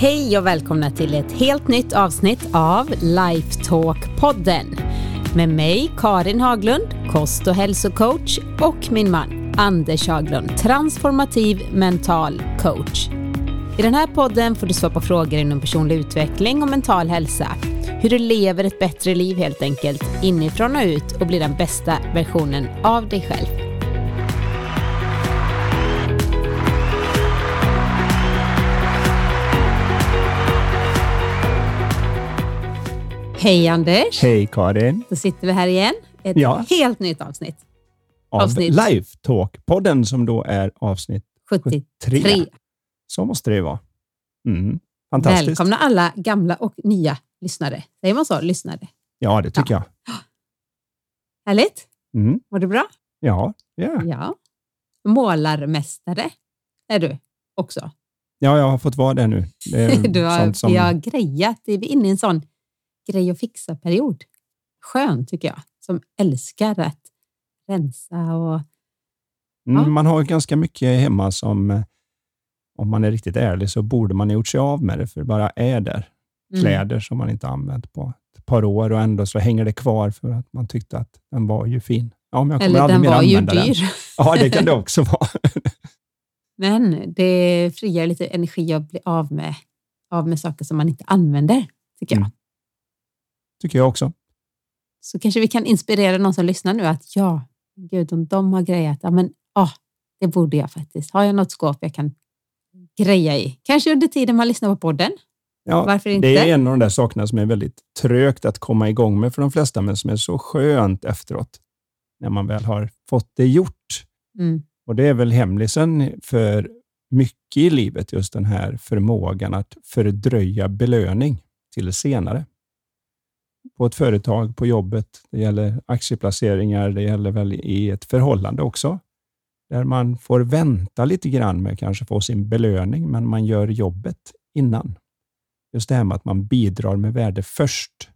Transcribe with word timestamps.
Hej 0.00 0.38
och 0.38 0.46
välkomna 0.46 0.90
till 0.90 1.14
ett 1.14 1.32
helt 1.32 1.68
nytt 1.68 1.92
avsnitt 1.92 2.48
av 2.52 2.88
Lifetalk-podden 2.88 4.80
med 5.34 5.48
mig 5.48 5.90
Karin 5.96 6.40
Haglund, 6.40 6.94
kost 7.12 7.46
och 7.46 7.54
hälsocoach 7.54 8.38
och 8.60 8.92
min 8.92 9.10
man 9.10 9.54
Anders 9.56 10.08
Haglund, 10.08 10.58
transformativ 10.58 11.62
mental 11.72 12.42
coach. 12.62 13.08
I 13.78 13.82
den 13.82 13.94
här 13.94 14.06
podden 14.06 14.54
får 14.54 14.66
du 14.66 14.74
svara 14.74 14.92
på 14.92 15.00
frågor 15.00 15.40
inom 15.40 15.60
personlig 15.60 15.96
utveckling 15.96 16.62
och 16.62 16.68
mental 16.68 17.08
hälsa. 17.08 17.48
Hur 18.00 18.10
du 18.10 18.18
lever 18.18 18.64
ett 18.64 18.78
bättre 18.78 19.14
liv 19.14 19.36
helt 19.36 19.62
enkelt, 19.62 20.04
inifrån 20.22 20.76
och 20.76 20.82
ut 20.82 21.12
och 21.20 21.26
blir 21.26 21.40
den 21.40 21.56
bästa 21.56 21.98
versionen 22.14 22.68
av 22.84 23.08
dig 23.08 23.26
själv. 23.28 23.67
Hej 33.38 33.68
Anders! 33.68 34.22
Hej 34.22 34.46
Karin! 34.46 35.04
Då 35.08 35.16
sitter 35.16 35.46
vi 35.46 35.52
här 35.52 35.66
igen. 35.68 35.94
Ett 36.22 36.36
Ja. 36.36 36.64
helt 36.70 36.98
nytt 36.98 37.20
avsnitt. 37.20 37.56
Av 38.28 38.40
Avsnitt. 38.42 38.74
Lifetalk-podden 38.74 40.04
som 40.04 40.26
då 40.26 40.44
är 40.44 40.72
avsnitt 40.74 41.24
73. 41.50 41.82
73. 42.04 42.46
Så 43.06 43.24
måste 43.24 43.50
det 43.50 43.56
ju 43.56 43.62
vara. 43.62 43.78
Mm. 44.48 44.80
Fantastiskt. 45.10 45.48
Välkomna 45.48 45.76
alla 45.76 46.12
gamla 46.16 46.54
och 46.56 46.74
nya 46.84 47.18
lyssnare. 47.40 47.84
Säger 48.00 48.14
man 48.14 48.24
så? 48.24 48.40
Lyssnare. 48.40 48.88
Ja, 49.18 49.42
det 49.42 49.50
tycker 49.50 49.82
Härligt? 51.46 51.88
jag. 52.12 52.22
Mm. 52.22 52.40
Var 52.48 52.58
det 52.58 52.66
bra? 52.66 52.86
Ja, 53.20 53.54
ja. 53.74 54.02
Ja. 54.04 54.34
Målarmästare 55.08 56.30
är 56.92 56.98
du 56.98 57.16
också. 57.56 57.90
ja, 58.38 58.58
jag 58.58 58.70
har 58.70 58.78
fått 58.78 58.96
vara 58.96 59.14
det 59.14 59.26
nu. 59.26 59.44
Det 59.72 59.84
är 59.84 60.08
Du 60.08 60.24
har, 60.24 60.52
som, 60.52 60.72
Vi 60.72 60.76
har 60.78 60.92
grejat. 60.92 61.60
Vi 61.64 61.74
är 61.74 61.84
inne 61.84 62.08
i 62.08 62.10
en 62.10 62.18
sån 62.18 62.42
grej 63.08 63.30
och 63.30 63.38
fixa-period. 63.38 64.24
Skön 64.80 65.26
tycker 65.26 65.48
jag, 65.48 65.60
som 65.80 66.00
älskar 66.20 66.80
att 66.80 67.00
rensa 67.68 68.34
och 68.34 68.60
mm, 69.68 69.82
ja. 69.82 69.88
Man 69.88 70.06
har 70.06 70.22
ganska 70.22 70.56
mycket 70.56 71.00
hemma 71.00 71.30
som, 71.32 71.70
eh, 71.70 71.82
om 72.78 72.90
man 72.90 73.04
är 73.04 73.10
riktigt 73.10 73.36
ärlig, 73.36 73.70
så 73.70 73.82
borde 73.82 74.14
man 74.14 74.28
ha 74.28 74.34
gjort 74.34 74.48
sig 74.48 74.60
av 74.60 74.82
med 74.82 74.98
det, 74.98 75.06
för 75.06 75.20
det 75.20 75.26
bara 75.26 75.50
är 75.50 75.80
där. 75.80 76.08
Mm. 76.52 76.62
Kläder 76.62 77.00
som 77.00 77.18
man 77.18 77.30
inte 77.30 77.48
använt 77.48 77.92
på 77.92 78.12
ett 78.38 78.46
par 78.46 78.64
år 78.64 78.92
och 78.92 79.00
ändå 79.00 79.26
så 79.26 79.38
hänger 79.38 79.64
det 79.64 79.72
kvar 79.72 80.10
för 80.10 80.30
att 80.30 80.52
man 80.52 80.68
tyckte 80.68 80.98
att 80.98 81.20
den 81.30 81.46
var 81.46 81.66
ju 81.66 81.80
fin. 81.80 82.14
Ja, 82.30 82.44
men 82.44 82.50
jag 82.50 82.60
kommer 82.60 82.70
Eller 82.70 82.80
aldrig 82.80 83.02
den 83.02 83.12
var 83.12 83.22
ju 83.22 83.40
dyr. 83.40 83.80
Den. 83.80 83.88
Ja, 84.16 84.36
det 84.36 84.50
kan 84.50 84.64
det 84.64 84.72
också 84.72 85.02
vara. 85.02 85.28
Men 86.58 87.12
det 87.12 87.72
frigör 87.76 88.06
lite 88.06 88.26
energi 88.26 88.72
att 88.72 88.90
bli 88.90 89.00
av 89.04 89.32
med, 89.32 89.54
av 90.10 90.28
med 90.28 90.40
saker 90.40 90.64
som 90.64 90.76
man 90.76 90.88
inte 90.88 91.04
använder, 91.06 91.66
tycker 92.00 92.16
jag. 92.16 92.20
Mm. 92.20 92.30
Tycker 93.60 93.78
jag 93.78 93.88
också. 93.88 94.12
Så 95.00 95.18
kanske 95.18 95.40
vi 95.40 95.48
kan 95.48 95.66
inspirera 95.66 96.18
någon 96.18 96.34
som 96.34 96.44
lyssnar 96.44 96.74
nu 96.74 96.86
att 96.86 97.16
ja, 97.16 97.48
gud, 97.76 98.12
om 98.12 98.26
de 98.26 98.52
har 98.52 98.62
grejat, 98.62 98.98
ja 99.02 99.10
men 99.10 99.30
ah, 99.54 99.70
det 100.20 100.26
borde 100.26 100.56
jag 100.56 100.70
faktiskt. 100.70 101.10
Har 101.10 101.24
jag 101.24 101.34
något 101.34 101.50
skåp 101.50 101.76
jag 101.80 101.94
kan 101.94 102.14
greja 102.98 103.38
i? 103.38 103.58
Kanske 103.62 103.92
under 103.92 104.06
tiden 104.06 104.36
man 104.36 104.48
lyssnar 104.48 104.68
på 104.68 104.76
podden. 104.76 105.12
Ja, 105.64 105.84
Varför 105.84 106.10
inte? 106.10 106.28
Det 106.28 106.38
är 106.38 106.54
en 106.54 106.66
av 106.66 106.72
de 106.72 106.78
där 106.78 106.88
sakerna 106.88 107.26
som 107.26 107.38
är 107.38 107.46
väldigt 107.46 107.80
trögt 108.00 108.44
att 108.44 108.58
komma 108.58 108.88
igång 108.88 109.20
med 109.20 109.34
för 109.34 109.42
de 109.42 109.50
flesta, 109.50 109.82
men 109.82 109.96
som 109.96 110.10
är 110.10 110.16
så 110.16 110.38
skönt 110.38 111.04
efteråt 111.04 111.60
när 112.20 112.30
man 112.30 112.46
väl 112.46 112.64
har 112.64 112.90
fått 113.08 113.30
det 113.36 113.46
gjort. 113.46 114.04
Mm. 114.38 114.62
Och 114.86 114.96
Det 114.96 115.06
är 115.06 115.14
väl 115.14 115.32
hemlisen 115.32 116.20
för 116.22 116.70
mycket 117.10 117.56
i 117.56 117.70
livet, 117.70 118.12
just 118.12 118.32
den 118.32 118.44
här 118.44 118.76
förmågan 118.76 119.54
att 119.54 119.76
fördröja 119.84 120.68
belöning 120.68 121.42
till 121.74 121.92
senare. 121.92 122.46
På 123.76 123.86
ett 123.86 123.94
företag, 123.94 124.56
på 124.56 124.66
jobbet, 124.66 125.08
det 125.30 125.38
gäller 125.40 125.80
aktieplaceringar, 125.86 126.90
det 126.90 127.02
gäller 127.02 127.30
väl 127.30 127.52
i 127.52 127.90
ett 127.90 128.04
förhållande 128.04 128.62
också, 128.62 128.98
där 129.70 129.84
man 129.84 130.18
får 130.18 130.40
vänta 130.40 131.04
lite 131.04 131.28
grann 131.30 131.62
med 131.62 131.78
kanske 131.78 132.04
få 132.04 132.20
sin 132.20 132.48
belöning, 132.48 133.10
men 133.10 133.28
man 133.28 133.44
gör 133.44 133.68
jobbet 133.68 134.32
innan. 134.54 134.98
Just 135.72 135.88
det 135.88 135.94
här 135.94 136.04
med 136.04 136.14
att 136.14 136.24
man 136.24 136.46
bidrar 136.46 136.96
med 136.96 137.14
värde 137.14 137.42
först. 137.42 138.10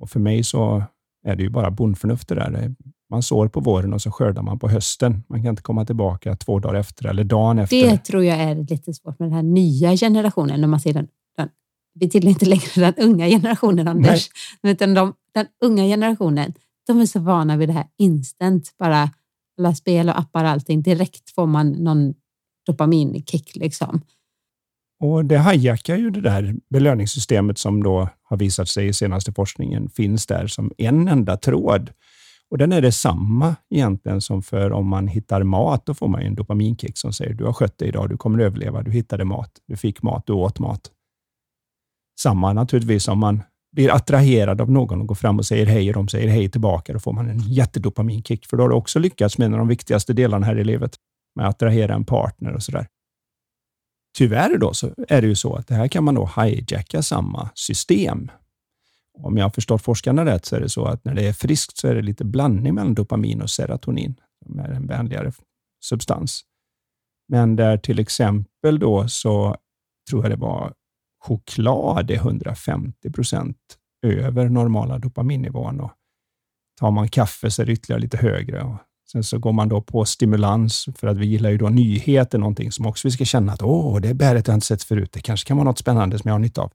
Och 0.00 0.10
För 0.10 0.20
mig 0.20 0.44
så 0.44 0.84
är 1.26 1.36
det 1.36 1.42
ju 1.42 1.50
bara 1.50 1.70
bondförnuft 1.70 2.28
det 2.28 2.34
där. 2.34 2.74
Man 3.10 3.22
sår 3.22 3.48
på 3.48 3.60
våren 3.60 3.92
och 3.92 4.02
så 4.02 4.10
skördar 4.10 4.42
man 4.42 4.58
på 4.58 4.68
hösten. 4.68 5.22
Man 5.28 5.42
kan 5.42 5.50
inte 5.50 5.62
komma 5.62 5.84
tillbaka 5.84 6.36
två 6.36 6.58
dagar 6.58 6.80
efter 6.80 7.06
eller 7.06 7.24
dagen 7.24 7.58
efter. 7.58 7.90
Det 7.90 7.98
tror 7.98 8.24
jag 8.24 8.38
är 8.38 8.54
lite 8.54 8.94
svårt 8.94 9.18
med 9.18 9.28
den 9.28 9.34
här 9.34 9.42
nya 9.42 9.96
generationen, 9.96 10.60
när 10.60 10.68
man 10.68 10.80
ser 10.80 10.92
den, 10.92 11.08
vi 11.94 12.10
tillhör 12.10 12.30
inte 12.30 12.46
längre 12.46 12.70
den 12.74 12.94
unga 12.94 13.28
generationen, 13.28 13.88
Anders, 13.88 14.30
utan 14.62 14.94
de, 14.94 15.14
den 15.34 15.46
unga 15.64 15.84
generationen, 15.84 16.54
de 16.86 17.00
är 17.00 17.06
så 17.06 17.20
vana 17.20 17.56
vid 17.56 17.68
det 17.68 17.72
här 17.72 17.86
instant, 17.98 18.74
bara 18.78 19.10
alla 19.58 19.74
spel 19.74 20.08
och 20.08 20.18
appar 20.18 20.44
och 20.44 20.50
allting, 20.50 20.82
direkt 20.82 21.30
får 21.30 21.46
man 21.46 21.70
någon 21.70 22.14
dopaminkick 22.66 23.56
liksom. 23.56 24.00
Och 25.00 25.24
Det 25.24 25.38
hijackar 25.38 25.96
ju 25.96 26.10
det 26.10 26.20
där 26.20 26.54
belöningssystemet 26.70 27.58
som 27.58 27.82
då 27.82 28.08
har 28.22 28.36
visat 28.36 28.68
sig 28.68 28.86
i 28.86 28.92
senaste 28.92 29.32
forskningen 29.32 29.88
finns 29.88 30.26
där 30.26 30.46
som 30.46 30.72
en 30.78 31.08
enda 31.08 31.36
tråd. 31.36 31.90
Och 32.50 32.58
Den 32.58 32.72
är 32.72 32.80
detsamma 32.80 33.56
egentligen 33.70 34.20
som 34.20 34.42
för 34.42 34.72
om 34.72 34.88
man 34.88 35.08
hittar 35.08 35.42
mat. 35.42 35.86
Då 35.86 35.94
får 35.94 36.08
man 36.08 36.22
en 36.22 36.34
dopaminkick 36.34 36.98
som 36.98 37.12
säger 37.12 37.34
du 37.34 37.44
har 37.44 37.52
skött 37.52 37.78
dig 37.78 37.88
idag, 37.88 38.08
du 38.08 38.16
kommer 38.16 38.38
överleva, 38.38 38.82
du 38.82 38.90
hittade 38.90 39.24
mat, 39.24 39.50
du 39.66 39.76
fick 39.76 40.02
mat, 40.02 40.26
du 40.26 40.32
åt 40.32 40.58
mat. 40.58 40.90
Samma 42.22 42.52
naturligtvis 42.52 43.08
om 43.08 43.18
man 43.18 43.42
blir 43.72 43.94
attraherad 43.94 44.60
av 44.60 44.70
någon 44.70 45.00
och 45.00 45.06
går 45.06 45.14
fram 45.14 45.38
och 45.38 45.46
säger 45.46 45.66
hej 45.66 45.88
och 45.88 45.94
de 45.94 46.08
säger 46.08 46.28
hej 46.28 46.48
tillbaka, 46.48 46.92
då 46.92 46.98
får 46.98 47.12
man 47.12 47.28
en 47.28 47.40
jättedopaminkick. 47.40 48.46
För 48.46 48.56
då 48.56 48.62
har 48.62 48.68
du 48.68 48.74
också 48.74 48.98
lyckats 48.98 49.38
med 49.38 49.46
en 49.46 49.52
av 49.52 49.58
de 49.58 49.68
viktigaste 49.68 50.12
delarna 50.12 50.46
här 50.46 50.58
i 50.58 50.64
livet, 50.64 50.96
med 51.34 51.48
att 51.48 51.54
attrahera 51.54 51.94
en 51.94 52.04
partner 52.04 52.52
och 52.52 52.62
sådär. 52.62 52.86
Tyvärr 54.18 54.58
då 54.58 54.74
så 54.74 54.94
är 55.08 55.22
det 55.22 55.28
ju 55.28 55.34
så 55.34 55.54
att 55.54 55.66
det 55.66 55.74
här 55.74 55.88
kan 55.88 56.04
man 56.04 56.14
då 56.14 56.30
hijacka 56.36 57.02
samma 57.02 57.50
system. 57.54 58.30
Om 59.18 59.36
jag 59.36 59.44
har 59.44 59.50
förstått 59.50 59.82
forskarna 59.82 60.24
rätt 60.24 60.44
så 60.44 60.56
är 60.56 60.60
det 60.60 60.68
så 60.68 60.84
att 60.84 61.04
när 61.04 61.14
det 61.14 61.28
är 61.28 61.32
friskt 61.32 61.76
så 61.76 61.88
är 61.88 61.94
det 61.94 62.02
lite 62.02 62.24
blandning 62.24 62.74
mellan 62.74 62.94
dopamin 62.94 63.42
och 63.42 63.50
serotonin, 63.50 64.20
som 64.44 64.58
är 64.58 64.68
en 64.68 64.86
vänligare 64.86 65.32
substans. 65.84 66.42
Men 67.28 67.56
där 67.56 67.78
till 67.78 67.98
exempel 67.98 68.78
då 68.78 69.08
så 69.08 69.56
tror 70.10 70.24
jag 70.24 70.32
det 70.32 70.36
var 70.36 70.72
choklad 71.22 72.10
är 72.10 72.14
150 72.14 73.10
procent 73.10 73.56
över 74.06 74.48
normala 74.48 74.98
dopaminnivån. 74.98 75.80
Och 75.80 75.90
tar 76.80 76.90
man 76.90 77.08
kaffe 77.08 77.50
så 77.50 77.62
är 77.62 77.66
det 77.66 77.72
ytterligare 77.72 78.00
lite 78.00 78.16
högre. 78.16 78.62
Och 78.62 78.76
sen 79.12 79.24
så 79.24 79.38
går 79.38 79.52
man 79.52 79.68
då 79.68 79.80
på 79.80 80.04
stimulans, 80.04 80.88
för 80.96 81.06
att 81.06 81.16
vi 81.16 81.26
gillar 81.26 81.50
ju 81.50 81.58
då 81.58 81.68
nyheter, 81.68 82.38
någonting 82.38 82.72
som 82.72 82.86
också 82.86 83.08
vi 83.08 83.12
ska 83.12 83.24
känna 83.24 83.52
att 83.52 83.62
åh, 83.62 84.00
det 84.00 84.14
bäret 84.14 84.46
har 84.46 84.52
jag 84.52 84.56
inte 84.56 84.66
sett 84.66 84.82
förut. 84.82 85.12
Det 85.12 85.20
kanske 85.20 85.48
kan 85.48 85.56
vara 85.56 85.64
något 85.64 85.78
spännande 85.78 86.18
som 86.18 86.28
jag 86.28 86.34
har 86.34 86.38
nytta 86.38 86.62
av. 86.62 86.72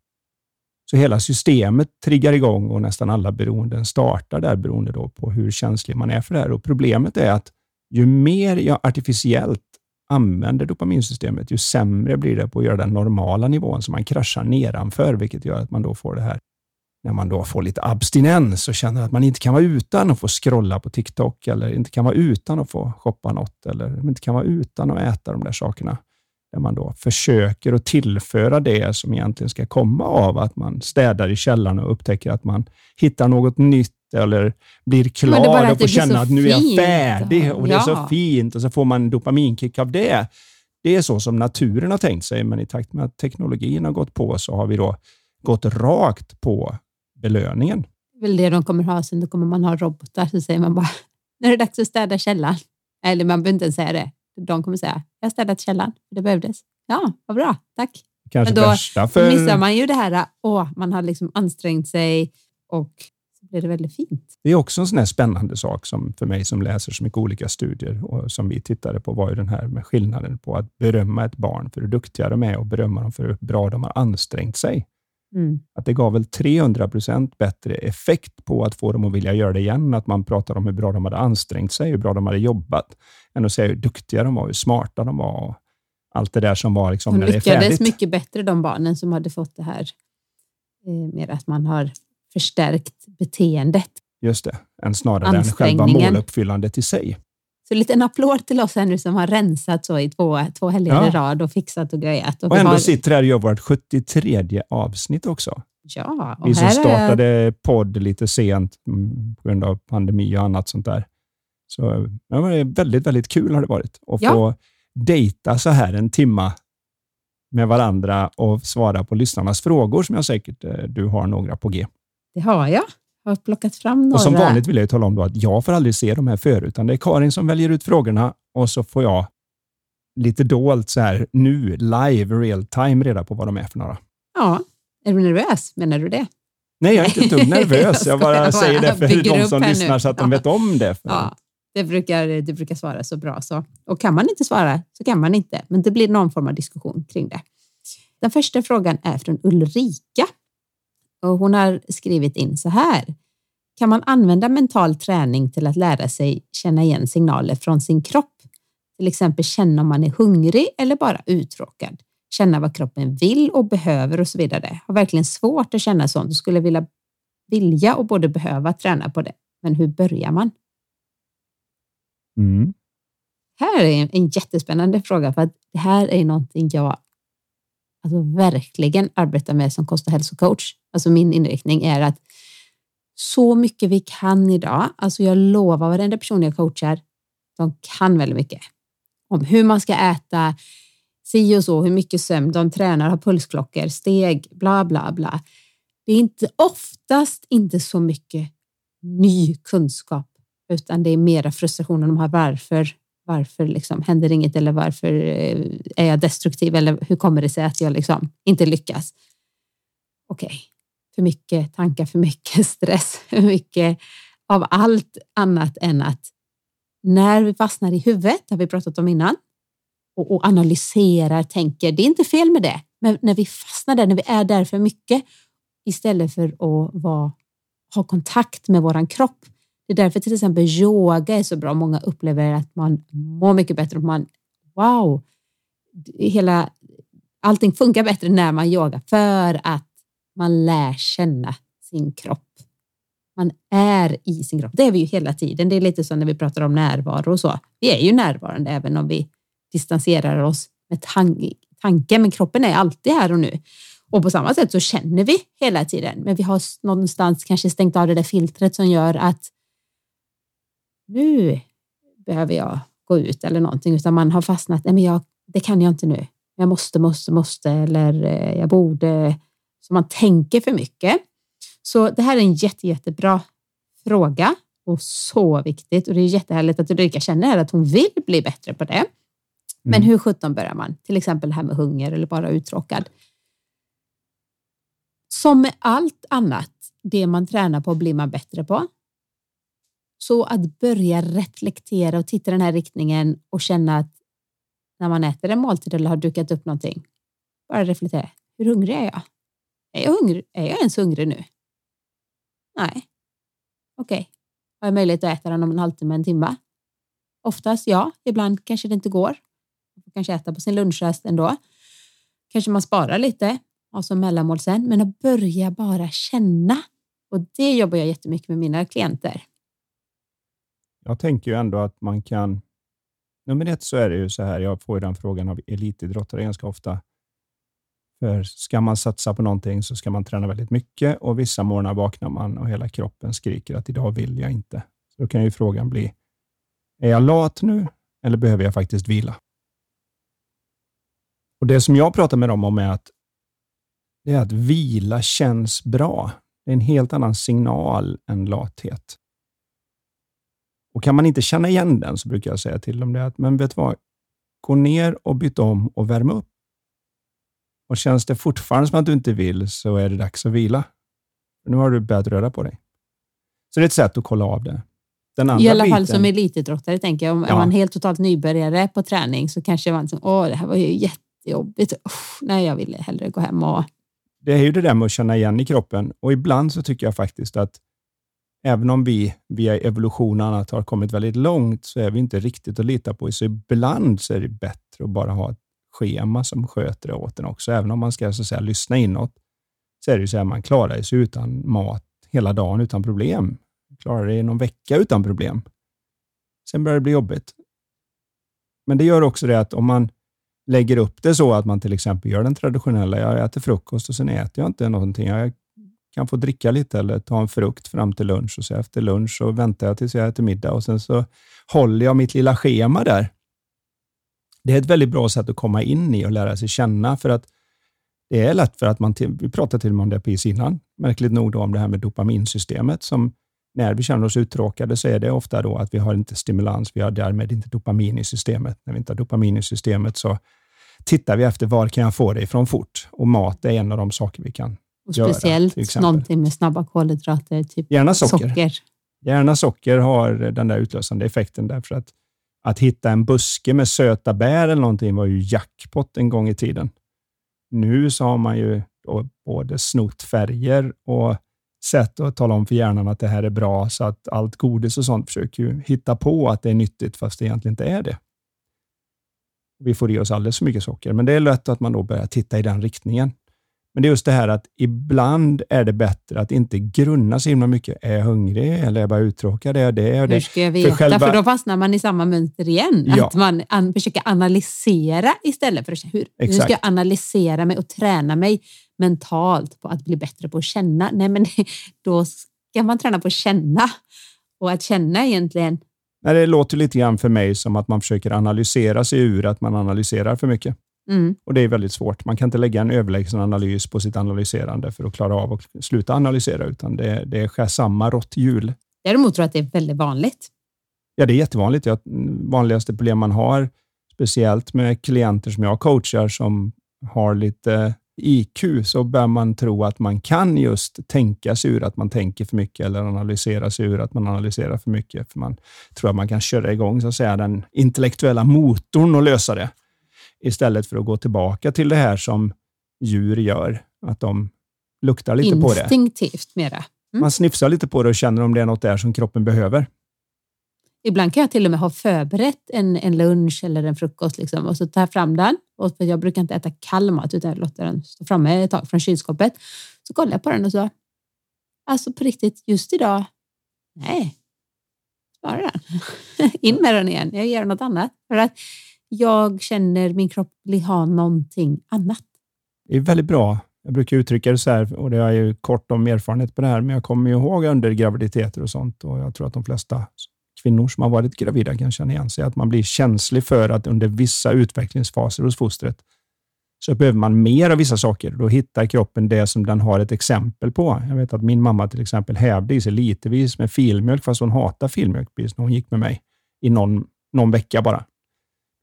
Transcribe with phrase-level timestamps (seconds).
[0.91, 5.51] Så hela systemet triggar igång och nästan alla beroenden startar där beroende då på hur
[5.51, 6.51] känslig man är för det här.
[6.51, 7.51] Och Problemet är att
[7.93, 9.61] ju mer jag artificiellt
[10.09, 14.43] använder dopaminsystemet, ju sämre blir det på att göra den normala nivån, så man kraschar
[14.43, 16.39] nedanför, vilket gör att man då får det här
[17.07, 20.19] när man då får lite abstinens och känner att man inte kan vara utan att
[20.19, 24.21] få scrolla på TikTok eller inte kan vara utan att få shoppa något eller inte
[24.21, 25.97] kan vara utan att äta de där sakerna.
[26.51, 31.29] Där man då försöker att tillföra det som egentligen ska komma av att man städar
[31.29, 32.65] i källaren och upptäcker att man
[33.01, 34.53] hittar något nytt eller
[34.85, 38.07] blir klar att och får känna att nu är jag färdig och det är så
[38.07, 40.27] fint och så får man dopaminkick av det.
[40.83, 43.91] Det är så som naturen har tänkt sig, men i takt med att teknologin har
[43.91, 44.95] gått på så har vi då
[45.43, 46.75] gått rakt på
[47.21, 47.85] belöningen.
[48.13, 50.59] Det är väl det de kommer ha sen, då kommer man ha robotar, så säger
[50.59, 50.89] man bara,
[51.39, 52.57] nu är det dags att städa källaren.
[53.05, 54.11] Eller man behöver inte ens säga det.
[54.41, 56.61] De kommer säga, jag har städat källaren, det behövdes.
[56.87, 58.03] Ja, vad bra, tack.
[58.29, 59.31] Kanske Men då för...
[59.31, 62.31] missar man ju det här, åh, man har liksom ansträngt sig
[62.69, 62.91] och
[63.57, 64.39] blir det väldigt fint.
[64.43, 67.17] Det är också en sån här spännande sak som för mig som läser så mycket
[67.17, 70.77] olika studier och som vi tittade på var ju den här med skillnaden på att
[70.77, 73.83] berömma ett barn för hur duktiga de är och berömma dem för hur bra de
[73.83, 74.87] har ansträngt sig.
[75.35, 75.59] Mm.
[75.75, 79.53] Att det gav väl 300 procent bättre effekt på att få dem att vilja göra
[79.53, 82.27] det igen, att man pratar om hur bra de hade ansträngt sig, hur bra de
[82.27, 82.97] hade jobbat,
[83.35, 85.55] än att säga hur duktiga de var, hur smarta de var och
[86.13, 87.79] allt det där som var liksom De när det är lyckades färdigt.
[87.79, 89.89] mycket bättre, de barnen som hade fått det här
[90.87, 91.91] eh, med att man har
[92.39, 93.89] förstärkt beteendet.
[94.21, 97.17] Just det, än snarare än själva måluppfyllandet i sig.
[97.67, 100.69] Så en liten applåd till oss här nu som har rensat så i två, två
[100.69, 101.07] helger Ja.
[101.07, 102.43] i rad och fixat och grejat.
[102.43, 105.61] Och vi ändå har, sitter här och gör vårt 73 avsnitt också.
[105.95, 110.37] ja, och Vi som här är- startade podd lite sent mm, på grund av pandemi
[110.37, 111.05] och annat sånt där.
[111.67, 111.81] Så
[112.29, 114.31] det var väldigt, väldigt kul har det varit att Ja.
[114.31, 114.53] få
[114.95, 116.51] dejta så här en timma
[117.51, 121.69] med varandra och svara på lyssnarnas frågor som jag säkert eh, du har några på
[121.69, 121.85] G.
[122.37, 122.83] Det har jag.
[123.23, 124.13] Jag har plockat fram några.
[124.15, 126.37] Och som vanligt vill jag tala om då att jag får aldrig se de här
[126.37, 129.27] förut, utan det är Karin som väljer ut frågorna och så får jag
[130.19, 133.97] lite dolt så här nu, live, real time, reda på vad de är för några.
[134.37, 134.59] Ja.
[135.05, 135.73] Är du nervös?
[135.75, 136.25] Menar du det?
[136.79, 138.05] Nej, jag är inte ett dugg nervös.
[138.05, 139.79] Jag Jag bara säger det för de som här nu.
[139.79, 140.37] lyssnar så att de Ja.
[140.37, 140.95] vet om det.
[141.03, 141.35] Ja,
[141.73, 143.41] det brukar, det brukar svara så bra.
[143.41, 143.63] Så.
[143.85, 146.53] Och kan man inte svara så kan man inte, men det blir någon form av
[146.55, 147.41] diskussion kring det.
[148.21, 150.25] Den första frågan är från Ulrika.
[151.21, 153.15] Och hon har skrivit in så här.
[153.77, 158.33] Kan man använda mental träning till att lära sig känna igen signaler från sin kropp?
[158.97, 162.01] Till exempel känna om man är hungrig eller bara uttråkad.
[162.29, 164.81] Känna vad kroppen vill och behöver och så vidare.
[164.87, 166.85] Har verkligen svårt att känna sånt och skulle vilja,
[167.47, 169.33] vilja och både behöva träna på det.
[169.61, 170.51] Men hur börjar man?
[172.37, 172.73] Mm.
[173.59, 176.97] här är en, jättespännande fråga för att det här är någonting jag
[178.03, 180.75] alltså verkligen arbetar med som kost och hälsocoach.
[180.93, 182.17] Alltså min inriktning är att
[183.15, 187.01] så mycket vi kan idag, alltså jag lovar varenda person jag coachar,
[187.57, 188.61] de kan väldigt mycket
[189.29, 190.55] om hur man ska äta,
[191.23, 195.41] si och så, hur mycket sömn, de tränar, har pulsklockor, steg, bla bla bla.
[196.05, 198.49] Det är inte oftast inte så mycket
[199.01, 200.27] ny kunskap,
[200.69, 202.27] utan det är mera frustrationen de har.
[202.27, 202.95] Varför,
[203.27, 205.65] varför liksom händer inget eller varför eh,
[205.95, 209.13] är jag destruktiv eller hur kommer det sig att jag liksom inte lyckas?
[210.29, 210.61] Okej,
[211.15, 213.99] för mycket tankar, för mycket stress, för mycket
[214.47, 216.21] av allt annat än att
[217.03, 219.35] när vi fastnar i huvudet, har vi pratat om innan,
[220.17, 224.07] och, och analyserar, tänker, det är inte fel med det, men när vi fastnar där,
[224.07, 225.25] när vi är där för mycket,
[225.85, 227.31] istället för att vara,
[227.95, 229.45] ha kontakt med våran kropp.
[229.87, 231.73] Det är därför till exempel yoga är så bra.
[231.73, 233.99] Många upplever att man mår mycket bättre.
[233.99, 234.25] Man,
[234.75, 235.21] wow,
[236.19, 236.69] hela,
[237.41, 239.87] allting funkar bättre när man yogar för att
[240.35, 242.43] man lär känna sin kropp.
[243.35, 244.71] Man är i sin kropp.
[244.73, 245.69] Det är vi ju hela tiden.
[245.69, 247.59] Det är lite som när vi pratar om närvaro och så.
[247.79, 249.27] Vi är ju närvarande även om vi
[249.71, 251.51] distanserar oss med tan
[251.81, 253.59] tanken, men kroppen är alltid här och nu.
[254.11, 257.95] Och på samma sätt så känner vi hela tiden, men vi har någonstans kanske stängt
[257.95, 259.49] av det där filtret som gör att
[261.07, 261.61] nu
[262.25, 265.81] behöver jag gå ut eller någonting, utan man har fastnat, nej men jag, det kan
[265.81, 266.27] jag inte nu.
[266.55, 269.35] Jag måste, måste, måste eller eh, jag borde.
[269.81, 271.17] Så man tänker för mycket.
[271.81, 273.41] Så det här är en jätte, jättebra
[274.03, 278.09] fråga och så viktigt och det är jättehärligt att Ulrika känner här att hon vill
[278.25, 279.05] bli bättre på det.
[279.83, 280.07] Men Mm.
[280.07, 280.95] hur sjutton börjar man?
[281.03, 283.09] Till exempel det här med hunger eller bara uttråkad.
[285.33, 286.71] Som med allt annat,
[287.03, 288.87] det man tränar på blir man bättre på.
[290.17, 294.13] Så att börja reflektera och titta i den här riktningen och känna att
[294.99, 297.07] när man äter en måltid eller har dukat upp någonting,
[297.69, 298.29] bara reflektera.
[298.57, 299.21] Hur hungrig är jag?
[299.93, 300.45] Är jag, hungrig?
[300.53, 301.43] Är jag ens hungrig nu?
[302.77, 303.05] Nej.
[304.01, 304.29] Okej.
[304.81, 306.55] Har jag möjlighet att äta den om en halvtimme, en timme?
[307.43, 309.37] Oftast ja, ibland kanske det inte går.
[309.95, 311.55] Man får kanske äta på sin lunchrast ändå.
[312.47, 313.57] Kanske man sparar lite,
[313.91, 316.83] har som mellanmål sen, men att börja bara känna.
[317.31, 319.43] Och det jobbar jag jättemycket med mina klienter.
[321.07, 322.61] Jag tänker ju ändå att man kan...
[323.45, 326.43] Nummer ett så är det ju så här, jag får ju den frågan av elitidrottare
[326.43, 327.01] ganska ofta.
[328.19, 331.93] För ska man satsa på någonting så ska man träna väldigt mycket och vissa morgnar
[331.93, 334.83] vaknar man och hela kroppen skriker att idag vill jag inte.
[335.15, 336.13] Så då kan ju frågan bli,
[337.01, 337.87] är jag lat nu
[338.25, 339.35] eller behöver jag faktiskt vila?
[341.61, 343.11] Och Det som jag pratar med dem om är att,
[344.23, 346.31] det är att vila känns bra.
[346.65, 349.17] Det är en helt annan signal än lathet.
[350.97, 353.37] Och Kan man inte känna igen den så brukar jag säga till dem det att,
[353.37, 353.95] men vet du vad?
[354.61, 356.47] Gå ner och byt om och värm upp.
[357.89, 360.83] Och Känns det fortfarande som att du inte vill så är det dags att vila.
[361.65, 362.79] Nu har du börjat röra på dig.
[363.73, 364.81] Så det är ett sätt att kolla av det.
[365.59, 367.35] I alla biten, fall som elitidrottare, tänker jag.
[367.35, 367.55] Om ja.
[367.55, 370.75] man är helt totalt nybörjare på träning så kanske man som, åh, det här var
[370.75, 371.93] ju jättejobbigt.
[371.93, 373.83] Uff, nej, jag ville hellre gå hem och...
[374.41, 377.07] Det är ju det där med att känna igen i kroppen och ibland så tycker
[377.07, 377.81] jag faktiskt att
[378.67, 382.39] även om vi via evolution och annat har kommit väldigt långt, så är vi inte
[382.39, 383.31] riktigt att lita på.
[383.31, 385.59] Så ibland så är det bättre att bara ha ett
[385.91, 387.71] schema som sköter det åt en också.
[387.71, 389.31] Även om man ska så att säga, lyssna inåt,
[390.05, 393.57] så är det ju så att man klarar sig utan mat hela dagen utan problem.
[393.99, 395.61] Klarar det i någon vecka utan problem.
[396.71, 397.51] Sen börjar det bli jobbigt.
[398.87, 400.09] Men det gör också det att om man
[400.67, 404.15] lägger upp det så att man till exempel gör den traditionella, jag äter frukost och
[404.15, 405.27] sen äter jag inte någonting.
[405.27, 405.53] Jag
[406.17, 409.37] kan få dricka lite eller ta en frukt fram till lunch och så efter lunch
[409.37, 411.25] så väntar jag tills jag äter middag och sen så
[411.73, 413.29] håller jag mitt lilla schema där.
[414.63, 417.29] Det är ett väldigt bra sätt att komma in i och lära sig känna för
[417.29, 417.47] att
[418.29, 420.79] det är lätt för att man, vi pratade till och med om det precis innan,
[420.97, 423.33] märkligt nog då om det här med dopaminsystemet som
[423.73, 426.91] när vi känner oss uttråkade så är det ofta då att vi har inte stimulans,
[426.93, 428.79] vi har därmed inte dopamin i systemet.
[428.85, 430.37] När vi inte har dopamin i systemet så
[431.05, 433.97] tittar vi efter var kan jag få det ifrån fort och mat är en av
[433.97, 438.49] de saker vi kan och speciellt göra, någonting med snabba kolhydrater, typ Gärna socker.
[438.49, 438.73] socker.
[439.25, 442.13] Gärna socker har den där utlösande effekten därför att
[442.63, 446.55] att hitta en buske med söta bär eller någonting var ju jackpot en gång i
[446.55, 446.89] tiden.
[447.71, 448.81] Nu så har man ju
[449.45, 451.35] både snott färger och
[451.85, 454.97] sätt att tala om för hjärnan att det här är bra, så att allt godis
[454.97, 458.03] och sånt försöker ju hitta på att det är nyttigt, fast det egentligen inte är
[458.03, 458.17] det.
[459.79, 462.03] Vi får i oss alldeles för mycket socker, men det är lätt att man då
[462.03, 463.31] börjar titta i den riktningen.
[463.97, 467.49] Men det är just det här att ibland är det bättre att inte grunna så
[467.49, 467.97] himla mycket.
[468.01, 469.77] Är jag hungrig eller är jag bara uttråkad?
[469.77, 470.33] Är det, är det?
[470.33, 470.89] Hur ska jag veta?
[470.89, 471.19] För, själva...
[471.19, 473.05] för då fastnar man i samma mönster igen.
[473.17, 473.27] Ja.
[473.27, 477.89] Att man an försöker analysera istället för att hur, hur ska jag analysera mig och
[477.89, 478.61] träna mig
[478.99, 481.09] mentalt på att bli bättre på att känna?
[481.13, 481.45] Nej, men
[482.03, 483.89] då ska man träna på att känna.
[484.59, 485.77] Och att känna egentligen...
[486.25, 489.61] Nej, det låter lite grann för mig som att man försöker analysera sig ur att
[489.61, 490.77] man analyserar för mycket.
[491.09, 491.35] Mm.
[491.45, 492.25] Och Det är väldigt svårt.
[492.25, 495.85] Man kan inte lägga en överlägsen analys på sitt analyserande för att klara av att
[495.85, 498.73] sluta analysera, utan det, det är samma råtthjul.
[499.03, 500.47] Däremot tror jag att det är väldigt vanligt.
[501.15, 501.83] Ja, det är jättevanligt.
[501.83, 502.01] Det
[502.49, 503.69] vanligaste problem man har,
[504.13, 506.71] speciellt med klienter som jag coachar som
[507.05, 511.97] har lite IQ, så bör man tro att man kan just tänka sig ur att
[511.97, 515.31] man tänker för mycket eller analysera sig ur att man analyserar för mycket.
[515.31, 515.57] För Man
[515.95, 519.69] tror att man kan köra igång så att säga, den intellektuella motorn och lösa det
[520.43, 522.53] istället för att gå tillbaka till det här som
[523.03, 524.49] djur gör, att de
[525.01, 525.81] luktar lite på det.
[525.81, 526.85] Instinktivt mera.
[527.13, 527.21] Mm.
[527.21, 529.87] Man snifsar lite på det och känner om det är något där som kroppen behöver.
[531.03, 534.65] Ibland kan jag till och med ha förberett en, en lunch eller en frukost liksom,
[534.65, 535.57] och så tar jag fram den.
[535.77, 538.89] Och jag brukar inte äta kall mat utan jag låter den stå framme ett tag
[538.89, 539.53] från kylskåpet.
[540.03, 540.89] Så kollar jag på den och så,
[541.85, 543.23] alltså på riktigt, just idag,
[543.95, 544.35] nej,
[545.37, 545.99] spara den.
[546.61, 548.11] In med den igen, jag gör något annat.
[548.27, 548.51] För att
[549.09, 552.23] jag känner min kropp vill ha någonting annat.
[552.89, 553.59] Det är väldigt bra.
[553.83, 556.67] Jag brukar uttrycka det så här, och det är ju kort om erfarenhet på det
[556.67, 559.63] här, men jag kommer ju ihåg under graviditeter och sånt och jag tror att de
[559.63, 560.07] flesta
[560.63, 563.87] kvinnor som har varit gravida kan känna igen sig, att man blir känslig för att
[563.87, 565.97] under vissa utvecklingsfaser hos fostret
[566.85, 568.31] så behöver man mer av vissa saker.
[568.31, 571.03] Då hittar kroppen det som den har ett exempel på.
[571.09, 574.51] Jag vet att min mamma till exempel hävde i sig litervis med filmjölk, fast hon
[574.51, 576.21] hatar filmjölk när hon gick med mig
[576.61, 578.05] i någon, någon vecka bara.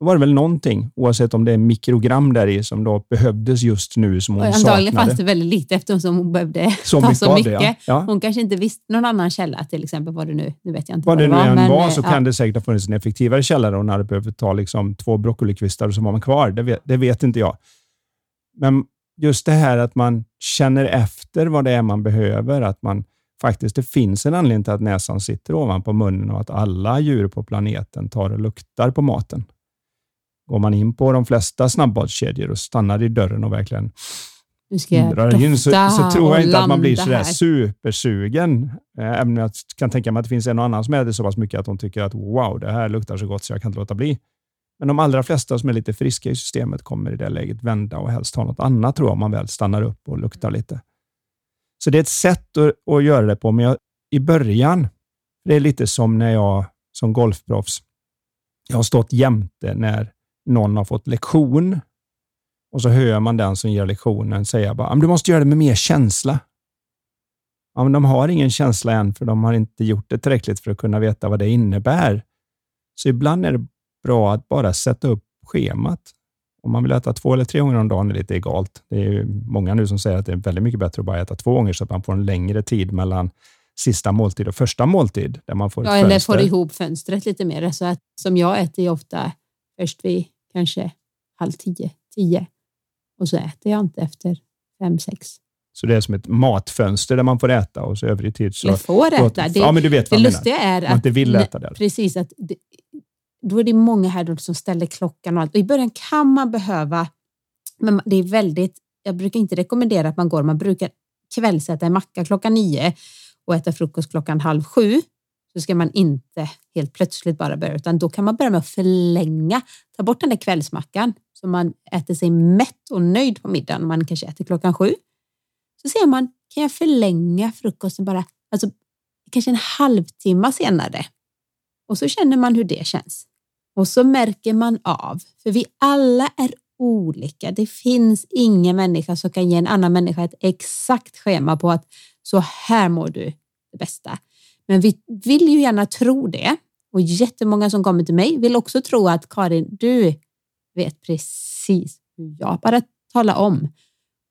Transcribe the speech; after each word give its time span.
Då 0.00 0.06
var 0.06 0.14
det 0.14 0.20
väl 0.20 0.34
någonting, 0.34 0.90
oavsett 0.96 1.34
om 1.34 1.44
det 1.44 1.52
är 1.52 1.58
mikrogram 1.58 2.32
där 2.32 2.46
i, 2.46 2.64
som 2.64 2.84
då 2.84 3.04
behövdes 3.10 3.62
just 3.62 3.96
nu 3.96 4.20
som 4.20 4.34
hon 4.34 4.44
saknade. 4.44 4.70
Antagligen 4.70 4.94
fanns 4.94 5.16
det 5.16 5.24
väldigt 5.24 5.48
lite 5.48 5.74
eftersom 5.74 6.16
hon 6.16 6.32
behövde 6.32 6.76
så 6.84 7.00
ta 7.00 7.06
mycket 7.06 7.18
så 7.18 7.34
mycket. 7.34 7.60
Det, 7.60 7.76
ja. 7.86 8.04
Hon 8.06 8.20
kanske 8.20 8.40
inte 8.40 8.56
visste 8.56 8.92
någon 8.92 9.04
annan 9.04 9.30
källa, 9.30 9.64
till 9.64 9.84
exempel 9.84 10.14
vad 10.14 10.26
det 10.26 10.34
nu, 10.34 10.54
nu 10.62 10.72
vet 10.72 10.88
jag 10.88 10.98
inte 10.98 11.06
vad, 11.06 11.20
vad 11.20 11.30
det, 11.30 11.54
nu 11.54 11.62
än 11.62 11.70
var, 11.70 11.90
så 11.90 12.00
ja. 12.04 12.10
kan 12.10 12.24
det 12.24 12.32
säkert 12.32 12.56
ha 12.56 12.62
funnits 12.62 12.88
en 12.88 12.94
effektivare 12.94 13.42
källa 13.42 13.68
och 13.68 13.74
hon 13.74 13.88
hade 13.88 14.04
behövt 14.04 14.36
ta 14.36 14.52
liksom 14.52 14.94
två 14.94 15.16
broccolikvistar 15.16 15.88
och 15.88 15.94
så 15.94 16.02
var 16.02 16.12
man 16.12 16.20
kvar. 16.20 16.50
Det 16.50 16.62
vet, 16.62 16.80
det 16.84 16.96
vet 16.96 17.22
inte 17.22 17.38
jag. 17.38 17.56
Men 18.56 18.84
just 19.20 19.46
det 19.46 19.52
här 19.52 19.78
att 19.78 19.94
man 19.94 20.24
känner 20.40 20.84
efter 20.84 21.46
vad 21.46 21.64
det 21.64 21.70
är 21.70 21.82
man 21.82 22.02
behöver, 22.02 22.62
att 22.62 22.82
man 22.82 23.04
faktiskt 23.40 23.76
det 23.76 23.82
finns 23.82 24.26
en 24.26 24.34
anledning 24.34 24.64
till 24.64 24.72
att 24.72 24.80
näsan 24.80 25.20
sitter 25.20 25.54
ovanpå 25.54 25.92
munnen 25.92 26.30
och 26.30 26.40
att 26.40 26.50
alla 26.50 27.00
djur 27.00 27.28
på 27.28 27.42
planeten 27.42 28.08
tar 28.08 28.30
och 28.30 28.40
luktar 28.40 28.90
på 28.90 29.02
maten. 29.02 29.44
Går 30.46 30.58
man 30.58 30.74
in 30.74 30.94
på 30.94 31.12
de 31.12 31.26
flesta 31.26 31.68
snabbmatskedjor 31.68 32.50
och 32.50 32.58
stannar 32.58 33.02
i 33.02 33.08
dörren 33.08 33.44
och 33.44 33.52
verkligen 33.52 33.92
drar 35.10 35.42
in 35.42 35.58
så, 35.58 35.70
så 35.70 36.10
tror 36.10 36.34
jag 36.34 36.44
inte 36.44 36.58
att 36.58 36.68
man 36.68 36.80
blir 36.80 36.96
sådär 36.96 37.22
supersugen. 37.22 38.70
Eh, 38.98 39.06
även 39.06 39.28
om 39.28 39.36
jag 39.36 39.50
kan 39.76 39.90
tänka 39.90 40.12
mig 40.12 40.20
att 40.20 40.24
det 40.24 40.28
finns 40.28 40.46
en 40.46 40.58
och 40.58 40.64
annan 40.64 40.84
som 40.84 40.94
äter 40.94 41.12
så 41.12 41.22
pass 41.24 41.36
mycket 41.36 41.60
att 41.60 41.66
de 41.66 41.78
tycker 41.78 42.02
att 42.02 42.14
wow, 42.14 42.60
det 42.60 42.72
här 42.72 42.88
luktar 42.88 43.16
så 43.16 43.26
gott 43.26 43.44
så 43.44 43.52
jag 43.52 43.62
kan 43.62 43.68
inte 43.68 43.78
låta 43.78 43.94
bli. 43.94 44.18
Men 44.78 44.88
de 44.88 44.98
allra 44.98 45.22
flesta 45.22 45.58
som 45.58 45.68
är 45.68 45.72
lite 45.72 45.92
friska 45.92 46.30
i 46.30 46.36
systemet 46.36 46.82
kommer 46.82 47.12
i 47.12 47.16
det 47.16 47.28
läget 47.28 47.62
vända 47.62 47.98
och 47.98 48.10
helst 48.10 48.36
ha 48.36 48.44
något 48.44 48.60
annat 48.60 48.96
tror 48.96 49.08
jag, 49.08 49.12
om 49.12 49.18
man 49.18 49.30
väl 49.30 49.48
stannar 49.48 49.82
upp 49.82 50.08
och 50.08 50.18
luktar 50.18 50.50
lite. 50.50 50.80
Så 51.84 51.90
det 51.90 51.98
är 51.98 52.02
ett 52.02 52.08
sätt 52.08 52.56
att, 52.56 52.94
att 52.94 53.04
göra 53.04 53.26
det 53.26 53.36
på, 53.36 53.52
men 53.52 53.64
jag, 53.64 53.76
i 54.10 54.20
början, 54.20 54.88
det 55.44 55.54
är 55.54 55.60
lite 55.60 55.86
som 55.86 56.18
när 56.18 56.30
jag 56.30 56.64
som 56.92 57.12
golfproffs, 57.12 57.78
jag 58.68 58.76
har 58.76 58.82
stått 58.82 59.12
jämte 59.12 59.74
när 59.74 60.12
någon 60.46 60.76
har 60.76 60.84
fått 60.84 61.06
lektion 61.06 61.80
och 62.72 62.82
så 62.82 62.88
hör 62.88 63.20
man 63.20 63.36
den 63.36 63.56
som 63.56 63.70
ger 63.70 63.86
lektionen 63.86 64.44
säga 64.44 64.74
bara, 64.74 64.94
du 64.94 65.06
måste 65.06 65.30
göra 65.30 65.38
det 65.38 65.48
med 65.48 65.58
mer 65.58 65.74
känsla. 65.74 66.40
Ja, 67.74 67.82
men 67.82 67.92
de 67.92 68.04
har 68.04 68.28
ingen 68.28 68.50
känsla 68.50 68.92
än, 68.92 69.14
för 69.14 69.24
de 69.24 69.44
har 69.44 69.52
inte 69.52 69.84
gjort 69.84 70.10
det 70.10 70.18
tillräckligt 70.18 70.60
för 70.60 70.70
att 70.70 70.78
kunna 70.78 70.98
veta 70.98 71.28
vad 71.28 71.38
det 71.38 71.48
innebär. 71.48 72.22
Så 72.94 73.08
ibland 73.08 73.46
är 73.46 73.52
det 73.52 73.66
bra 74.04 74.32
att 74.32 74.48
bara 74.48 74.72
sätta 74.72 75.08
upp 75.08 75.24
schemat. 75.46 76.00
Om 76.62 76.72
man 76.72 76.82
vill 76.82 76.92
äta 76.92 77.12
två 77.12 77.34
eller 77.34 77.44
tre 77.44 77.60
gånger 77.60 77.74
om 77.74 77.88
dagen 77.88 78.10
är 78.10 78.14
lite 78.14 78.34
egalt. 78.34 78.82
Det 78.90 79.04
är 79.04 79.24
många 79.24 79.74
nu 79.74 79.86
som 79.86 79.98
säger 79.98 80.18
att 80.18 80.26
det 80.26 80.32
är 80.32 80.36
väldigt 80.36 80.64
mycket 80.64 80.80
bättre 80.80 81.00
att 81.00 81.06
bara 81.06 81.20
äta 81.20 81.36
två 81.36 81.54
gånger 81.54 81.72
så 81.72 81.84
att 81.84 81.90
man 81.90 82.02
får 82.02 82.12
en 82.12 82.24
längre 82.24 82.62
tid 82.62 82.92
mellan 82.92 83.30
sista 83.78 84.12
måltid 84.12 84.48
och 84.48 84.54
första 84.54 84.86
måltid. 84.86 85.40
Där 85.44 85.54
man 85.54 85.70
får 85.70 85.84
ja, 85.84 85.96
eller 85.96 86.20
får 86.20 86.40
ihop 86.40 86.72
fönstret 86.72 87.26
lite 87.26 87.44
mer. 87.44 87.70
Så 87.70 87.84
att, 87.84 88.00
som 88.20 88.36
jag 88.36 88.60
äter 88.60 88.88
ofta 88.88 89.32
först 89.80 90.04
vid 90.04 90.26
kanske 90.54 90.92
halv 91.36 91.52
tio, 91.52 91.90
tio 92.14 92.46
och 93.20 93.28
så 93.28 93.36
äter 93.36 93.72
jag 93.72 93.80
inte 93.80 94.00
efter 94.00 94.38
fem, 94.78 94.98
sex. 94.98 95.36
Så 95.72 95.86
det 95.86 95.96
är 95.96 96.00
som 96.00 96.14
ett 96.14 96.26
matfönster 96.26 97.16
där 97.16 97.22
man 97.22 97.38
får 97.38 97.50
äta 97.50 97.82
och 97.82 97.98
så 97.98 98.06
övrig 98.06 98.34
tid 98.34 98.54
så... 98.54 98.68
Eller 98.68 98.78
får 98.78 99.14
äta. 99.14 99.48
Det, 99.48 99.58
ja, 99.58 99.72
men 99.72 99.82
du 99.82 99.88
vet 99.88 100.10
vad 100.10 100.20
det 100.20 100.24
lustiga 100.24 100.58
är 100.58 100.82
att... 100.82 100.88
Man 100.88 100.98
inte 100.98 101.10
vill 101.10 101.34
äta 101.34 101.58
där. 101.58 101.70
Precis. 101.70 102.16
Att 102.16 102.32
det, 102.36 102.54
då 103.42 103.58
är 103.58 103.64
det 103.64 103.72
många 103.72 104.08
här 104.08 104.36
som 104.36 104.54
ställer 104.54 104.86
klockan 104.86 105.36
och 105.36 105.42
allt. 105.42 105.54
Och 105.54 105.60
I 105.60 105.64
början 105.64 105.90
kan 106.10 106.26
man 106.26 106.50
behöva, 106.50 107.08
men 107.78 108.00
det 108.04 108.16
är 108.16 108.22
väldigt, 108.22 108.78
jag 109.02 109.16
brukar 109.16 109.40
inte 109.40 109.54
rekommendera 109.54 110.08
att 110.08 110.16
man 110.16 110.28
går, 110.28 110.42
man 110.42 110.58
brukar 110.58 110.90
kvällsäta 111.34 111.86
en 111.86 111.92
macka 111.92 112.24
klockan 112.24 112.54
nio 112.54 112.94
och 113.46 113.54
äta 113.54 113.72
frukost 113.72 114.10
klockan 114.10 114.40
halv 114.40 114.64
sju 114.64 115.02
så 115.56 115.60
ska 115.60 115.74
man 115.74 115.90
inte 115.92 116.50
helt 116.74 116.92
plötsligt 116.92 117.38
bara 117.38 117.56
börja, 117.56 117.74
utan 117.74 117.98
då 117.98 118.08
kan 118.08 118.24
man 118.24 118.36
börja 118.36 118.50
med 118.50 118.58
att 118.58 118.68
förlänga, 118.68 119.60
ta 119.96 120.02
bort 120.02 120.20
den 120.20 120.30
där 120.30 120.36
kvällsmackan 120.36 121.14
så 121.32 121.46
man 121.46 121.72
äter 121.92 122.14
sig 122.14 122.30
mätt 122.30 122.90
och 122.90 123.02
nöjd 123.02 123.42
på 123.42 123.48
middagen. 123.48 123.86
Man 123.86 124.06
kanske 124.06 124.26
äter 124.26 124.44
klockan 124.44 124.74
sju. 124.74 124.94
Så 125.82 125.88
ser 125.88 126.06
man, 126.06 126.28
kan 126.54 126.62
jag 126.62 126.72
förlänga 126.72 127.52
frukosten 127.52 128.04
bara, 128.04 128.24
alltså 128.50 128.70
kanske 129.30 129.50
en 129.50 129.58
halvtimme 129.78 130.52
senare? 130.52 131.06
Och 131.88 131.98
så 131.98 132.08
känner 132.08 132.36
man 132.36 132.54
hur 132.54 132.64
det 132.64 132.86
känns. 132.86 133.26
Och 133.76 133.88
så 133.88 134.04
märker 134.04 134.52
man 134.52 134.78
av, 134.82 135.20
för 135.42 135.50
vi 135.50 135.64
alla 135.78 136.32
är 136.36 136.54
olika. 136.78 137.50
Det 137.50 137.66
finns 137.66 138.26
ingen 138.30 138.76
människa 138.76 139.16
som 139.16 139.30
kan 139.30 139.50
ge 139.50 139.56
en 139.56 139.66
annan 139.66 139.92
människa 139.92 140.24
ett 140.24 140.34
exakt 140.40 141.18
schema 141.18 141.56
på 141.56 141.70
att 141.70 141.86
så 142.22 142.38
här 142.38 142.88
mår 142.88 143.08
du 143.08 143.32
det 143.72 143.78
bästa. 143.78 144.18
Men 144.68 144.80
vi 144.80 144.98
vill 145.24 145.48
ju 145.48 145.60
gärna 145.60 145.86
tro 145.86 146.26
det 146.26 146.56
och 146.92 147.00
jättemånga 147.00 147.70
som 147.70 147.84
kommer 147.84 148.04
till 148.04 148.14
mig 148.14 148.38
vill 148.38 148.56
också 148.56 148.82
tro 148.82 149.08
att 149.08 149.28
Karin, 149.28 149.66
du 149.70 150.14
vet 150.74 151.00
precis 151.00 151.98
hur 152.16 152.36
jag 152.38 152.60
bara 152.60 152.82
talar 153.12 153.34
om. 153.34 153.68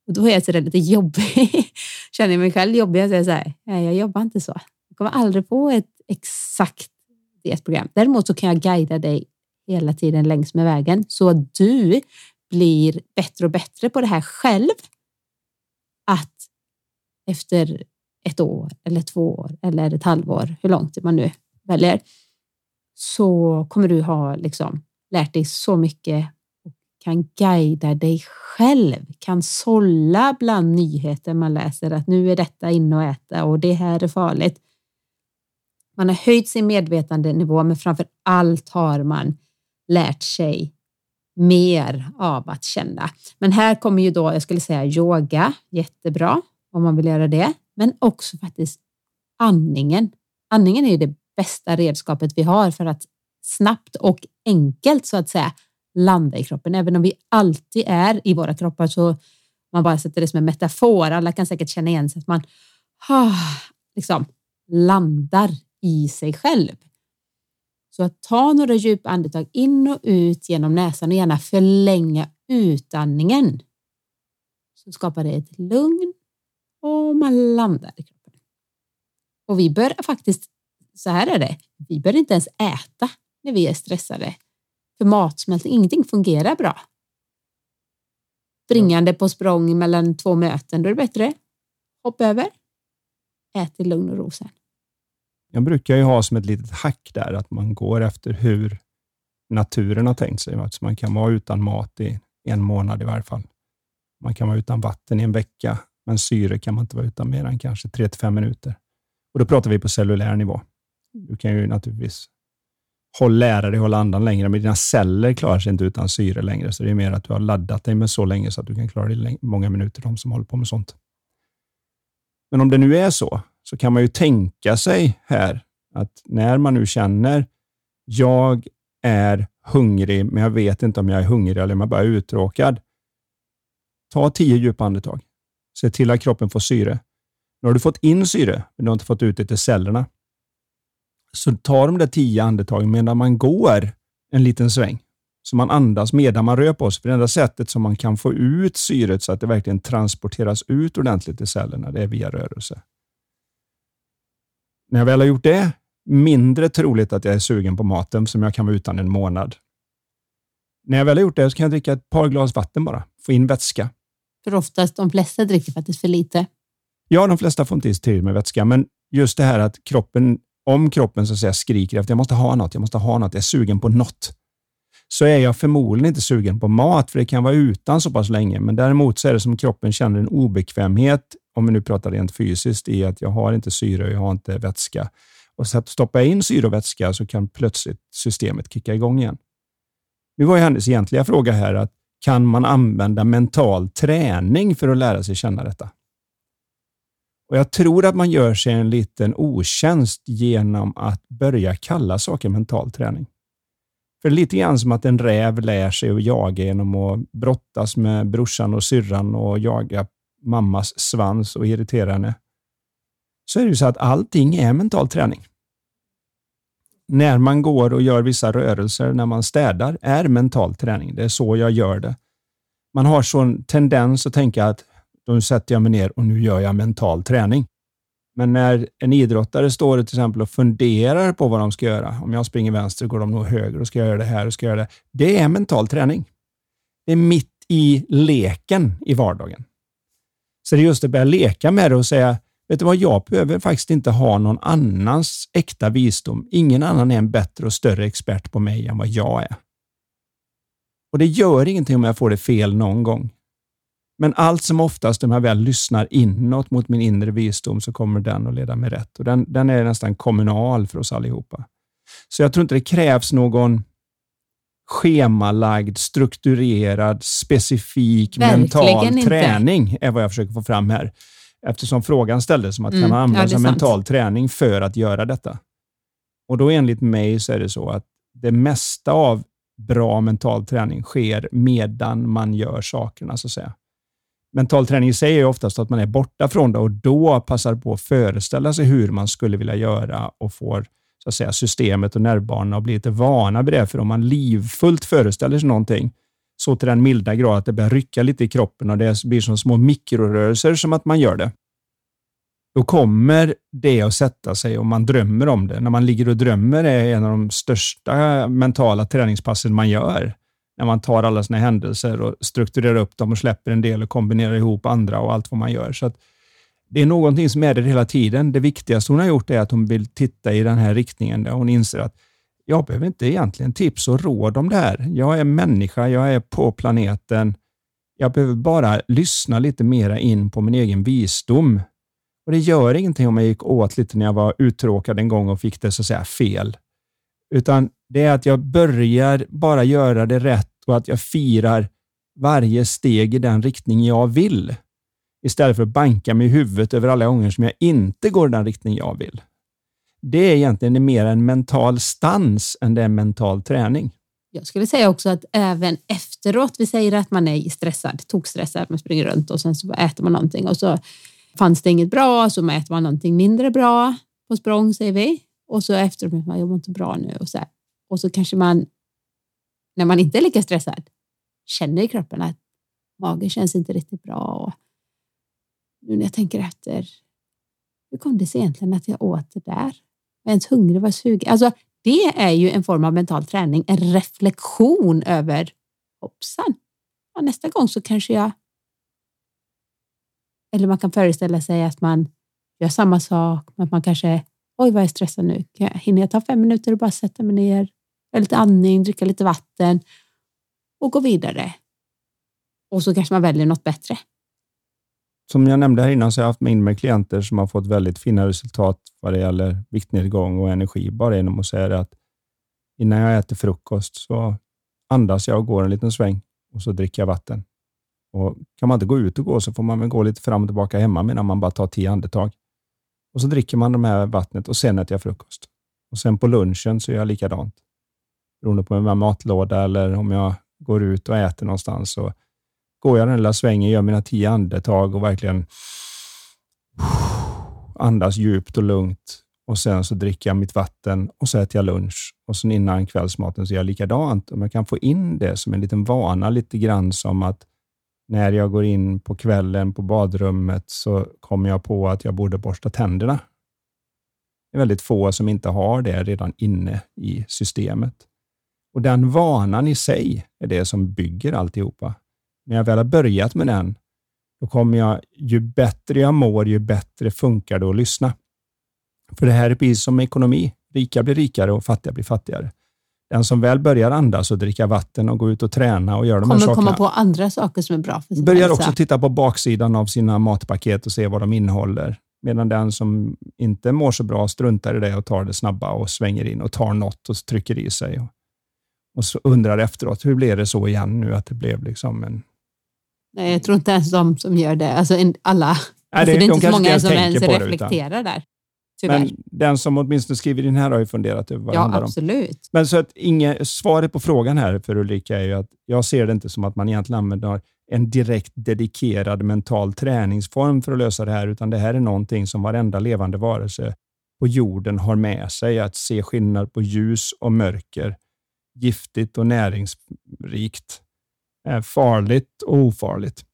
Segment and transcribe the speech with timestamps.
[0.07, 1.71] Och då är jag så lite jobbig.
[2.11, 2.99] Känner mig själv jobbig.
[2.99, 4.53] Jag säger så här, nej, jag jobbar inte så.
[4.89, 6.91] Jag kommer aldrig på ett exakt
[7.43, 7.87] dietprogram.
[7.93, 9.25] Däremot så kan jag guida dig
[9.67, 12.01] hela tiden längs med vägen så att du
[12.49, 14.69] blir bättre och bättre på det här själv.
[16.11, 16.35] Att
[17.27, 17.83] efter
[18.23, 21.31] ett år eller två år eller ett halvår, hur långt man nu
[21.63, 22.01] väljer,
[22.95, 26.25] så kommer du ha liksom lärt dig så mycket
[26.65, 26.71] och
[27.03, 32.95] kan guida dig själv, kan sålla bland nyheter man läser att nu är detta inne
[32.95, 34.59] och äta och det här är farligt.
[35.97, 39.37] Man har höjt sin medvetandenivå, men framför allt har man
[39.87, 40.73] lärt sig
[41.35, 43.09] mer av att känna.
[43.37, 47.53] Men här kommer ju då, jag skulle säga yoga, jättebra om man vill göra det,
[47.75, 48.79] men också faktiskt
[49.39, 50.11] andningen.
[50.49, 53.03] Andningen är det bästa redskapet vi har för att
[53.41, 55.53] snabbt och enkelt så att säga
[55.95, 56.75] landa i kroppen.
[56.75, 59.15] Även om vi alltid är i våra kroppar så
[59.71, 61.11] man bara sätter det som en metafor.
[61.11, 62.41] Alla kan säkert känna igen sig att man
[63.09, 63.35] ah,
[63.95, 64.25] liksom
[64.71, 65.49] landar
[65.81, 66.75] i sig själv.
[67.89, 73.61] Så att ta några djupa andetag in och ut genom näsan och gärna förlänga utandningen.
[74.75, 76.13] Så skapar det ett lugn
[76.83, 78.33] och man landar i kroppen.
[79.47, 80.49] Och vi bör faktiskt,
[80.93, 83.09] så här är det, vi bör inte ens äta
[83.43, 84.35] när vi är stressade.
[84.97, 86.81] För matsmältning, ingenting fungerar bra.
[88.65, 91.33] Springande på språng mellan två möten, då är det bättre.
[92.03, 92.49] Hoppa över.
[93.57, 94.49] Ät i lugn och ro sen.
[95.51, 98.77] Jag brukar ju ha som ett litet hack där, att man går efter hur
[99.49, 100.55] naturen har tänkt sig.
[100.55, 103.43] Alltså man kan vara utan mat i en månad i varje fall.
[104.23, 107.29] Man kan vara utan vatten i en vecka, men syre kan man inte vara utan
[107.29, 108.75] mer än kanske 3-5 minuter.
[109.33, 110.61] Och Då pratar vi på cellulär nivå.
[111.13, 112.25] Du kan ju naturligtvis
[113.19, 116.71] håll, lära dig hålla andan längre, men dina celler klarar sig inte utan syre längre.
[116.71, 118.75] Så det är mer att du har laddat dig med så länge så att du
[118.75, 120.95] kan klara dig många minuter, de som håller på med sånt.
[122.51, 125.63] Men om det nu är så, så kan man ju tänka sig här
[125.95, 127.47] att när man nu känner,
[128.05, 128.67] jag
[129.01, 132.05] är hungrig, men jag vet inte om jag är hungrig eller om jag bara är
[132.05, 132.81] uttråkad.
[134.13, 135.21] Ta tio djupa andetag.
[135.79, 136.99] Se till att kroppen får syre.
[137.61, 140.05] Nu har du fått in syre, men du har inte fått ut det till cellerna.
[141.37, 143.91] Så ta de där tio andetagen medan man går
[144.31, 144.99] en liten sväng.
[145.43, 147.01] Så man andas medan man rör på sig.
[147.01, 150.63] För det enda sättet som man kan få ut syret så att det verkligen transporteras
[150.67, 152.81] ut ordentligt i cellerna, det är via rörelse.
[154.91, 155.71] När jag väl har gjort det,
[156.05, 159.55] mindre troligt att jag är sugen på maten som jag kan vara utan en månad.
[160.83, 163.03] När jag väl har gjort det så kan jag dricka ett par glas vatten bara,
[163.21, 163.89] få in vätska.
[164.43, 166.45] För oftast, de flesta dricker faktiskt för lite.
[167.07, 170.37] Ja, de flesta får inte i sig med vätska, men just det här att kroppen,
[170.65, 173.33] om kroppen så att säga skriker efter jag måste ha något, jag måste ha något,
[173.33, 174.33] jag är sugen på något,
[175.07, 178.29] så är jag förmodligen inte sugen på mat, för det kan vara utan så pass
[178.29, 178.59] länge.
[178.59, 182.35] Men däremot så är det som kroppen känner en obekvämhet, om vi nu pratar rent
[182.35, 185.09] fysiskt, i att jag har inte syre, och jag har inte vätska.
[185.55, 189.37] Och så att stoppa in syre och vätska så kan plötsligt systemet kicka igång igen.
[190.37, 191.91] Nu var ju hennes egentliga fråga här att
[192.23, 195.89] kan man använda mental träning för att lära sig känna detta?
[197.49, 202.49] Och Jag tror att man gör sig en liten otjänst genom att börja kalla saker
[202.49, 203.25] mental träning.
[204.21, 207.31] För det är lite grann som att en räv lär sig att jaga genom att
[207.31, 210.07] brottas med brorsan och syrran och jaga
[210.41, 212.35] mammas svans och irritera henne.
[213.45, 215.45] Så är det ju så att allting är mental träning.
[217.07, 221.15] När man går och gör vissa rörelser, när man städar, är mental träning.
[221.15, 222.15] Det är så jag gör det.
[222.93, 224.83] Man har sån tendens att tänka att
[225.27, 227.67] nu sätter jag mig ner och nu gör jag mental träning.
[228.35, 232.19] Men när en idrottare står till exempel och funderar på vad de ska göra.
[232.23, 234.53] Om jag springer vänster går de nog höger och ska jag göra det här och
[234.53, 234.91] ska jag göra det.
[235.11, 236.25] Det är mental träning.
[237.05, 239.63] Det är mitt i leken i vardagen.
[240.63, 242.37] Så det är just att börja leka med det och säga,
[242.69, 246.47] vet du vad, jag behöver faktiskt inte ha någon annans äkta visdom.
[246.51, 249.55] Ingen annan är en bättre och större expert på mig än vad jag är.
[251.11, 253.29] Och det gör ingenting om jag får det fel någon gång.
[254.17, 258.19] Men allt som oftast när jag väl lyssnar inåt mot min inre visdom så kommer
[258.19, 259.19] den att leda mig rätt.
[259.19, 261.65] Och den, den är nästan kommunal för oss allihopa.
[262.29, 263.83] Så jag tror inte det krävs någon
[264.87, 269.27] schemalagd, strukturerad, specifik Verkligen mental inte.
[269.27, 271.11] träning, är vad jag försöker få fram här.
[271.67, 275.25] Eftersom frågan ställdes som att mm, kan man använda ja, mental träning för att göra
[275.25, 275.57] detta?
[276.47, 279.43] Och då enligt mig så är det så att det mesta av
[279.77, 283.73] bra mental träning sker medan man gör sakerna, så att säga.
[284.55, 287.75] Mental träning i sig är oftast att man är borta från det och då passar
[287.75, 290.85] på att föreställa sig hur man skulle vilja göra och får
[291.23, 293.87] så att säga, systemet och nervbanorna att bli lite vana vid det.
[293.87, 296.11] För om man livfullt föreställer sig någonting
[296.63, 299.41] så till den milda grad att det börjar rycka lite i kroppen och det blir
[299.41, 301.51] som små mikrorörelser som att man gör det.
[302.75, 305.79] Då kommer det att sätta sig och man drömmer om det.
[305.79, 310.33] När man ligger och drömmer är en av de största mentala träningspassen man gör.
[310.77, 314.09] När man tar alla sina händelser och strukturerar upp dem och släpper en del och
[314.09, 315.91] kombinerar ihop andra och allt vad man gör.
[315.91, 316.11] Så
[316.89, 318.51] det är någonting som är där hela tiden.
[318.51, 321.51] Det viktigaste hon har gjort är att hon vill titta i den här riktningen där
[321.51, 322.15] hon inser att
[322.65, 325.05] jag behöver inte egentligen tips och råd om det här.
[325.13, 327.55] Jag är människa, jag är på planeten.
[328.17, 331.81] Jag behöver bara lyssna lite mera in på min egen visdom.
[332.45, 335.49] Och Det gör ingenting om jag gick åt lite när jag var uttråkad en gång
[335.49, 336.77] och fick det så att säga fel.
[337.55, 341.89] Utan det är att jag börjar bara göra det rätt och att jag firar
[342.39, 344.75] varje steg i den riktning jag vill
[345.45, 348.65] istället för att banka mig i huvudet över alla gånger som jag inte går den
[348.65, 349.41] riktning jag vill.
[350.25, 354.11] Det är egentligen mer en mental stans än det är mental träning.
[354.51, 358.99] Jag skulle säga också att även efteråt, vi säger att man är stressad, tokstressad, man
[358.99, 360.97] springer runt och sen så äter man någonting och så
[361.57, 364.15] fanns det inget bra, så äter man någonting mindre bra
[364.47, 367.67] på språng säger vi och så efteråt, man jobbar inte bra nu och så här.
[368.09, 368.85] Och så kanske man,
[369.95, 371.09] när man inte är lika stressad,
[371.65, 372.57] känner i kroppen att
[373.19, 374.73] magen känns inte riktigt bra och
[376.01, 377.09] nu när jag tänker efter,
[378.11, 379.95] hur kom det sig egentligen att jag åt det där?
[380.43, 381.01] Var ens hungrig?
[381.01, 381.51] Var sugen?
[381.51, 381.71] Alltså,
[382.03, 385.73] det är ju en form av mental träning, en reflektion över
[386.21, 386.75] hoppsan.
[387.33, 388.51] Ja, nästa gång så kanske jag...
[390.75, 392.29] Eller man kan föreställa sig att man
[392.79, 394.45] gör samma sak, men att man kanske...
[394.77, 395.63] Oj, vad jag är stressad nu.
[395.77, 397.87] Hinner jag ta fem minuter och bara sätta mig ner,
[398.31, 399.99] göra lite andning, dricka lite vatten
[400.99, 401.73] och gå vidare?
[402.91, 404.17] Och så kanske man väljer något bättre
[405.53, 407.87] som jag nämnde här innan så har jag haft in med klienter som har fått
[407.87, 412.13] väldigt fina resultat vad det gäller viktnedgång och energi, bara genom att säga det att
[412.97, 414.55] innan jag äter frukost så
[415.09, 416.41] andas jag och går en liten sväng
[416.73, 417.63] och så dricker jag vatten.
[418.33, 420.61] Och Kan man inte gå ut och gå så får man väl gå lite fram
[420.61, 422.51] och tillbaka hemma medan man bara tar tio andetag.
[423.33, 425.65] Och Så dricker man det här vattnet och sen äter jag frukost.
[426.11, 427.75] Och Sen på lunchen så gör jag likadant.
[428.61, 432.11] Beroende på om jag har matlåda eller om jag går ut och äter någonstans.
[432.11, 432.33] Så
[433.03, 435.65] går jag den lilla svängen, gör mina tio andetag och verkligen
[437.95, 439.39] andas djupt och lugnt.
[439.67, 442.35] Och Sen så dricker jag mitt vatten och så äter jag lunch.
[442.47, 444.51] Och sen innan kvällsmaten så gör jag likadant.
[444.51, 447.67] Om jag kan få in det som en liten vana, lite grann som att
[448.27, 452.57] när jag går in på kvällen på badrummet så kommer jag på att jag borde
[452.57, 453.39] borsta tänderna.
[454.71, 458.15] Det är väldigt få som inte har det redan inne i systemet.
[458.93, 462.13] Och Den vanan i sig är det som bygger alltihopa
[462.65, 463.95] när jag väl har börjat med den,
[464.61, 468.33] då kommer jag, ju bättre jag mår, ju bättre funkar det att lyssna.
[469.37, 470.73] För det här är precis som ekonomi.
[470.93, 472.71] Rika blir rikare och fattiga blir fattigare.
[473.29, 476.39] Den som väl börjar andas och dricka vatten och gå ut och träna och göra
[476.39, 476.75] de här sakerna.
[476.75, 479.95] Kommer komma på andra saker som är bra för sin Börjar också titta på baksidan
[479.95, 482.17] av sina matpaket och se vad de innehåller.
[482.41, 486.09] Medan den som inte mår så bra struntar i det och tar det snabba och
[486.09, 488.27] svänger in och tar något och trycker i sig.
[489.17, 492.43] Och så undrar efteråt, hur blev det så igen nu att det blev liksom en
[493.33, 495.75] Nej, jag tror inte ens de som gör det, alltså alla, Nej,
[496.11, 498.43] det, alltså, det är de inte så många som ens reflekterar där.
[499.01, 499.19] Tyvärr.
[499.19, 502.03] Men den som åtminstone skriver in här har ju funderat över vad ja, det handlar
[502.03, 502.49] absolut.
[502.49, 502.69] om.
[502.71, 506.25] Men så att inge, svaret på frågan här för Ulrika är ju att jag ser
[506.27, 511.25] det inte som att man egentligen använder en direkt dedikerad mental träningsform för att lösa
[511.25, 513.95] det här, utan det här är någonting som varenda levande varelse
[514.39, 515.79] på jorden har med sig.
[515.79, 518.15] Att se skillnad på ljus och mörker,
[518.75, 521.02] giftigt och näringsrikt
[521.83, 523.45] farligt och ofarligt.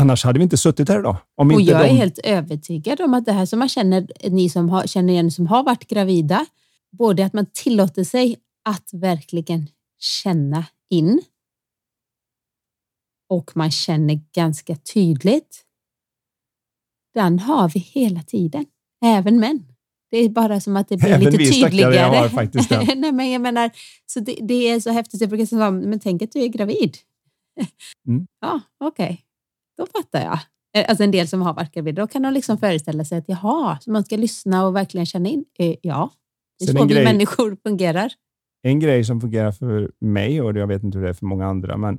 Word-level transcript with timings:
Annars 0.00 0.24
hade 0.24 0.38
vi 0.38 0.42
inte 0.42 0.56
suttit 0.56 0.88
här 0.88 0.98
idag. 0.98 1.16
Om 1.36 1.50
och 1.50 1.60
jag 1.60 1.80
de... 1.80 1.84
är 1.84 1.94
helt 1.94 2.18
övertygad 2.18 3.00
om 3.00 3.14
att 3.14 3.24
det 3.24 3.32
här 3.32 3.46
som 3.46 3.58
man 3.58 3.68
känner, 3.68 4.06
ni 4.30 4.50
som 4.50 4.68
har, 4.68 4.86
känner 4.86 5.12
igen 5.12 5.30
som 5.30 5.46
har 5.46 5.62
varit 5.62 5.88
gravida, 5.88 6.46
både 6.98 7.24
att 7.26 7.32
man 7.32 7.46
tillåter 7.52 8.04
sig 8.04 8.36
att 8.64 8.90
verkligen 8.92 9.68
känna 9.98 10.64
in 10.90 11.20
och 13.28 13.56
man 13.56 13.70
känner 13.70 14.20
ganska 14.34 14.76
tydligt. 14.76 15.64
Den 17.14 17.38
har 17.38 17.68
vi 17.68 17.80
hela 17.80 18.22
tiden, 18.22 18.66
även 19.04 19.40
män. 19.40 19.66
Det 20.10 20.18
är 20.18 20.28
bara 20.28 20.60
som 20.60 20.76
att 20.76 20.88
det 20.88 20.96
blir 20.96 21.08
Även 21.08 21.24
lite 21.24 21.36
vi 21.36 21.52
tydligare. 21.52 22.16
Har 22.16 22.28
faktiskt 22.28 22.70
Nej, 22.96 23.12
men 23.12 23.30
jag 23.30 23.42
menar, 23.42 23.70
så 24.06 24.20
det, 24.20 24.38
det, 24.42 24.68
är 24.68 24.80
så 24.80 24.90
häftigt. 24.90 25.20
Jag 25.20 25.30
brukar 25.30 25.46
säga, 25.46 25.70
men 25.70 26.00
tänk 26.00 26.22
att 26.22 26.32
du 26.32 26.42
är 26.42 26.48
gravid. 26.48 26.96
Mm. 28.08 28.26
Ja, 28.40 28.60
okej. 28.80 29.04
Okay. 29.04 29.18
Då 29.76 29.86
fattar 29.86 30.20
jag. 30.20 30.38
Eh, 30.76 30.88
alltså 30.88 31.04
en 31.04 31.10
del 31.10 31.28
som 31.28 31.42
har 31.42 31.54
varit 31.54 31.74
gravida, 31.74 32.02
då 32.02 32.08
kan 32.08 32.22
de 32.22 32.32
liksom 32.32 32.58
föreställa 32.58 33.04
sig 33.04 33.18
att 33.18 33.28
jaha, 33.28 33.78
så 33.80 33.90
man 33.90 34.04
ska 34.04 34.16
lyssna 34.16 34.66
och 34.66 34.76
verkligen 34.76 35.06
känna 35.06 35.28
in. 35.28 35.44
Eh, 35.58 35.74
ja, 35.82 36.10
det 36.58 36.64
är 36.64 36.78
så 36.78 36.84
vi 36.84 36.94
grej, 36.94 37.04
människor 37.04 37.56
fungerar. 37.62 38.12
En 38.62 38.80
grej 38.80 39.04
som 39.04 39.20
fungerar 39.20 39.52
för 39.52 39.92
mig, 40.00 40.42
och 40.42 40.56
jag 40.56 40.66
vet 40.66 40.82
inte 40.82 40.98
hur 40.98 41.04
det 41.04 41.10
är 41.10 41.14
för 41.14 41.26
många 41.26 41.46
andra, 41.46 41.76
men 41.76 41.98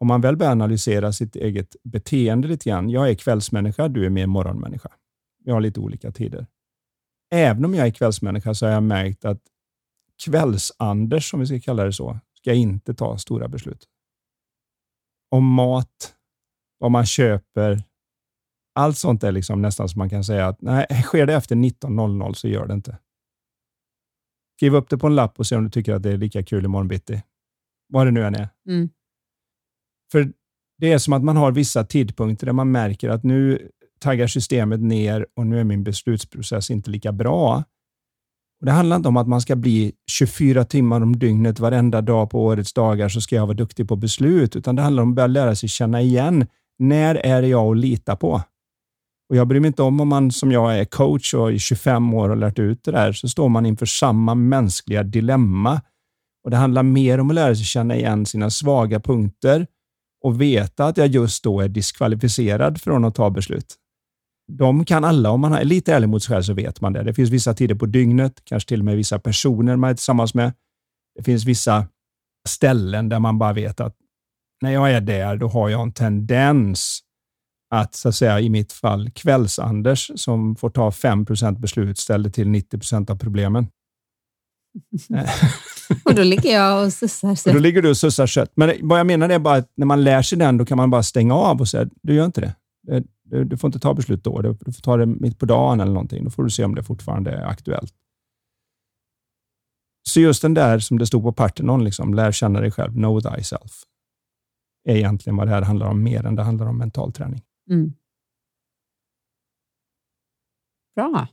om 0.00 0.06
man 0.06 0.20
väl 0.20 0.36
börjar 0.36 0.52
analysera 0.52 1.12
sitt 1.12 1.36
eget 1.36 1.76
beteende 1.82 2.48
lite 2.48 2.70
grann. 2.70 2.90
Jag 2.90 3.10
är 3.10 3.14
kvällsmänniska, 3.14 3.88
du 3.88 4.06
är 4.06 4.10
mer 4.10 4.26
morgonmänniska. 4.26 4.88
Vi 5.44 5.50
har 5.50 5.60
lite 5.60 5.80
olika 5.80 6.12
tider. 6.12 6.46
Även 7.34 7.64
om 7.64 7.74
jag 7.74 7.86
är 7.86 7.90
kvällsmänniska 7.90 8.54
så 8.54 8.66
har 8.66 8.72
jag 8.72 8.82
märkt 8.82 9.24
att 9.24 9.42
kvälls-Anders, 10.26 11.34
om 11.34 11.40
vi 11.40 11.46
ska 11.46 11.60
kalla 11.60 11.84
det 11.84 11.92
så, 11.92 12.18
ska 12.36 12.52
inte 12.52 12.94
ta 12.94 13.18
stora 13.18 13.48
beslut. 13.48 13.84
Om 15.30 15.44
mat, 15.46 16.14
vad 16.78 16.90
man 16.90 17.06
köper, 17.06 17.84
allt 18.74 18.98
sånt 18.98 19.24
är 19.24 19.32
liksom 19.32 19.62
nästan 19.62 19.88
som 19.88 19.98
man 19.98 20.10
kan 20.10 20.24
säga 20.24 20.46
att 20.46 20.60
nej, 20.60 20.86
sker 21.02 21.26
det 21.26 21.34
efter 21.34 21.56
19.00 21.56 22.32
så 22.32 22.48
gör 22.48 22.66
det 22.66 22.74
inte. 22.74 22.98
Skriv 24.56 24.74
upp 24.74 24.90
det 24.90 24.98
på 24.98 25.06
en 25.06 25.14
lapp 25.14 25.38
och 25.38 25.46
se 25.46 25.56
om 25.56 25.64
du 25.64 25.70
tycker 25.70 25.94
att 25.94 26.02
det 26.02 26.10
är 26.10 26.16
lika 26.16 26.42
kul 26.42 26.64
imorgon 26.64 26.88
bitti. 26.88 27.22
Vad 27.88 28.06
det 28.06 28.10
nu 28.10 28.24
än 28.24 28.34
är. 28.34 28.48
Mm. 28.68 28.90
För 30.12 30.32
det 30.78 30.92
är 30.92 30.98
som 30.98 31.12
att 31.12 31.24
man 31.24 31.36
har 31.36 31.52
vissa 31.52 31.84
tidpunkter 31.84 32.46
där 32.46 32.52
man 32.52 32.70
märker 32.70 33.08
att 33.08 33.22
nu 33.22 33.70
taggar 33.98 34.26
systemet 34.26 34.80
ner 34.80 35.26
och 35.36 35.46
nu 35.46 35.60
är 35.60 35.64
min 35.64 35.84
beslutsprocess 35.84 36.70
inte 36.70 36.90
lika 36.90 37.12
bra. 37.12 37.64
Och 38.60 38.66
Det 38.66 38.72
handlar 38.72 38.96
inte 38.96 39.08
om 39.08 39.16
att 39.16 39.28
man 39.28 39.40
ska 39.40 39.56
bli 39.56 39.92
24 40.10 40.64
timmar 40.64 41.00
om 41.00 41.18
dygnet 41.18 41.60
varenda 41.60 42.00
dag 42.00 42.30
på 42.30 42.44
årets 42.44 42.72
dagar 42.72 43.08
så 43.08 43.20
ska 43.20 43.36
jag 43.36 43.46
vara 43.46 43.56
duktig 43.56 43.88
på 43.88 43.96
beslut, 43.96 44.56
utan 44.56 44.76
det 44.76 44.82
handlar 44.82 45.02
om 45.02 45.08
att 45.08 45.14
börja 45.14 45.26
lära 45.26 45.54
sig 45.54 45.68
känna 45.68 46.00
igen 46.00 46.46
när 46.78 47.14
är 47.14 47.42
det 47.42 47.48
jag 47.48 47.70
att 47.70 47.76
lita 47.76 48.16
på? 48.16 48.42
Och 49.30 49.36
Jag 49.36 49.48
bryr 49.48 49.60
mig 49.60 49.68
inte 49.68 49.82
om 49.82 50.00
om 50.00 50.08
man 50.08 50.30
som 50.30 50.52
jag 50.52 50.78
är 50.78 50.84
coach 50.84 51.34
och 51.34 51.52
i 51.52 51.58
25 51.58 52.14
år 52.14 52.28
har 52.28 52.36
lärt 52.36 52.58
ut 52.58 52.84
det 52.84 52.90
där, 52.90 53.12
så 53.12 53.28
står 53.28 53.48
man 53.48 53.66
inför 53.66 53.86
samma 53.86 54.34
mänskliga 54.34 55.02
dilemma. 55.02 55.80
Och 56.44 56.50
Det 56.50 56.56
handlar 56.56 56.82
mer 56.82 57.20
om 57.20 57.30
att 57.30 57.34
lära 57.34 57.54
sig 57.54 57.64
känna 57.64 57.96
igen 57.96 58.26
sina 58.26 58.50
svaga 58.50 59.00
punkter 59.00 59.66
och 60.24 60.40
veta 60.40 60.84
att 60.84 60.96
jag 60.96 61.06
just 61.06 61.44
då 61.44 61.60
är 61.60 61.68
diskvalificerad 61.68 62.80
från 62.80 63.04
att 63.04 63.14
ta 63.14 63.30
beslut. 63.30 63.76
De 64.50 64.84
kan 64.84 65.04
alla, 65.04 65.30
om 65.30 65.40
man 65.40 65.52
är 65.52 65.64
lite 65.64 65.94
ärlig 65.94 66.08
mot 66.08 66.22
sig 66.22 66.34
själv 66.34 66.42
så 66.42 66.54
vet 66.54 66.80
man 66.80 66.92
det. 66.92 67.02
Det 67.02 67.14
finns 67.14 67.30
vissa 67.30 67.54
tider 67.54 67.74
på 67.74 67.86
dygnet, 67.86 68.40
kanske 68.44 68.68
till 68.68 68.80
och 68.80 68.84
med 68.84 68.96
vissa 68.96 69.18
personer 69.18 69.76
man 69.76 69.90
är 69.90 69.94
tillsammans 69.94 70.34
med. 70.34 70.52
Det 71.14 71.22
finns 71.22 71.44
vissa 71.44 71.86
ställen 72.48 73.08
där 73.08 73.18
man 73.18 73.38
bara 73.38 73.52
vet 73.52 73.80
att 73.80 73.96
när 74.62 74.70
jag 74.70 74.92
är 74.92 75.00
där, 75.00 75.36
då 75.36 75.48
har 75.48 75.68
jag 75.68 75.82
en 75.82 75.92
tendens 75.92 77.00
att, 77.74 77.94
så 77.94 78.08
att 78.08 78.14
säga, 78.14 78.40
i 78.40 78.48
mitt 78.48 78.72
fall, 78.72 79.10
kvälls-Anders 79.10 80.10
som 80.14 80.56
får 80.56 80.70
ta 80.70 80.90
5% 80.90 81.58
beslut 81.60 81.98
ställer 81.98 82.30
till 82.30 82.46
90% 82.48 83.10
av 83.10 83.16
problemen. 83.16 83.66
och 86.04 86.14
då 86.14 86.22
ligger 86.22 86.54
jag 86.54 86.84
och 86.86 86.92
sussar 86.92 87.34
kött. 87.34 87.46
Och 87.46 87.52
då 87.54 87.58
ligger 87.58 87.82
du 87.82 87.90
och 87.90 87.96
sussar 87.96 88.26
kött. 88.26 88.52
Men 88.54 88.74
vad 88.82 88.98
jag 88.98 89.06
menar 89.06 89.28
är 89.28 89.38
bara 89.38 89.56
att 89.56 89.72
när 89.76 89.86
man 89.86 90.04
lär 90.04 90.22
sig 90.22 90.38
den, 90.38 90.56
då 90.56 90.64
kan 90.64 90.76
man 90.76 90.90
bara 90.90 91.02
stänga 91.02 91.34
av 91.34 91.60
och 91.60 91.68
säga, 91.68 91.88
du 92.02 92.14
gör 92.14 92.26
inte 92.26 92.40
det. 92.40 92.54
Du, 93.30 93.44
du 93.44 93.56
får 93.56 93.68
inte 93.68 93.78
ta 93.78 93.94
beslut 93.94 94.24
då. 94.24 94.40
Du, 94.40 94.56
du 94.60 94.72
får 94.72 94.82
ta 94.82 94.96
det 94.96 95.06
mitt 95.06 95.38
på 95.38 95.46
dagen 95.46 95.80
eller 95.80 95.92
någonting. 95.92 96.24
Då 96.24 96.30
får 96.30 96.44
du 96.44 96.50
se 96.50 96.64
om 96.64 96.74
det 96.74 96.82
fortfarande 96.82 97.30
är 97.30 97.46
aktuellt. 97.46 97.94
Så 100.08 100.20
just 100.20 100.42
den 100.42 100.54
där 100.54 100.78
som 100.78 100.98
det 100.98 101.06
stod 101.06 101.22
på 101.22 101.32
Parthenon, 101.32 101.84
liksom, 101.84 102.14
lär 102.14 102.32
känna 102.32 102.60
dig 102.60 102.70
själv, 102.70 102.92
know 102.92 103.20
thyself, 103.20 103.82
är 104.84 104.96
egentligen 104.96 105.36
vad 105.36 105.46
det 105.46 105.50
här 105.50 105.62
handlar 105.62 105.86
om 105.86 106.02
mer 106.02 106.26
än 106.26 106.36
det 106.36 106.42
handlar 106.42 106.66
om 106.66 106.78
mental 106.78 107.12
träning. 107.12 107.42
Mm. 107.70 107.92
Bra. 110.94 111.28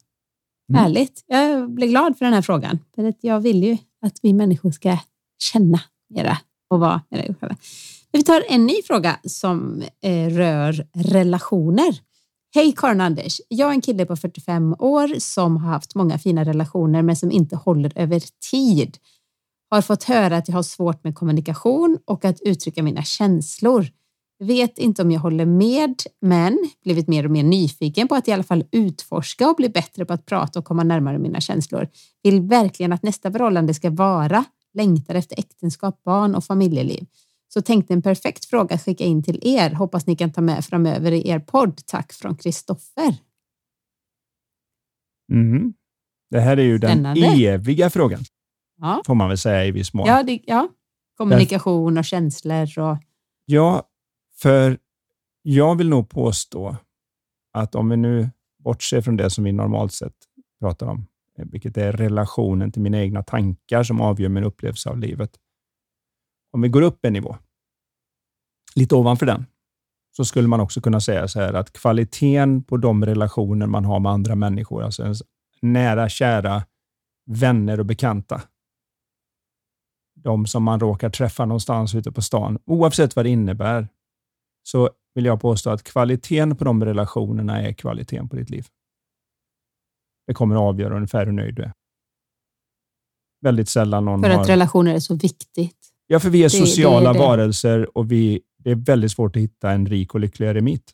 Mm. 0.70 0.82
Härligt. 0.82 1.24
Jag 1.28 1.72
blir 1.72 1.88
glad 1.88 2.18
för 2.18 2.26
den 2.26 2.34
här 2.34 2.42
frågan. 2.42 2.80
För 2.96 3.14
jag 3.22 3.40
vill 3.40 3.64
ju 3.64 3.78
att 4.02 4.20
vi 4.22 4.34
människor 4.34 4.72
ska 4.72 4.98
känna 5.38 5.80
mera 6.10 6.38
och 6.70 6.80
vara 6.80 7.02
mera 7.10 7.34
själva. 7.34 7.56
Vi 8.18 8.24
tar 8.24 8.44
en 8.48 8.66
ny 8.66 8.82
fråga 8.84 9.20
som 9.24 9.84
eh, 10.02 10.30
rör 10.30 10.88
relationer. 10.94 12.00
Hej 12.56 12.74
Karin 12.78 13.02
Anders! 13.02 13.42
Jag 13.48 13.70
är 13.70 13.74
en 13.74 13.82
kille 13.82 14.06
på 14.06 14.16
45 14.16 14.76
år 14.80 15.20
som 15.20 15.58
har 15.58 15.70
haft 15.70 15.96
många 15.96 16.18
fina 16.18 16.44
relationer 16.44 17.02
men 17.02 17.16
som 17.16 17.32
inte 17.32 17.56
håller 17.56 17.92
över 17.96 18.22
tid. 18.52 18.98
Har 19.70 19.82
fått 19.82 20.04
höra 20.04 20.38
att 20.38 20.48
jag 20.48 20.56
har 20.56 20.64
svårt 20.64 21.04
med 21.04 21.16
kommunikation 21.16 21.98
och 22.06 22.26
att 22.26 22.42
uttrycka 22.42 22.84
mina 22.84 23.04
känslor. 23.04 23.88
Vet 24.40 24.78
inte 24.78 25.02
om 25.02 25.12
jag 25.12 25.20
håller 25.20 25.46
med, 25.46 25.96
men 26.22 26.58
blivit 26.84 27.08
mer 27.08 27.26
och 27.26 27.32
mer 27.32 27.44
nyfiken 27.44 28.08
på 28.08 28.16
att 28.16 28.28
i 28.28 28.32
alla 28.32 28.44
fall 28.44 28.66
utforska 28.72 29.50
och 29.50 29.56
bli 29.56 29.70
bättre 29.70 30.06
på 30.06 30.14
att 30.14 30.26
prata 30.26 30.60
och 30.60 30.66
komma 30.66 30.84
närmare 30.84 31.20
mina 31.20 31.42
känslor. 31.42 31.88
Vill 32.24 32.42
verkligen 32.42 32.94
att 32.94 33.04
nästa 33.04 33.32
förhållande 33.32 33.74
ska 33.74 33.90
vara 33.90 34.46
längtar 34.74 35.16
efter 35.16 35.40
äktenskap, 35.40 36.04
barn 36.04 36.36
och 36.36 36.44
familjeliv. 36.44 37.06
Så 37.58 37.62
tänkte 37.62 37.94
en 37.94 38.02
perfekt 38.02 38.46
fråga 38.46 38.76
att 38.76 38.82
skicka 38.82 39.04
in 39.04 39.24
till 39.24 39.40
er. 39.42 39.70
Hoppas 39.70 40.08
ni 40.08 40.16
kan 40.16 40.32
ta 40.32 40.42
med 40.42 40.66
framöver 40.66 41.12
i 41.12 41.30
er 41.30 41.40
podd. 41.40 41.86
Tack 41.86 42.14
från 42.14 42.36
Kristoffer. 42.36 43.16
Mm. 45.32 45.74
Det 46.30 46.40
här 46.40 46.58
är 46.58 46.64
ju 46.64 46.78
Spännande. 46.78 47.22
den 47.22 47.40
eviga 47.40 47.90
frågan, 47.90 48.20
ja. 48.78 49.02
får 49.06 49.16
man 49.16 49.28
väl 49.28 49.38
säga 49.38 49.66
i 49.66 49.72
viss 49.72 49.94
mån. 49.94 50.08
Ja, 50.08 50.24
det, 50.24 50.40
ja. 50.44 50.70
kommunikation 51.18 51.98
och 51.98 52.06
känslor. 52.06 52.80
Och... 52.80 52.98
Ja, 53.46 53.84
för 54.36 54.78
jag 55.42 55.76
vill 55.76 55.90
nog 55.90 56.10
påstå 56.10 56.76
att 57.54 57.76
om 57.76 57.90
vi 57.90 57.98
nu 57.98 58.30
bortser 58.64 59.02
från 59.02 59.18
det 59.18 59.30
som 59.30 59.44
vi 59.44 59.52
normalt 59.52 59.94
sett 59.94 60.16
pratar 60.60 60.88
om, 60.88 61.06
vilket 61.38 61.78
är 61.78 61.92
relationen 61.92 62.72
till 62.72 62.82
mina 62.82 63.00
egna 63.00 63.24
tankar 63.24 63.84
som 63.84 64.02
avgör 64.02 64.30
min 64.30 64.44
upplevelse 64.44 64.90
av 64.90 64.98
livet. 64.98 65.32
Om 66.52 66.62
vi 66.62 66.70
går 66.70 66.82
upp 66.82 67.06
en 67.06 67.14
nivå, 67.14 67.38
lite 68.78 68.96
ovanför 68.96 69.26
den, 69.26 69.46
så 70.16 70.26
skulle 70.26 70.48
man 70.48 70.60
också 70.60 70.82
kunna 70.82 71.02
säga 71.02 71.28
så 71.28 71.40
här 71.40 71.54
att 71.54 71.74
kvaliteten 71.74 72.64
på 72.64 72.78
de 72.78 73.06
relationer 73.06 73.66
man 73.68 73.86
har 73.86 74.00
med 74.00 74.12
andra 74.12 74.36
människor, 74.36 74.84
alltså 74.84 75.04
ens 75.04 75.24
nära, 75.62 76.10
kära 76.10 76.64
vänner 77.26 77.80
och 77.80 77.86
bekanta, 77.86 78.42
de 80.16 80.46
som 80.46 80.64
man 80.64 80.80
råkar 80.80 81.10
träffa 81.10 81.46
någonstans 81.46 81.96
ute 81.96 82.12
på 82.12 82.22
stan, 82.22 82.60
oavsett 82.66 83.16
vad 83.16 83.26
det 83.26 83.30
innebär, 83.30 83.88
så 84.64 84.90
vill 85.16 85.26
jag 85.26 85.42
påstå 85.42 85.70
att 85.70 85.84
kvaliteten 85.84 86.56
på 86.56 86.64
de 86.64 86.86
relationerna 86.86 87.62
är 87.62 87.74
kvaliteten 87.74 88.30
på 88.30 88.36
ditt 88.36 88.50
liv. 88.50 88.68
Det 90.28 90.34
kommer 90.34 90.56
att 90.56 90.62
avgöra 90.62 90.96
ungefär 90.96 91.26
hur 91.26 91.34
nöjd 91.34 91.56
du 91.56 91.64
är. 91.64 91.74
Väldigt 93.42 93.70
sällan 93.70 94.06
någon 94.06 94.24
För 94.24 94.30
att 94.30 94.38
har... 94.38 94.46
relationer 94.46 94.96
är 94.96 95.00
så 95.00 95.16
viktigt. 95.16 95.78
Ja, 96.08 96.20
för 96.20 96.30
vi 96.30 96.44
är 96.44 96.50
sociala 96.50 97.14
det, 97.14 97.20
det, 97.20 97.24
det. 97.24 97.28
varelser 97.28 97.98
och 97.98 98.12
vi, 98.12 98.42
det 98.68 98.72
är 98.72 98.76
väldigt 98.76 99.12
svårt 99.12 99.36
att 99.36 99.42
hitta 99.42 99.72
en 99.72 99.86
rik 99.86 100.14
och 100.14 100.20
lycklig 100.20 100.48
eremit. 100.48 100.94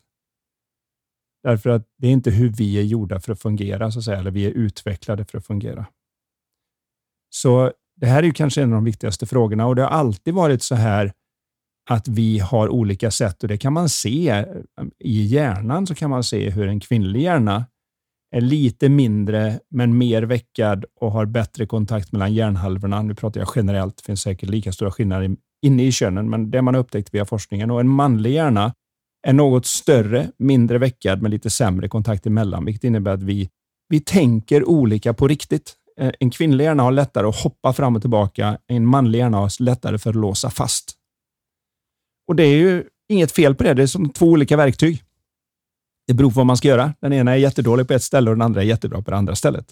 Därför 1.42 1.70
att 1.70 1.86
det 1.98 2.06
är 2.06 2.10
inte 2.10 2.30
hur 2.30 2.48
vi 2.48 2.78
är 2.78 2.82
gjorda 2.82 3.20
för 3.20 3.32
att 3.32 3.40
fungera, 3.40 3.90
så 3.90 3.98
att 3.98 4.04
säga, 4.04 4.18
eller 4.18 4.30
vi 4.30 4.46
är 4.46 4.50
utvecklade 4.50 5.24
för 5.24 5.38
att 5.38 5.46
fungera. 5.46 5.86
Så 7.30 7.72
det 7.96 8.06
här 8.06 8.18
är 8.18 8.26
ju 8.26 8.32
kanske 8.32 8.62
en 8.62 8.72
av 8.72 8.74
de 8.74 8.84
viktigaste 8.84 9.26
frågorna 9.26 9.66
och 9.66 9.76
det 9.76 9.82
har 9.82 9.88
alltid 9.88 10.34
varit 10.34 10.62
så 10.62 10.74
här 10.74 11.12
att 11.90 12.08
vi 12.08 12.38
har 12.38 12.68
olika 12.68 13.10
sätt 13.10 13.42
och 13.42 13.48
det 13.48 13.58
kan 13.58 13.72
man 13.72 13.88
se 13.88 14.28
eh, 14.28 14.46
i 14.98 15.22
hjärnan, 15.22 15.86
så 15.86 15.94
kan 15.94 16.10
man 16.10 16.24
se 16.24 16.50
hur 16.50 16.68
en 16.68 16.80
kvinnlig 16.80 17.20
hjärna 17.20 17.66
är 18.30 18.40
lite 18.40 18.88
mindre 18.88 19.60
men 19.70 19.98
mer 19.98 20.22
veckad 20.22 20.84
och 21.00 21.12
har 21.12 21.26
bättre 21.26 21.66
kontakt 21.66 22.12
mellan 22.12 22.34
hjärnhalvorna. 22.34 23.02
Nu 23.02 23.14
pratar 23.14 23.40
jag 23.40 23.48
generellt, 23.56 23.96
det 23.96 24.02
finns 24.02 24.22
säkert 24.22 24.48
lika 24.48 24.72
stora 24.72 24.90
skillnader 24.90 25.36
inne 25.64 25.84
i 25.84 25.92
könen, 25.92 26.30
men 26.30 26.50
det 26.50 26.62
man 26.62 26.74
upptäckt 26.74 27.14
via 27.14 27.24
forskningen. 27.24 27.70
Och 27.70 27.80
en 27.80 27.88
manlig 27.88 28.32
hjärna 28.32 28.74
är 29.26 29.32
något 29.32 29.66
större, 29.66 30.30
mindre 30.38 30.78
veckad 30.78 31.22
med 31.22 31.30
lite 31.30 31.50
sämre 31.50 31.88
kontakt 31.88 32.26
emellan, 32.26 32.64
vilket 32.64 32.84
innebär 32.84 33.12
att 33.12 33.22
vi, 33.22 33.50
vi 33.88 34.00
tänker 34.00 34.68
olika 34.68 35.14
på 35.14 35.28
riktigt. 35.28 35.74
Eh, 36.00 36.12
en 36.20 36.30
kvinnlig 36.30 36.64
hjärna 36.64 36.82
har 36.82 36.92
lättare 36.92 37.26
att 37.26 37.42
hoppa 37.42 37.72
fram 37.72 37.96
och 37.96 38.02
tillbaka, 38.02 38.58
en 38.66 38.86
manlig 38.86 39.18
hjärna 39.18 39.36
har 39.36 39.62
lättare 39.62 39.98
för 39.98 40.10
att 40.10 40.16
låsa 40.16 40.50
fast. 40.50 40.92
Och 42.28 42.36
Det 42.36 42.42
är 42.42 42.56
ju 42.56 42.84
inget 43.08 43.32
fel 43.32 43.54
på 43.54 43.64
det. 43.64 43.74
Det 43.74 43.82
är 43.82 43.86
som 43.86 44.10
två 44.10 44.26
olika 44.26 44.56
verktyg. 44.56 45.02
Det 46.06 46.14
beror 46.14 46.30
på 46.30 46.34
vad 46.36 46.46
man 46.46 46.56
ska 46.56 46.68
göra. 46.68 46.94
Den 47.00 47.12
ena 47.12 47.32
är 47.32 47.36
jättedålig 47.36 47.88
på 47.88 47.94
ett 47.94 48.02
ställe 48.02 48.30
och 48.30 48.36
den 48.36 48.42
andra 48.42 48.62
är 48.62 48.66
jättebra 48.66 49.02
på 49.02 49.10
det 49.10 49.16
andra 49.16 49.34
stället. 49.34 49.66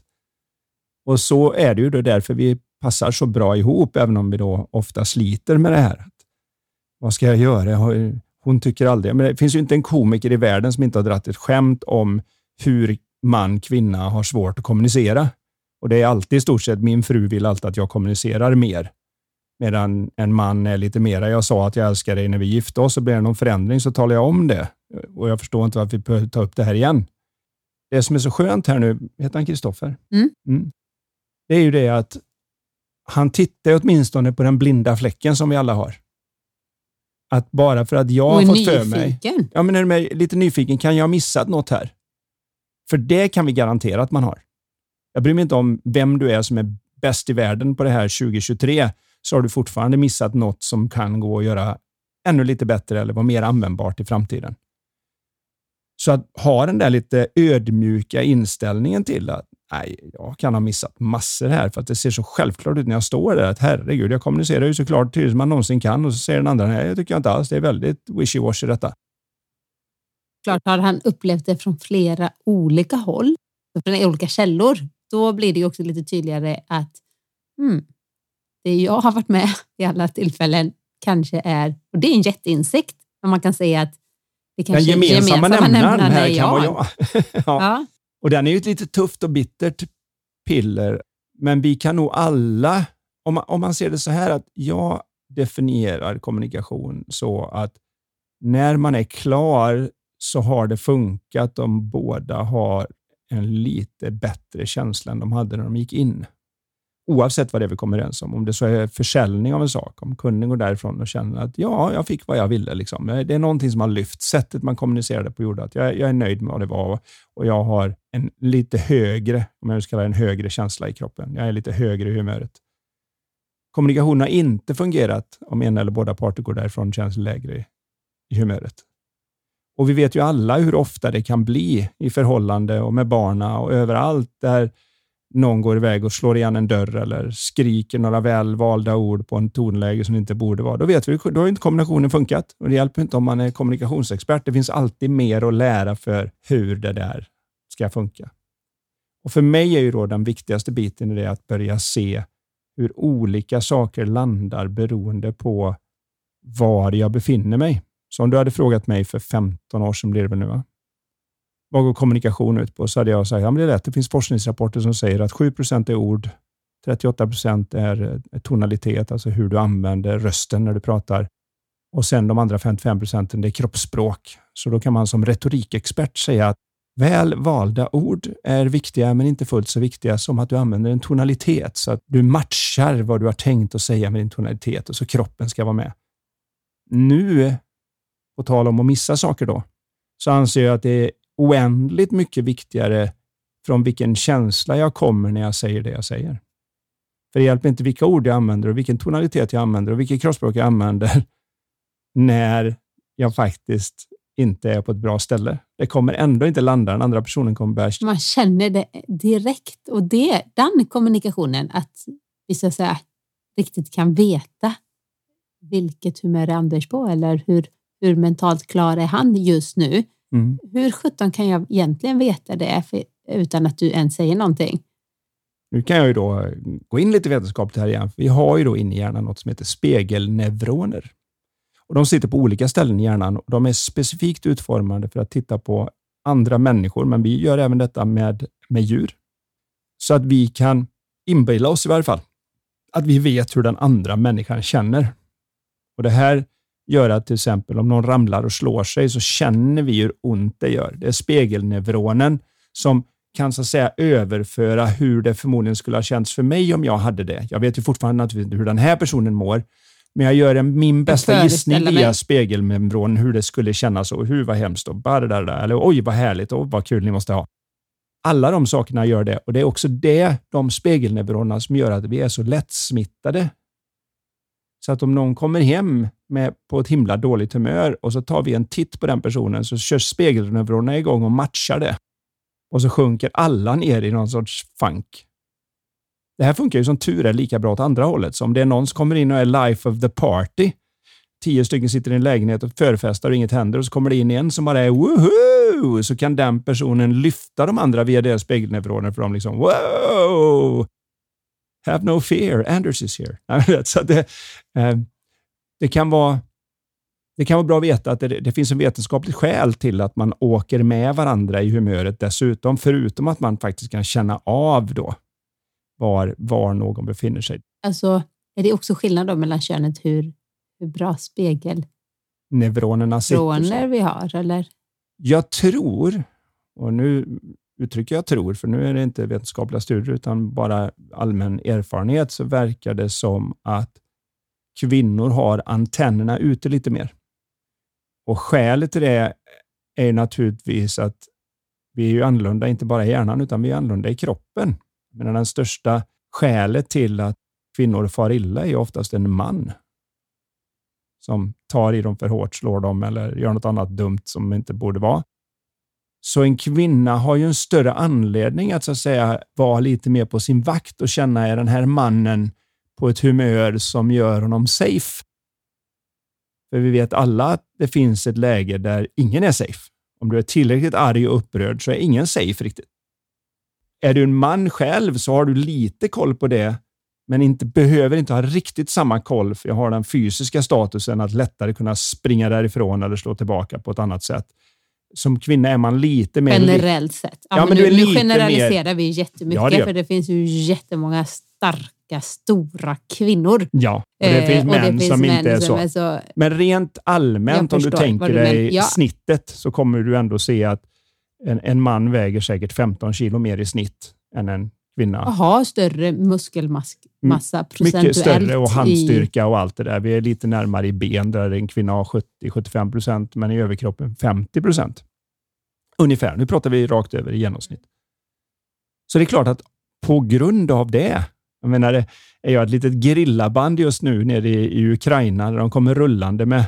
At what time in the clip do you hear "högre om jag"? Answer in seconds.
118.78-119.74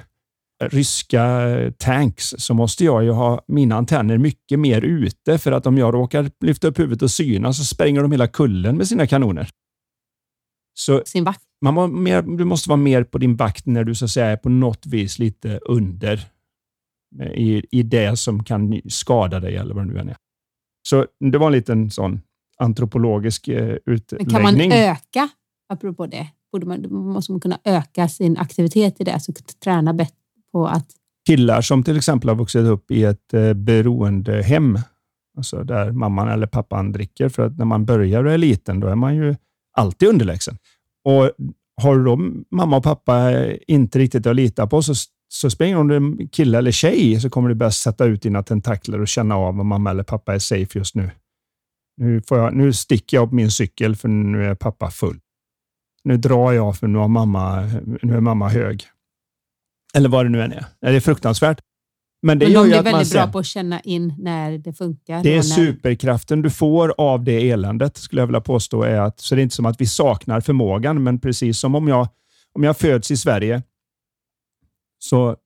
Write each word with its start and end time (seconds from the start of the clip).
ryska 0.62 1.50
tanks 1.78 2.34
så 2.38 2.54
måste 2.54 2.84
jag 2.84 3.04
ju 3.04 3.10
ha 3.10 3.44
mina 3.48 3.76
antenner 3.76 4.18
mycket 4.18 4.58
mer 4.58 4.82
ute 4.82 5.38
för 5.38 5.52
att 5.52 5.66
om 5.66 5.78
jag 5.78 5.94
råkar 5.94 6.30
lyfta 6.40 6.68
upp 6.68 6.78
huvudet 6.78 7.02
och 7.02 7.10
syna 7.10 7.52
så 7.52 7.64
spränger 7.64 8.02
de 8.02 8.12
hela 8.12 8.28
kullen 8.28 8.76
med 8.76 8.88
sina 8.88 9.06
kanoner. 9.06 9.48
Så 10.74 11.02
Sin 11.06 11.24
vakt. 11.24 11.40
Man 11.64 12.02
mer, 12.02 12.22
du 12.22 12.44
måste 12.44 12.68
vara 12.68 12.76
mer 12.76 13.04
på 13.04 13.18
din 13.18 13.36
vakt 13.36 13.66
när 13.66 13.84
du 13.84 13.94
så 13.94 14.04
att 14.04 14.10
säga 14.10 14.26
är 14.26 14.36
på 14.36 14.48
något 14.48 14.86
vis 14.86 15.18
lite 15.18 15.58
under 15.58 16.20
i, 17.34 17.62
i 17.70 17.82
det 17.82 18.16
som 18.16 18.44
kan 18.44 18.80
skada 18.88 19.40
dig 19.40 19.56
eller 19.56 19.74
vad 19.74 19.86
det 19.86 19.92
nu 19.92 20.00
än 20.00 20.08
är. 20.08 20.16
Så 20.88 21.06
det 21.20 21.38
var 21.38 21.46
en 21.46 21.52
liten 21.52 21.90
sån 21.90 22.20
antropologisk 22.56 23.48
eh, 23.48 23.76
utläggning. 23.86 24.30
kan 24.30 24.42
man 24.42 24.60
öka, 24.72 25.28
apropå 25.68 26.06
det, 26.06 26.28
borde 26.52 26.66
man, 26.66 26.92
måste 26.92 27.32
man 27.32 27.40
kunna 27.40 27.58
öka 27.64 28.08
sin 28.08 28.36
aktivitet 28.36 29.00
i 29.00 29.04
det, 29.04 29.12
alltså 29.12 29.32
träna 29.64 29.94
bättre 29.94 30.14
på 30.52 30.66
att... 30.66 30.86
Killar 31.26 31.60
som 31.60 31.82
till 31.82 31.96
exempel 31.96 32.28
har 32.28 32.36
vuxit 32.36 32.66
upp 32.66 32.90
i 32.90 33.04
ett 33.04 33.34
eh, 33.34 33.52
beroendehem, 33.52 34.78
alltså 35.36 35.64
där 35.64 35.92
mamman 35.92 36.28
eller 36.28 36.46
pappan 36.46 36.92
dricker, 36.92 37.28
för 37.28 37.46
att 37.46 37.58
när 37.58 37.64
man 37.64 37.84
börjar 37.84 38.24
och 38.24 38.32
är 38.32 38.38
liten, 38.38 38.80
då 38.80 38.86
är 38.86 38.94
man 38.94 39.16
ju 39.16 39.36
alltid 39.76 40.08
underlägsen. 40.08 40.58
Och 41.04 41.30
har 41.82 42.04
då 42.04 42.16
mamma 42.50 42.76
och 42.76 42.84
pappa 42.84 43.30
inte 43.68 43.98
riktigt 43.98 44.26
att 44.26 44.36
lita 44.36 44.66
på, 44.66 44.82
så, 44.82 44.94
så 45.28 45.50
springer 45.50 45.76
om 45.76 45.88
du 45.88 45.96
är 45.96 46.28
kille 46.28 46.58
eller 46.58 46.70
tjej, 46.70 47.20
så 47.20 47.30
kommer 47.30 47.48
du 47.48 47.54
börja 47.54 47.70
sätta 47.70 48.04
ut 48.04 48.22
dina 48.22 48.42
tentakler 48.42 49.00
och 49.00 49.08
känna 49.08 49.36
av 49.36 49.60
om 49.60 49.66
mamma 49.66 49.90
eller 49.90 50.02
pappa 50.02 50.34
är 50.34 50.38
safe 50.38 50.78
just 50.78 50.94
nu. 50.94 51.10
Nu, 51.96 52.22
får 52.22 52.38
jag, 52.38 52.54
nu 52.54 52.72
sticker 52.72 53.16
jag 53.16 53.28
på 53.28 53.34
min 53.34 53.50
cykel 53.50 53.96
för 53.96 54.08
nu 54.08 54.44
är 54.44 54.54
pappa 54.54 54.90
full. 54.90 55.20
Nu 56.04 56.16
drar 56.16 56.52
jag 56.52 56.76
för 56.76 56.86
nu, 56.86 56.98
har 56.98 57.08
mamma, 57.08 57.60
nu 58.02 58.16
är 58.16 58.20
mamma 58.20 58.48
hög. 58.48 58.86
Eller 59.94 60.08
vad 60.08 60.24
det 60.24 60.28
nu 60.28 60.42
än 60.42 60.52
är. 60.52 60.64
Det 60.80 60.88
är 60.88 61.00
fruktansvärt. 61.00 61.60
Men, 62.22 62.38
det 62.38 62.44
Men 62.44 62.54
de 62.70 62.76
är 62.76 62.82
väldigt 62.82 63.12
bra 63.12 63.26
på 63.26 63.38
att 63.38 63.46
känna 63.46 63.80
in 63.80 64.14
när 64.18 64.58
det 64.58 64.72
funkar. 64.72 65.22
Det 65.22 65.30
är 65.30 65.36
när... 65.36 65.42
superkraften 65.42 66.42
du 66.42 66.50
får 66.50 66.94
av 66.98 67.24
det 67.24 67.50
eländet, 67.50 67.96
skulle 67.96 68.22
jag 68.22 68.26
vilja 68.26 68.40
påstå. 68.40 68.82
Är 68.82 69.00
att, 69.00 69.20
så 69.20 69.34
det 69.34 69.40
är 69.40 69.42
inte 69.42 69.54
som 69.54 69.66
att 69.66 69.80
vi 69.80 69.86
saknar 69.86 70.40
förmågan, 70.40 71.02
men 71.02 71.20
precis 71.20 71.58
som 71.58 71.74
om 71.74 71.88
jag, 71.88 72.08
om 72.52 72.64
jag 72.64 72.76
föds 72.76 73.10
i 73.10 73.16
Sverige, 73.16 73.62
så 74.98 75.36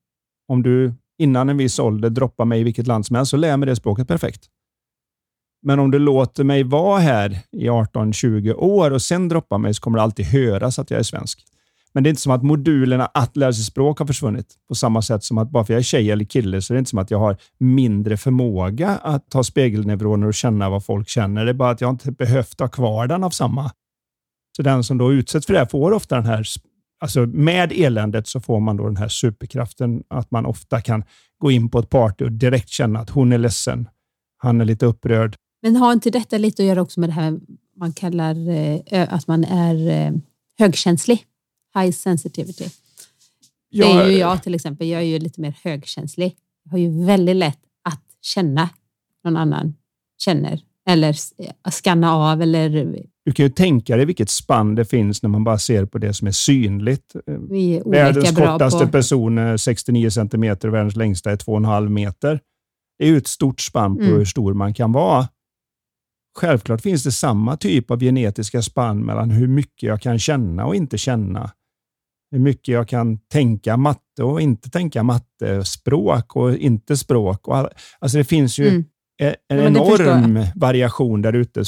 om 0.47 0.63
du 0.63 0.93
innan 1.17 1.49
en 1.49 1.57
viss 1.57 1.79
ålder 1.79 2.09
droppar 2.09 2.45
mig 2.45 2.59
i 2.59 2.63
vilket 2.63 2.87
land 2.87 3.05
som 3.05 3.15
helst, 3.15 3.29
så 3.29 3.37
lär 3.37 3.49
jag 3.49 3.59
mig 3.59 3.67
det 3.67 3.75
språket 3.75 4.07
perfekt. 4.07 4.49
Men 5.61 5.79
om 5.79 5.91
du 5.91 5.99
låter 5.99 6.43
mig 6.43 6.63
vara 6.63 6.99
här 6.99 7.39
i 7.51 7.69
18-20 7.69 8.53
år 8.53 8.91
och 8.91 9.01
sen 9.01 9.27
droppar 9.27 9.57
mig, 9.57 9.73
så 9.73 9.81
kommer 9.81 9.97
det 9.97 10.03
alltid 10.03 10.25
höras 10.25 10.79
att 10.79 10.91
jag 10.91 10.99
är 10.99 11.03
svensk. 11.03 11.45
Men 11.93 12.03
det 12.03 12.07
är 12.07 12.11
inte 12.11 12.21
som 12.21 12.31
att 12.31 12.43
modulerna 12.43 13.05
att 13.05 13.37
lära 13.37 13.53
sig 13.53 13.63
språk 13.63 13.99
har 13.99 14.05
försvunnit 14.05 14.55
på 14.67 14.75
samma 14.75 15.01
sätt 15.01 15.23
som 15.23 15.37
att 15.37 15.49
bara 15.49 15.65
för 15.65 15.73
jag 15.73 15.79
är 15.79 15.83
tjej 15.83 16.11
eller 16.11 16.25
kille 16.25 16.61
så 16.61 16.73
är 16.73 16.75
det 16.75 16.79
inte 16.79 16.89
som 16.89 16.99
att 16.99 17.11
jag 17.11 17.19
har 17.19 17.37
mindre 17.57 18.17
förmåga 18.17 18.89
att 18.89 19.29
ta 19.29 19.43
spegelneuroner 19.43 20.27
och 20.27 20.33
känna 20.33 20.69
vad 20.69 20.85
folk 20.85 21.09
känner. 21.09 21.45
Det 21.45 21.51
är 21.51 21.53
bara 21.53 21.69
att 21.69 21.81
jag 21.81 21.89
inte 21.89 22.11
behövt 22.11 22.59
ha 22.59 22.67
kvar 22.67 23.07
den 23.07 23.23
av 23.23 23.29
samma. 23.29 23.71
Så 24.57 24.63
den 24.63 24.83
som 24.83 24.97
då 24.97 25.13
utsätts 25.13 25.45
för 25.45 25.53
det 25.53 25.59
här 25.59 25.65
får 25.65 25.91
ofta 25.91 26.15
den 26.15 26.25
här, 26.25 26.45
alltså 26.99 27.25
med 27.25 27.71
eländet 27.75 28.27
så 28.27 28.39
får 28.39 28.59
man 28.59 28.77
då 28.77 28.85
den 28.85 28.97
här 28.97 29.07
superkraften 29.07 30.03
att 30.07 30.31
man 30.31 30.45
ofta 30.45 30.81
kan 30.81 31.03
gå 31.37 31.51
in 31.51 31.69
på 31.69 31.79
ett 31.79 31.89
party 31.89 32.25
och 32.25 32.31
direkt 32.31 32.69
känna 32.69 32.99
att 32.99 33.09
hon 33.09 33.33
är 33.33 33.37
ledsen. 33.37 33.89
Han 34.37 34.61
är 34.61 34.65
lite 34.65 34.85
upprörd. 34.85 35.35
Men 35.61 35.75
har 35.75 35.93
inte 35.93 36.09
detta 36.09 36.37
lite 36.37 36.63
att 36.63 36.67
göra 36.67 36.81
också 36.81 36.99
med 36.99 37.09
det 37.09 37.13
här 37.13 37.39
man 37.77 37.93
kallar 37.93 38.49
eh, 38.49 39.13
att 39.13 39.27
man 39.27 39.43
är 39.43 39.89
eh, 39.89 40.13
högkänslig? 40.59 41.25
high 41.75 41.91
sensitivity. 41.91 42.69
Det 43.71 43.83
är 43.83 44.09
ju 44.09 44.17
jag 44.17 44.43
till 44.43 44.55
exempel. 44.55 44.87
Jag 44.87 45.01
är 45.01 45.05
ju 45.05 45.19
lite 45.19 45.41
mer 45.41 45.55
högkänslig. 45.63 46.35
Jag 46.63 46.71
har 46.71 46.77
ju 46.77 47.05
väldigt 47.05 47.35
lätt 47.35 47.59
att 47.83 48.03
känna 48.21 48.69
någon 49.23 49.37
annan 49.37 49.73
känner 50.17 50.59
eller 50.89 51.15
skanna 51.71 52.13
av 52.13 52.41
eller 52.41 52.69
du 53.25 53.31
kan 53.31 53.45
ju 53.45 53.49
tänka 53.49 53.95
dig 53.97 54.05
vilket 54.05 54.29
spann 54.29 54.75
det 54.75 54.85
finns 54.85 55.23
när 55.23 55.29
man 55.29 55.43
bara 55.43 55.57
ser 55.57 55.85
på 55.85 55.97
det 55.97 56.13
som 56.13 56.27
är 56.27 56.31
synligt. 56.31 57.15
Vi 57.49 57.77
är 57.77 57.89
världens 57.89 58.31
kortaste 58.35 58.85
på... 58.85 58.91
person 58.91 59.37
är 59.37 59.57
69 59.57 60.09
centimeter 60.09 60.67
och 60.67 60.73
världens 60.73 60.95
längsta 60.95 61.31
är 61.31 61.35
2,5 61.35 61.89
meter. 61.89 62.39
Det 62.97 63.05
är 63.05 63.09
ju 63.09 63.17
ett 63.17 63.27
stort 63.27 63.61
spann 63.61 63.95
på 63.95 64.03
mm. 64.03 64.15
hur 64.15 64.25
stor 64.25 64.53
man 64.53 64.73
kan 64.73 64.91
vara. 64.91 65.27
Självklart 66.39 66.81
finns 66.81 67.03
det 67.03 67.11
samma 67.11 67.57
typ 67.57 67.91
av 67.91 67.99
genetiska 67.99 68.61
spann 68.61 69.05
mellan 69.05 69.31
hur 69.31 69.47
mycket 69.47 69.83
jag 69.83 70.01
kan 70.01 70.19
känna 70.19 70.65
och 70.65 70.75
inte 70.75 70.97
känna 70.97 71.51
hur 72.31 72.39
mycket 72.39 72.67
jag 72.67 72.87
kan 72.87 73.17
tänka 73.17 73.77
matte 73.77 74.23
och 74.23 74.41
inte 74.41 74.69
tänka 74.69 75.03
matte, 75.03 75.65
språk 75.65 76.35
och 76.35 76.55
inte 76.55 76.97
språk. 76.97 77.47
Och 77.47 77.57
all, 77.57 77.69
alltså 77.99 78.17
det 78.17 78.23
finns 78.23 78.59
ju 78.59 78.67
mm. 78.67 78.85
en, 79.17 79.33
en 79.47 79.59
enorm 79.59 80.45
variation 80.55 81.21
där 81.21 81.33
ute. 81.33 81.63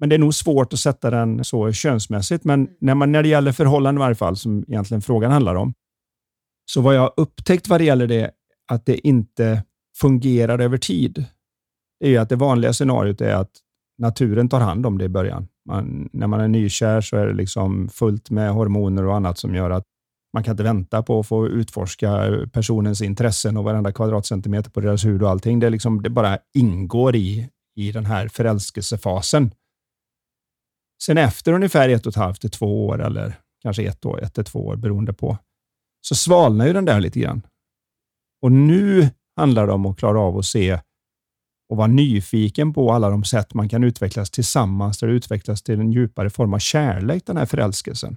men 0.00 0.08
det 0.08 0.14
är 0.14 0.18
nog 0.18 0.34
svårt 0.34 0.72
att 0.72 0.78
sätta 0.78 1.10
den 1.10 1.44
så 1.44 1.72
könsmässigt. 1.72 2.44
Men 2.44 2.68
när, 2.80 2.94
man, 2.94 3.12
när 3.12 3.22
det 3.22 3.28
gäller 3.28 3.52
förhållanden 3.52 4.00
i 4.00 4.04
varje 4.04 4.14
fall, 4.14 4.36
som 4.36 4.64
egentligen 4.68 5.02
frågan 5.02 5.32
handlar 5.32 5.54
om, 5.54 5.74
Så 6.66 6.80
vad 6.80 6.94
jag 6.94 7.00
har 7.00 7.12
upptäckt 7.16 7.68
vad 7.68 7.80
det 7.80 7.84
gäller 7.84 8.06
det, 8.06 8.30
att 8.72 8.86
det 8.86 9.06
inte 9.06 9.62
fungerar 10.00 10.58
över 10.58 10.78
tid, 10.78 11.24
det 12.00 12.14
är 12.14 12.20
att 12.20 12.28
det 12.28 12.36
vanliga 12.36 12.72
scenariot 12.72 13.20
är 13.20 13.34
att 13.34 13.50
naturen 13.98 14.48
tar 14.48 14.60
hand 14.60 14.86
om 14.86 14.98
det 14.98 15.04
i 15.04 15.08
början. 15.08 15.48
Man, 15.68 16.08
när 16.12 16.26
man 16.26 16.40
är 16.40 16.48
nykär 16.48 17.00
så 17.00 17.16
är 17.16 17.26
det 17.26 17.34
liksom 17.34 17.88
fullt 17.88 18.30
med 18.30 18.52
hormoner 18.52 19.04
och 19.04 19.16
annat 19.16 19.38
som 19.38 19.54
gör 19.54 19.70
att 19.70 19.84
man 20.32 20.44
kan 20.44 20.52
inte 20.52 20.62
vänta 20.62 21.02
på 21.02 21.20
att 21.20 21.26
få 21.26 21.46
utforska 21.46 22.30
personens 22.52 23.02
intressen 23.02 23.56
och 23.56 23.64
varenda 23.64 23.92
kvadratcentimeter 23.92 24.70
på 24.70 24.80
deras 24.80 25.04
hud 25.04 25.22
och 25.22 25.30
allting. 25.30 25.60
Det, 25.60 25.70
liksom, 25.70 26.02
det 26.02 26.10
bara 26.10 26.38
ingår 26.54 27.16
i, 27.16 27.48
i 27.76 27.92
den 27.92 28.06
här 28.06 28.28
förälskelsefasen. 28.28 29.50
Sen 31.02 31.18
efter 31.18 31.52
ungefär 31.52 31.88
ett 31.88 32.06
och 32.06 32.10
ett 32.10 32.16
halvt 32.16 32.40
till 32.40 32.50
två 32.50 32.86
år, 32.86 33.02
eller 33.02 33.38
kanske 33.62 33.82
ett 33.82 34.04
år, 34.04 34.22
ett 34.22 34.34
till 34.34 34.44
två 34.44 34.66
år 34.66 34.76
beroende 34.76 35.12
på, 35.12 35.38
så 36.00 36.14
svalnar 36.14 36.66
ju 36.66 36.72
den 36.72 36.84
där 36.84 37.00
lite 37.00 37.20
grann. 37.20 37.42
Och 38.42 38.52
nu 38.52 39.10
handlar 39.36 39.66
det 39.66 39.72
om 39.72 39.86
att 39.86 39.98
klara 39.98 40.20
av 40.20 40.38
att 40.38 40.44
se 40.44 40.80
och 41.68 41.76
vara 41.76 41.86
nyfiken 41.86 42.72
på 42.72 42.92
alla 42.92 43.10
de 43.10 43.24
sätt 43.24 43.54
man 43.54 43.68
kan 43.68 43.84
utvecklas 43.84 44.30
tillsammans, 44.30 44.98
där 44.98 45.06
det 45.06 45.14
utvecklas 45.14 45.62
till 45.62 45.80
en 45.80 45.92
djupare 45.92 46.30
form 46.30 46.54
av 46.54 46.58
kärlek, 46.58 47.26
den 47.26 47.36
här 47.36 47.46
förälskelsen. 47.46 48.16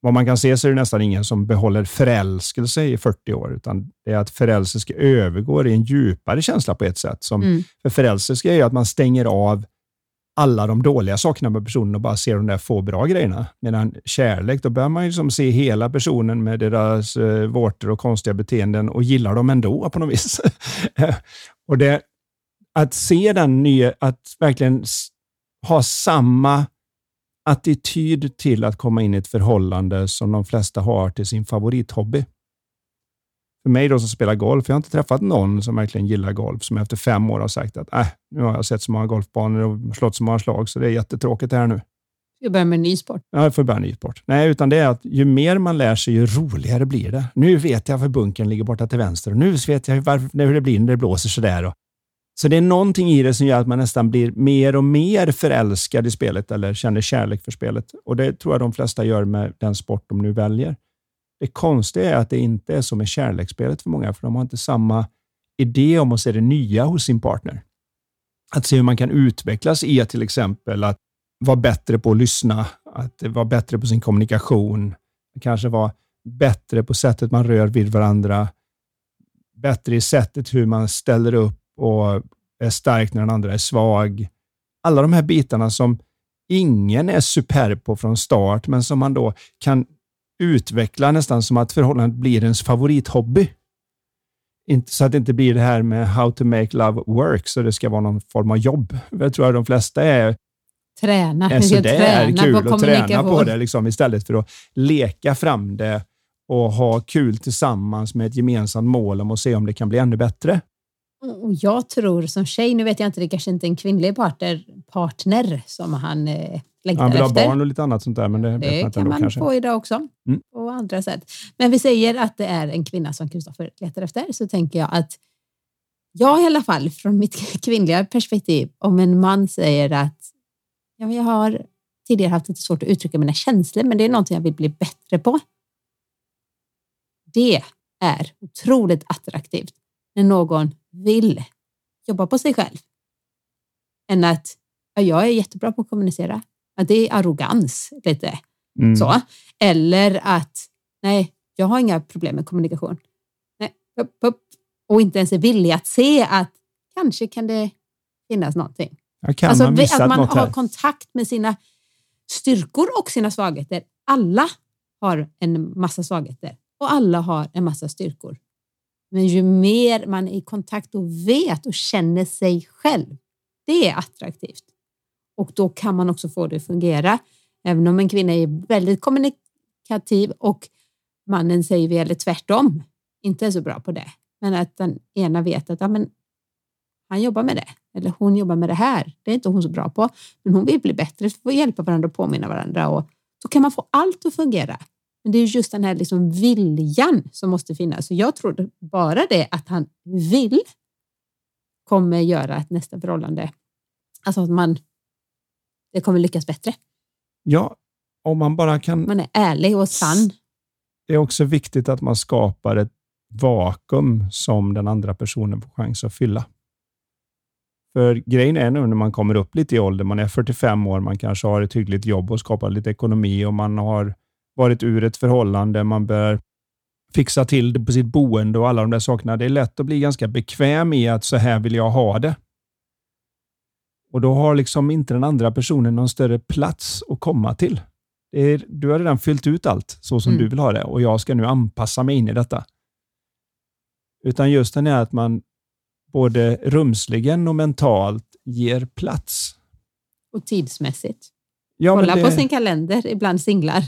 Vad 0.00 0.14
man 0.14 0.26
kan 0.26 0.38
se 0.38 0.56
så 0.56 0.68
är 0.68 0.72
det 0.72 0.80
nästan 0.80 1.02
ingen 1.02 1.24
som 1.24 1.46
behåller 1.46 1.84
förälskelse 1.84 2.84
i 2.84 2.98
40 2.98 3.32
år, 3.32 3.54
utan 3.54 3.90
det 4.04 4.12
är 4.12 4.16
att 4.16 4.30
förälskelse 4.30 4.94
övergår 4.94 5.68
i 5.68 5.72
en 5.72 5.82
djupare 5.82 6.42
känsla 6.42 6.74
på 6.74 6.84
ett 6.84 6.98
sätt. 6.98 7.24
Som, 7.24 7.42
mm. 7.42 7.62
För 7.82 7.90
förälskelse 7.90 8.48
är 8.48 8.54
ju 8.54 8.62
att 8.62 8.72
man 8.72 8.86
stänger 8.86 9.24
av 9.24 9.64
alla 10.36 10.66
de 10.66 10.82
dåliga 10.82 11.16
sakerna 11.16 11.50
med 11.50 11.64
personen 11.64 11.94
och 11.94 12.00
bara 12.00 12.16
ser 12.16 12.36
de 12.36 12.46
där 12.46 12.58
få 12.58 12.82
bra 12.82 13.04
grejerna. 13.04 13.46
Medan 13.60 13.94
kärlek, 14.04 14.62
då 14.62 14.70
börjar 14.70 14.88
man 14.88 15.02
ju 15.02 15.08
liksom 15.08 15.30
se 15.30 15.50
hela 15.50 15.90
personen 15.90 16.44
med 16.44 16.58
deras 16.58 17.16
eh, 17.16 17.46
vårtor 17.46 17.90
och 17.90 17.98
konstiga 17.98 18.34
beteenden 18.34 18.88
och 18.88 19.02
gillar 19.02 19.34
dem 19.34 19.50
ändå 19.50 19.90
på 19.90 19.98
något 19.98 20.12
vis. 20.12 20.40
och 21.68 21.78
det, 21.78 22.00
att 22.74 22.94
se 22.94 23.32
den 23.32 23.62
nya, 23.62 23.94
att 23.98 24.20
verkligen 24.38 24.84
ha 25.66 25.82
samma 25.82 26.66
attityd 27.48 28.36
till 28.36 28.64
att 28.64 28.76
komma 28.76 29.02
in 29.02 29.14
i 29.14 29.16
ett 29.16 29.28
förhållande 29.28 30.08
som 30.08 30.32
de 30.32 30.44
flesta 30.44 30.80
har 30.80 31.10
till 31.10 31.26
sin 31.26 31.44
favorithobby. 31.44 32.24
För 33.66 33.70
mig 33.70 33.88
då 33.88 33.98
som 33.98 34.08
spelar 34.08 34.34
golf, 34.34 34.68
jag 34.68 34.74
har 34.74 34.76
inte 34.76 34.90
träffat 34.90 35.20
någon 35.20 35.62
som 35.62 35.76
verkligen 35.76 36.06
gillar 36.06 36.32
golf, 36.32 36.62
som 36.62 36.76
efter 36.78 36.96
fem 36.96 37.30
år 37.30 37.40
har 37.40 37.48
sagt 37.48 37.76
att 37.76 37.92
äh, 37.92 38.06
nu 38.30 38.42
har 38.42 38.54
jag 38.54 38.64
sett 38.64 38.82
så 38.82 38.92
många 38.92 39.06
golfbanor 39.06 39.60
och 39.60 39.96
slått 39.96 40.16
så 40.16 40.24
många 40.24 40.38
slag, 40.38 40.68
så 40.68 40.78
det 40.78 40.86
är 40.86 40.90
jättetråkigt 40.90 41.50
det 41.50 41.56
här 41.56 41.66
nu. 41.66 41.80
Jag 42.38 42.52
börjar 42.52 42.64
med 42.64 42.76
en 42.76 42.82
ny 42.82 42.96
sport. 42.96 43.22
Ja, 43.30 43.42
jag 43.42 43.54
får 43.54 43.64
börja 43.64 43.76
en 43.76 43.82
ny 43.82 43.94
sport. 43.94 44.22
Nej, 44.26 44.48
utan 44.48 44.68
det 44.68 44.76
är 44.76 44.88
att 44.88 45.00
ju 45.04 45.24
mer 45.24 45.58
man 45.58 45.78
lär 45.78 45.96
sig, 45.96 46.14
ju 46.14 46.26
roligare 46.26 46.86
blir 46.86 47.12
det. 47.12 47.24
Nu 47.34 47.56
vet 47.56 47.88
jag 47.88 47.98
varför 47.98 48.08
bunkern 48.08 48.48
ligger 48.48 48.64
borta 48.64 48.86
till 48.86 48.98
vänster 48.98 49.30
och 49.30 49.36
nu 49.36 49.50
vet 49.50 49.88
jag 49.88 50.02
varför, 50.02 50.46
hur 50.46 50.54
det 50.54 50.60
blir 50.60 50.80
när 50.80 50.86
det 50.86 50.96
blåser 50.96 51.28
sådär. 51.28 51.72
Så 52.40 52.48
det 52.48 52.56
är 52.56 52.60
någonting 52.60 53.10
i 53.10 53.22
det 53.22 53.34
som 53.34 53.46
gör 53.46 53.60
att 53.60 53.66
man 53.66 53.78
nästan 53.78 54.10
blir 54.10 54.32
mer 54.32 54.76
och 54.76 54.84
mer 54.84 55.32
förälskad 55.32 56.06
i 56.06 56.10
spelet 56.10 56.50
eller 56.50 56.74
känner 56.74 57.00
kärlek 57.00 57.44
för 57.44 57.52
spelet. 57.52 57.84
Och 58.04 58.16
Det 58.16 58.32
tror 58.32 58.54
jag 58.54 58.60
de 58.60 58.72
flesta 58.72 59.04
gör 59.04 59.24
med 59.24 59.52
den 59.58 59.74
sport 59.74 60.04
de 60.08 60.18
nu 60.18 60.32
väljer. 60.32 60.76
Det 61.40 61.46
konstiga 61.46 62.10
är 62.10 62.14
att 62.16 62.30
det 62.30 62.38
inte 62.38 62.76
är 62.76 62.82
så 62.82 62.96
med 62.96 63.08
kärleksspelet 63.08 63.82
för 63.82 63.90
många, 63.90 64.12
för 64.12 64.22
de 64.22 64.34
har 64.34 64.42
inte 64.42 64.56
samma 64.56 65.06
idé 65.58 65.98
om 65.98 66.12
att 66.12 66.20
se 66.20 66.32
det 66.32 66.40
nya 66.40 66.84
hos 66.84 67.04
sin 67.04 67.20
partner. 67.20 67.62
Att 68.52 68.66
se 68.66 68.76
hur 68.76 68.82
man 68.82 68.96
kan 68.96 69.10
utvecklas 69.10 69.84
i 69.84 70.00
att 70.00 70.08
till 70.08 70.22
exempel 70.22 70.84
att 70.84 70.98
vara 71.38 71.56
bättre 71.56 71.98
på 71.98 72.10
att 72.10 72.16
lyssna, 72.16 72.66
att 72.94 73.22
vara 73.22 73.44
bättre 73.44 73.78
på 73.78 73.86
sin 73.86 74.00
kommunikation, 74.00 74.94
kanske 75.40 75.68
vara 75.68 75.92
bättre 76.28 76.82
på 76.82 76.94
sättet 76.94 77.32
man 77.32 77.46
rör 77.46 77.66
vid 77.66 77.88
varandra, 77.88 78.48
bättre 79.56 79.96
i 79.96 80.00
sättet 80.00 80.54
hur 80.54 80.66
man 80.66 80.88
ställer 80.88 81.34
upp 81.34 81.60
och 81.76 82.22
är 82.58 82.70
stark 82.70 83.14
när 83.14 83.20
den 83.22 83.30
andra 83.30 83.54
är 83.54 83.58
svag. 83.58 84.28
Alla 84.82 85.02
de 85.02 85.12
här 85.12 85.22
bitarna 85.22 85.70
som 85.70 85.98
ingen 86.48 87.08
är 87.08 87.20
superb 87.20 87.84
på 87.84 87.96
från 87.96 88.16
start, 88.16 88.66
men 88.66 88.82
som 88.82 88.98
man 88.98 89.14
då 89.14 89.32
kan 89.58 89.86
utveckla 90.38 91.12
nästan 91.12 91.42
som 91.42 91.56
att 91.56 91.72
förhållandet 91.72 92.18
blir 92.18 92.42
ens 92.42 92.62
favorithobby. 92.62 93.50
Inte, 94.70 94.92
så 94.92 95.04
att 95.04 95.12
det 95.12 95.18
inte 95.18 95.32
blir 95.32 95.54
det 95.54 95.60
här 95.60 95.82
med 95.82 96.08
how 96.08 96.32
to 96.32 96.44
make 96.44 96.76
love 96.76 97.02
work, 97.06 97.48
så 97.48 97.62
det 97.62 97.72
ska 97.72 97.88
vara 97.88 98.00
någon 98.00 98.20
form 98.20 98.50
av 98.50 98.58
jobb. 98.58 98.98
Jag 99.10 99.34
tror 99.34 99.46
att 99.46 99.54
de 99.54 99.66
flesta 99.66 100.02
är 100.02 100.36
Träna. 101.00 101.50
Är 101.50 101.60
sådär 101.60 102.36
kul 102.36 102.62
på 102.62 102.74
att 102.74 102.80
träna 102.80 103.22
på 103.22 103.42
det 103.42 103.56
liksom, 103.56 103.86
istället 103.86 104.26
för 104.26 104.34
att 104.34 104.50
leka 104.74 105.34
fram 105.34 105.76
det 105.76 106.04
och 106.48 106.72
ha 106.72 107.00
kul 107.00 107.38
tillsammans 107.38 108.14
med 108.14 108.26
ett 108.26 108.34
gemensamt 108.34 108.88
mål 108.88 109.20
om 109.20 109.30
att 109.30 109.38
se 109.38 109.54
om 109.54 109.66
det 109.66 109.72
kan 109.72 109.88
bli 109.88 109.98
ännu 109.98 110.16
bättre. 110.16 110.60
Och 111.42 111.52
jag 111.54 111.88
tror 111.88 112.22
som 112.22 112.46
tjej, 112.46 112.74
nu 112.74 112.84
vet 112.84 113.00
jag 113.00 113.06
inte, 113.06 113.20
det 113.20 113.28
kanske 113.28 113.50
inte 113.50 113.66
är 113.66 113.68
en 113.68 113.76
kvinnlig 113.76 114.16
partner, 114.16 114.64
partner 114.92 115.62
som 115.66 115.94
han 115.94 116.28
eh, 116.28 116.60
längtar 116.86 117.02
han 117.02 117.12
vill 117.12 117.22
efter. 117.22 117.40
ha 117.40 117.48
barn 117.48 117.60
och 117.60 117.66
lite 117.66 117.82
annat 117.82 118.02
sånt 118.02 118.16
där. 118.16 118.28
Men 118.28 118.42
det, 118.42 118.58
det 118.58 118.94
kan 118.94 119.08
man 119.08 119.20
kanske. 119.20 119.40
få 119.40 119.54
idag 119.54 119.76
också, 119.76 120.08
mm. 120.28 120.40
på 120.52 120.70
andra 120.70 121.02
sätt. 121.02 121.30
Men 121.56 121.70
vi 121.70 121.78
säger 121.78 122.14
att 122.14 122.36
det 122.36 122.46
är 122.46 122.68
en 122.68 122.84
kvinna 122.84 123.12
som 123.12 123.28
Kristoffer 123.28 123.70
letar 123.80 124.02
efter, 124.02 124.32
så 124.32 124.48
tänker 124.48 124.78
jag 124.78 124.88
att 124.92 125.18
jag 126.12 126.42
i 126.42 126.46
alla 126.46 126.62
fall, 126.62 126.90
från 126.90 127.18
mitt 127.18 127.36
kvinnliga 127.64 128.04
perspektiv, 128.04 128.72
om 128.78 128.98
en 128.98 129.20
man 129.20 129.48
säger 129.48 129.90
att 129.90 130.30
ja, 130.96 131.12
jag 131.12 131.22
har 131.22 131.66
tidigare 132.06 132.30
haft 132.30 132.48
lite 132.48 132.60
svårt 132.60 132.82
att 132.82 132.88
uttrycka 132.88 133.18
mina 133.18 133.32
känslor, 133.32 133.84
men 133.84 133.98
det 133.98 134.04
är 134.04 134.08
någonting 134.08 134.34
jag 134.34 134.42
vill 134.42 134.54
bli 134.54 134.68
bättre 134.68 135.18
på. 135.18 135.38
Det 137.24 137.62
är 138.00 138.32
otroligt 138.40 139.04
attraktivt 139.06 139.74
när 140.14 140.24
någon 140.24 140.74
vill 140.90 141.44
jobba 142.06 142.26
på 142.26 142.38
sig 142.38 142.54
själv. 142.54 142.76
Än 144.10 144.24
att 144.24 144.56
ja, 144.94 145.02
jag 145.02 145.22
är 145.22 145.26
jättebra 145.26 145.72
på 145.72 145.80
att 145.80 145.90
kommunicera. 145.90 146.42
Att 146.76 146.88
det 146.88 147.08
är 147.08 147.14
arrogans 147.14 147.92
lite. 148.04 148.38
Mm. 148.78 148.96
Så. 148.96 149.20
Eller 149.58 150.20
att 150.22 150.66
nej, 151.02 151.32
jag 151.56 151.66
har 151.66 151.78
inga 151.78 152.00
problem 152.00 152.36
med 152.36 152.46
kommunikation. 152.46 152.96
Nej, 153.60 153.74
upp, 154.00 154.16
upp. 154.20 154.42
Och 154.88 155.00
inte 155.00 155.18
ens 155.18 155.32
är 155.32 155.38
villig 155.38 155.72
att 155.72 155.86
se 155.86 156.22
att 156.22 156.50
kanske 156.94 157.26
kan 157.26 157.46
det 157.46 157.70
finnas 158.28 158.56
någonting. 158.56 158.96
kan 159.36 159.50
alltså, 159.50 159.64
man 159.64 159.74
att 160.02 160.08
man 160.08 160.28
har 160.28 160.52
kontakt 160.52 161.08
med 161.14 161.28
sina 161.28 161.56
styrkor 162.30 162.86
och 162.98 163.10
sina 163.10 163.30
svagheter. 163.30 163.82
Alla 164.04 164.48
har 165.00 165.28
en 165.38 165.80
massa 165.80 166.02
svagheter 166.02 166.56
och 166.78 166.92
alla 166.92 167.20
har 167.20 167.50
en 167.52 167.64
massa 167.64 167.88
styrkor. 167.88 168.38
Men 169.10 169.26
ju 169.26 169.42
mer 169.42 170.06
man 170.06 170.28
är 170.28 170.32
i 170.32 170.40
kontakt 170.40 170.94
och 170.94 171.28
vet 171.28 171.66
och 171.66 171.74
känner 171.74 172.24
sig 172.24 172.68
själv, 172.70 173.16
det 173.66 173.88
är 173.88 173.98
attraktivt. 173.98 174.64
Och 175.36 175.50
då 175.54 175.68
kan 175.68 175.94
man 175.94 176.10
också 176.10 176.28
få 176.28 176.46
det 176.46 176.56
att 176.56 176.66
fungera. 176.66 177.18
Även 177.64 177.86
om 177.86 177.98
en 177.98 178.08
kvinna 178.08 178.32
är 178.32 178.66
väldigt 178.66 179.00
kommunikativ 179.00 180.32
och 180.38 180.68
mannen 181.26 181.64
säger 181.64 181.88
vi 181.88 181.98
eller 181.98 182.14
tvärtom, 182.14 182.82
inte 183.22 183.46
är 183.46 183.50
så 183.50 183.60
bra 183.60 183.80
på 183.80 183.92
det. 183.92 184.06
Men 184.40 184.54
att 184.54 184.76
den 184.76 184.98
ena 185.14 185.42
vet 185.42 185.70
att 185.70 185.80
ja, 185.80 185.88
men, 185.88 186.10
han 187.08 187.22
jobbar 187.22 187.42
med 187.42 187.56
det 187.56 187.98
eller 187.98 188.12
hon 188.18 188.36
jobbar 188.36 188.56
med 188.56 188.68
det 188.68 188.74
här. 188.74 189.12
Det 189.22 189.30
är 189.30 189.34
inte 189.34 189.48
hon 189.48 189.62
så 189.62 189.68
bra 189.68 189.90
på, 189.90 190.08
men 190.42 190.54
hon 190.54 190.64
vill 190.64 190.80
bli 190.80 190.94
bättre, 190.94 191.30
få 191.30 191.52
hjälpa 191.52 191.82
varandra 191.82 192.08
och 192.08 192.14
påminna 192.14 192.48
varandra 192.48 192.88
och 192.88 193.08
så 193.42 193.48
kan 193.48 193.62
man 193.62 193.70
få 193.70 193.86
allt 193.90 194.26
att 194.26 194.34
fungera. 194.34 194.78
Men 195.24 195.32
det 195.32 195.38
är 195.38 195.46
just 195.46 195.72
den 195.72 195.84
här 195.84 195.94
liksom 195.94 196.30
viljan 196.30 197.28
som 197.32 197.50
måste 197.50 197.74
finnas. 197.74 198.06
Så 198.06 198.14
jag 198.14 198.36
tror 198.36 198.70
bara 198.80 199.26
det 199.30 199.48
att 199.50 199.68
han 199.68 199.86
vill 200.04 200.60
kommer 201.84 202.20
göra 202.20 202.54
att 202.54 202.70
nästa 202.70 203.00
förhållande, 203.00 203.52
alltså 204.24 204.40
att 204.40 204.50
man, 204.50 204.78
det 205.92 206.00
kommer 206.00 206.18
lyckas 206.18 206.46
bättre. 206.46 206.74
Ja, 207.42 207.76
om 208.24 208.38
man 208.38 208.56
bara 208.56 208.80
kan... 208.80 209.06
Man 209.06 209.20
är 209.20 209.28
ärlig 209.32 209.76
och 209.76 209.88
sann. 209.88 210.30
Det 211.06 211.14
är 211.14 211.18
också 211.18 211.44
viktigt 211.44 211.88
att 211.88 212.00
man 212.00 212.16
skapar 212.16 212.76
ett 212.76 212.92
vakuum 213.32 214.24
som 214.30 214.74
den 214.74 214.88
andra 214.88 215.14
personen 215.14 215.62
får 215.62 215.70
chans 215.70 216.04
att 216.04 216.14
fylla. 216.14 216.46
För 217.92 218.14
grejen 218.26 218.56
är 218.56 218.70
nu 218.70 218.86
när 218.86 218.96
man 218.96 219.12
kommer 219.12 219.34
upp 219.34 219.54
lite 219.54 219.76
i 219.76 219.78
ålder, 219.78 220.04
man 220.04 220.18
är 220.18 220.28
45 220.28 220.86
år, 220.86 221.00
man 221.00 221.18
kanske 221.18 221.46
har 221.46 221.62
ett 221.62 221.76
hyggligt 221.76 222.06
jobb 222.06 222.30
och 222.30 222.40
skapar 222.40 222.70
lite 222.70 222.90
ekonomi 222.90 223.44
och 223.44 223.54
man 223.54 223.78
har 223.78 224.14
varit 224.54 224.82
ur 224.82 225.04
ett 225.04 225.16
förhållande, 225.16 225.84
man 225.84 226.06
bör 226.06 226.40
fixa 227.14 227.44
till 227.44 227.72
det 227.72 227.80
på 227.80 227.92
sitt 227.92 228.06
boende 228.06 228.58
och 228.58 228.68
alla 228.68 228.82
de 228.82 228.90
där 228.90 228.98
sakerna. 228.98 229.36
Det 229.36 229.44
är 229.44 229.48
lätt 229.48 229.80
att 229.80 229.86
bli 229.86 230.00
ganska 230.00 230.28
bekväm 230.28 230.92
i 230.92 231.08
att 231.08 231.24
så 231.24 231.36
här 231.36 231.60
vill 231.60 231.74
jag 231.74 231.90
ha 231.90 232.18
det. 232.18 232.36
Och 234.12 234.20
då 234.20 234.34
har 234.34 234.54
liksom 234.54 234.90
inte 234.90 235.14
den 235.14 235.24
andra 235.24 235.52
personen 235.52 235.96
någon 235.96 236.08
större 236.08 236.38
plats 236.38 237.02
att 237.08 237.20
komma 237.20 237.54
till. 237.54 237.80
Är, 238.32 238.64
du 238.68 238.88
har 238.88 238.98
redan 238.98 239.18
fyllt 239.18 239.46
ut 239.46 239.66
allt 239.66 239.98
så 240.00 240.20
som 240.20 240.32
mm. 240.32 240.42
du 240.42 240.48
vill 240.48 240.58
ha 240.58 240.72
det 240.72 240.84
och 240.84 241.02
jag 241.02 241.20
ska 241.20 241.34
nu 241.34 241.46
anpassa 241.46 242.02
mig 242.02 242.16
in 242.16 242.28
i 242.28 242.32
detta. 242.32 242.64
Utan 244.24 244.50
just 244.50 244.74
den 244.74 244.86
är 244.86 245.02
att 245.02 245.12
man 245.12 245.42
både 246.12 246.56
rumsligen 246.62 247.48
och 247.48 247.54
mentalt 247.54 248.26
ger 248.44 248.86
plats. 248.86 249.54
Och 250.32 250.46
tidsmässigt. 250.46 251.28
Ja, 251.76 251.94
Kolla 251.94 252.14
det... 252.14 252.24
på 252.24 252.30
sin 252.30 252.48
kalender, 252.48 253.06
ibland 253.06 253.40
singlar. 253.40 253.82